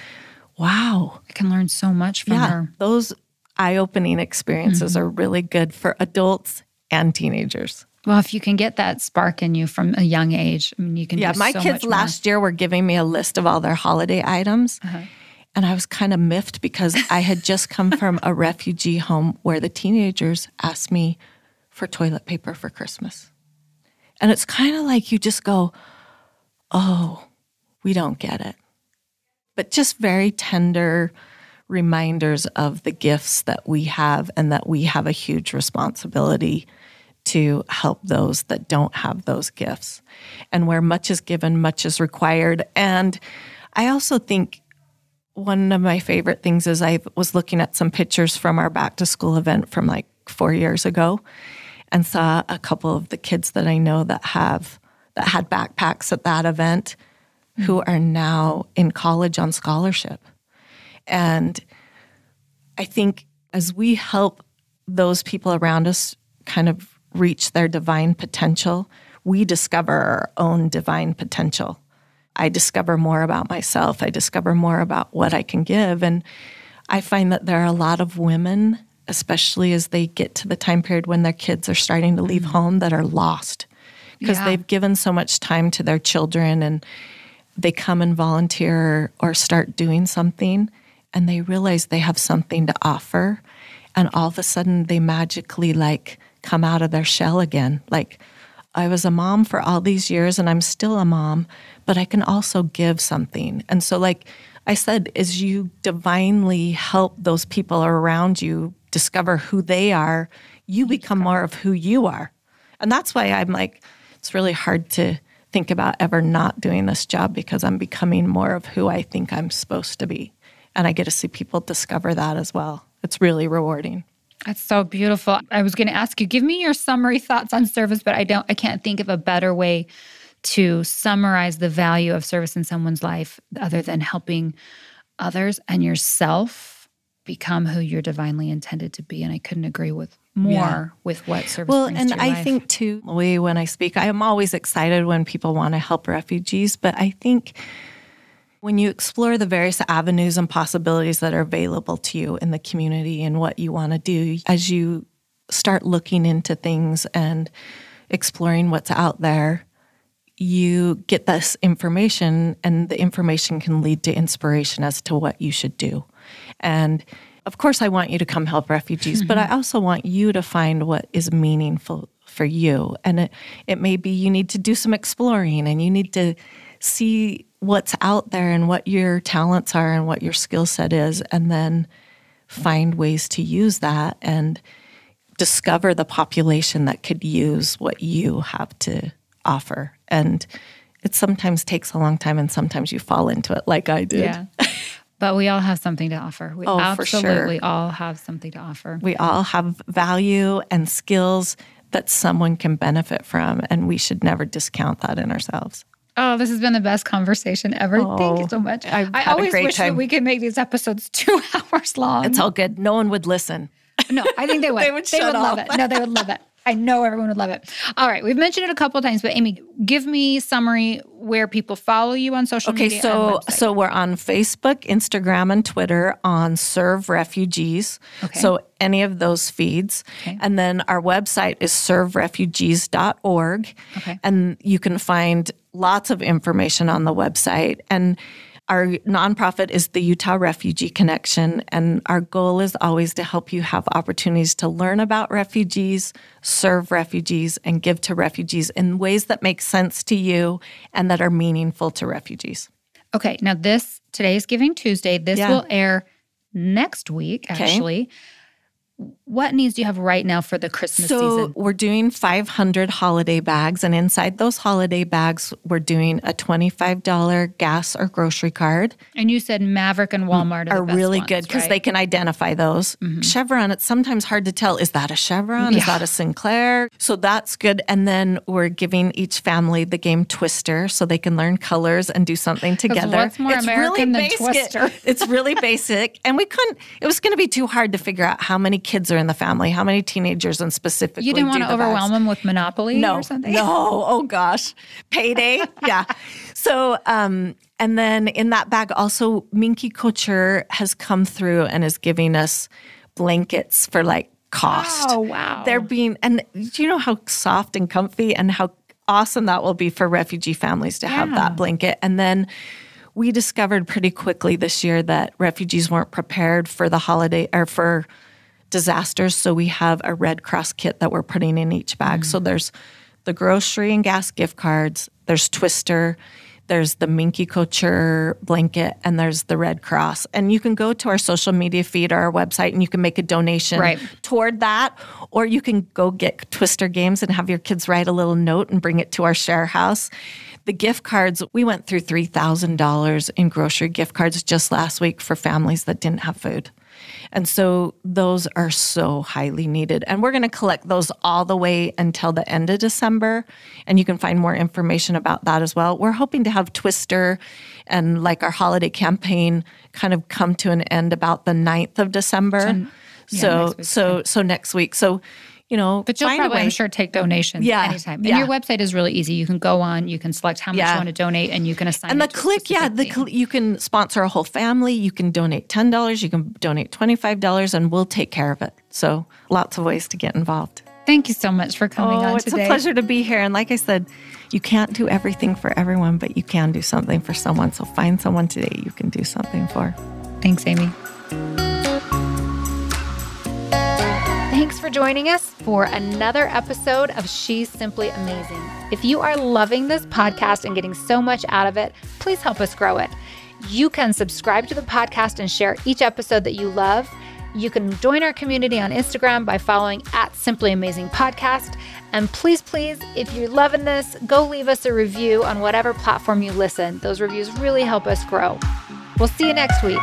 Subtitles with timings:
[0.59, 1.21] wow.
[1.29, 2.73] I can learn so much from yeah, her.
[2.79, 3.13] Those
[3.57, 5.03] eye opening experiences mm-hmm.
[5.03, 7.87] are really good for adults and teenagers.
[8.07, 10.97] Well, if you can get that spark in you from a young age, I mean,
[10.97, 11.19] you can.
[11.19, 14.23] Yeah, my so kids last year were giving me a list of all their holiday
[14.25, 14.81] items.
[14.83, 15.03] Uh-huh.
[15.55, 19.39] And I was kind of miffed because I had just come from a refugee home
[19.43, 21.19] where the teenagers asked me
[21.71, 23.31] for toilet paper for Christmas.
[24.21, 25.73] And it's kind of like you just go,
[26.71, 27.25] oh,
[27.83, 28.57] we don't get it.
[29.57, 31.13] But just very tender
[31.69, 36.67] reminders of the gifts that we have and that we have a huge responsibility
[37.25, 40.03] to help those that don't have those gifts.
[40.51, 42.65] And where much is given, much is required.
[42.75, 43.19] And
[43.75, 44.61] I also think
[45.35, 48.97] one of my favorite things is I was looking at some pictures from our back
[48.97, 51.21] to school event from like four years ago
[51.91, 54.79] and saw a couple of the kids that I know that have
[55.15, 56.97] that had backpacks at that event
[57.59, 57.65] mm-hmm.
[57.65, 60.21] who are now in college on scholarship.
[61.07, 61.59] And
[62.79, 64.45] I think as we help
[64.89, 68.91] those people around us kind of reach their divine potential,
[69.25, 71.79] we discover our own divine potential.
[72.35, 74.03] I discover more about myself.
[74.03, 76.03] I discover more about what I can give.
[76.03, 76.25] And
[76.89, 78.79] I find that there are a lot of women
[79.09, 82.45] especially as they get to the time period when their kids are starting to leave
[82.45, 83.67] home that are lost
[84.19, 84.45] because Yeah.
[84.45, 86.85] they've given so much time to their children and
[87.57, 90.71] they come and volunteer or start doing something
[91.15, 93.43] and they realize they have something to offer
[93.95, 98.19] and all of a sudden they magically like come out of their shell again like
[98.75, 101.47] I was a mom for all these years and I'm still a mom,
[101.85, 103.63] but I can also give something.
[103.69, 104.25] And so, like
[104.67, 110.31] I said, as you divinely help those people around you discover who they are,
[110.67, 112.33] you become more of who you are.
[112.81, 113.83] And that's why I'm like,
[114.15, 115.19] it's really hard to
[115.53, 119.33] think about ever not doing this job because I'm becoming more of who I think
[119.33, 120.33] I'm supposed to be.
[120.75, 122.87] And I get to see people discover that as well.
[123.03, 124.05] It's really rewarding.
[124.47, 125.39] That's so beautiful.
[125.51, 128.25] I was going to ask you, give me your summary thoughts on service, but I
[128.25, 129.87] don't, I can't think of a better way
[130.43, 134.55] to summarize the value of service in someone's life other than helping
[135.19, 136.89] others and yourself
[137.25, 139.23] become who you're divinely intended to be.
[139.23, 140.87] And I couldn't agree with more Yeah.
[141.05, 142.45] with what service Well, and I life.
[142.45, 146.77] think too, when I speak, I am always excited when people want to help refugees,
[146.77, 147.59] but I think
[148.61, 152.59] when you explore the various avenues and possibilities that are available to you in the
[152.59, 155.05] community and what you want to do, as you
[155.51, 157.51] start looking into things and
[158.09, 159.65] exploring what's out there,
[160.39, 165.53] you get this information, and the information can lead to inspiration as to what you
[165.53, 166.05] should do.
[166.61, 167.05] And
[167.45, 169.55] of course, I want you to come help refugees, but I mm-hmm.
[169.55, 172.97] also want you to find what is meaningful for you.
[173.05, 173.33] And it,
[173.67, 176.35] it may be you need to do some exploring and you need to
[176.79, 181.21] see what's out there and what your talents are and what your skill set is,
[181.33, 181.87] and then
[182.49, 184.61] find ways to use that and
[185.39, 189.13] discover the population that could use what you have to
[189.45, 189.97] offer.
[190.09, 190.45] And
[191.03, 194.21] it sometimes takes a long time and sometimes you fall into it like I did.
[194.21, 194.47] yeah.
[195.23, 196.53] But we all have something to offer.
[196.57, 197.21] We Oh, for sure.
[197.21, 198.99] absolutely all have something to offer.
[199.01, 201.57] We all have value and skills
[201.93, 205.85] that someone can benefit from, and we should never discount that in ourselves.
[206.17, 207.99] Oh, this has been the best conversation ever.
[207.99, 208.85] Thank you Oh, so much.
[208.85, 211.41] I've I always wish that we could make these episodes two
[211.73, 212.25] hours long.
[212.25, 212.81] It's all good.
[212.81, 213.71] No one would listen.
[214.11, 214.83] No, I think they would.
[214.83, 215.67] They would shut love off.
[215.71, 215.79] it.
[215.79, 216.41] No, they would love it.
[216.65, 217.69] I know everyone would love it.
[217.97, 221.47] All right, we've mentioned it a couple of times, but Amy, give me summary where
[221.49, 222.99] people follow you on social Okay, media.
[222.99, 228.01] and so so we're on Facebook, Instagram, and Twitter on Serve Refugees.
[228.25, 228.39] Okay.
[228.41, 230.03] So any of those feeds.
[230.23, 230.37] Okay.
[230.41, 233.75] And then our website is serverefugees.org.
[233.99, 234.19] Okay.
[234.23, 237.81] And you can find lots of information on the website.
[237.91, 238.19] And
[238.73, 243.61] our nonprofit is the Utah Refugee Connection, and our goal is always to help you
[243.61, 249.43] have opportunities to learn about refugees, serve refugees, and give to refugees in ways that
[249.43, 250.59] make sense to you
[250.95, 252.71] and that are meaningful to refugees.
[253.15, 255.19] okay, now this today is Giving Tuesday.
[255.19, 255.51] This Yeah.
[255.51, 256.07] will air
[256.55, 257.45] next week.
[257.51, 257.67] Okay.
[259.33, 261.53] What needs do you have right now for the Christmas So season?
[261.57, 267.97] we're doing 500 holiday bags, and inside those holiday bags, we're doing a $25 gas
[267.97, 268.95] or grocery card.
[269.17, 271.63] And you said Maverick and Walmart are, are best really ones, good because right?
[271.63, 271.71] Mm-hmm.
[271.71, 272.99] they can identify those.
[273.23, 275.75] Chevron, it's sometimes hard to tell is that a Chevron?
[275.75, 276.91] Is that a Sinclair?
[276.99, 277.81] So that's good.
[277.89, 282.27] And then we're giving each family the game Twister so they can learn colors and
[282.27, 283.17] do something together.
[283.17, 284.37] what's more American than basic.
[284.37, 284.91] Twister?
[285.07, 286.21] it's really basic.
[286.23, 288.79] And we couldn't, it was going to be too hard to figure out how many
[288.79, 291.25] kids are in the family, how many teenagers, and specifically.
[291.25, 292.11] You didn't want to overwhelm bags.
[292.11, 293.53] them with Monopoly No, or something?
[293.53, 294.05] no.
[294.07, 294.75] Oh gosh,
[295.09, 295.63] payday.
[295.87, 296.05] yeah.
[296.55, 301.97] So, um, and then in that bag, also Minky Couture has come through and is
[301.97, 302.69] giving us
[303.15, 305.09] blankets for like cost.
[305.11, 305.63] Oh, wow.
[305.65, 308.73] They're being, and do you know how soft and comfy and how
[309.09, 311.99] awesome that will be for refugee families to have that blanket?
[312.03, 312.47] And then
[313.15, 318.07] we discovered pretty quickly this year that refugees weren't prepared for the holiday or for
[318.73, 319.37] disasters.
[319.37, 322.25] So we have a Red Cross kit that we're putting in each bag.
[322.25, 322.45] So mm-hmm.
[322.45, 322.73] there's
[323.25, 326.17] the grocery and gas gift cards, there's Twister,
[326.67, 330.27] there's the Minky Couture blanket, and there's the Red Cross.
[330.33, 333.01] And you can go to our social media feed or our website and you can
[333.01, 334.01] make a donation Right.
[334.23, 334.99] toward that.
[335.31, 338.71] Or you can go get Twister games and have your kids write a little note
[338.71, 340.09] and bring it to our share house.
[340.65, 345.37] The gift cards, we went through $3,000 in grocery gift cards just last week for
[345.37, 346.71] families that didn't have food.
[347.33, 350.05] And so those are so highly needed.
[350.07, 353.45] And we're going to collect those all the way until the end of December.
[353.87, 355.97] And you can find more information about that as well.
[355.97, 357.39] We're hoping to have Twister
[357.87, 362.13] and like our holiday campaign kind of come to an end about the 9th of
[362.13, 362.87] December.
[363.31, 364.95] yeah, so next so so next week.
[364.95, 365.21] So
[365.73, 366.59] you know, but you'll probably.
[366.59, 368.17] I'm sure, take donations Yeah, anytime.
[368.17, 368.39] And yeah.
[368.41, 369.33] your website is really easy.
[369.33, 370.93] You can go on, you can select how much Yeah.
[370.93, 372.11] you want to donate, and you can assign.
[372.11, 374.93] and the it to a click, yeah, the cl- you can sponsor a whole family.
[374.93, 376.23] You can donate ten dollars.
[376.23, 378.75] You can donate twenty five dollars, and we'll take care of it.
[378.91, 380.83] So lots of ways to get involved.
[381.07, 382.65] Thank you so much for coming oh, on it's today.
[382.65, 383.39] a pleasure to be here.
[383.41, 384.07] And like I said,
[384.51, 387.73] you can't do everything for everyone, but you can do something for someone.
[387.73, 389.95] So find someone today you can do something for.
[390.43, 391.72] Thanks, Amy.
[394.73, 398.63] Thanks for joining us for another episode of She's Simply Amazing.
[398.91, 402.59] If you are loving this podcast and getting so much out of it, please help
[402.59, 403.11] us grow it.
[403.69, 407.07] You can subscribe to the podcast and share each episode that you love.
[407.55, 411.79] You can join our community on Instagram by following at Simply Amazing Podcast.
[412.13, 416.41] And please, please, if you're loving this, go leave us a review on whatever platform
[416.41, 416.99] you listen.
[417.01, 418.59] Those reviews really help us grow.
[419.19, 420.01] We'll see you next week.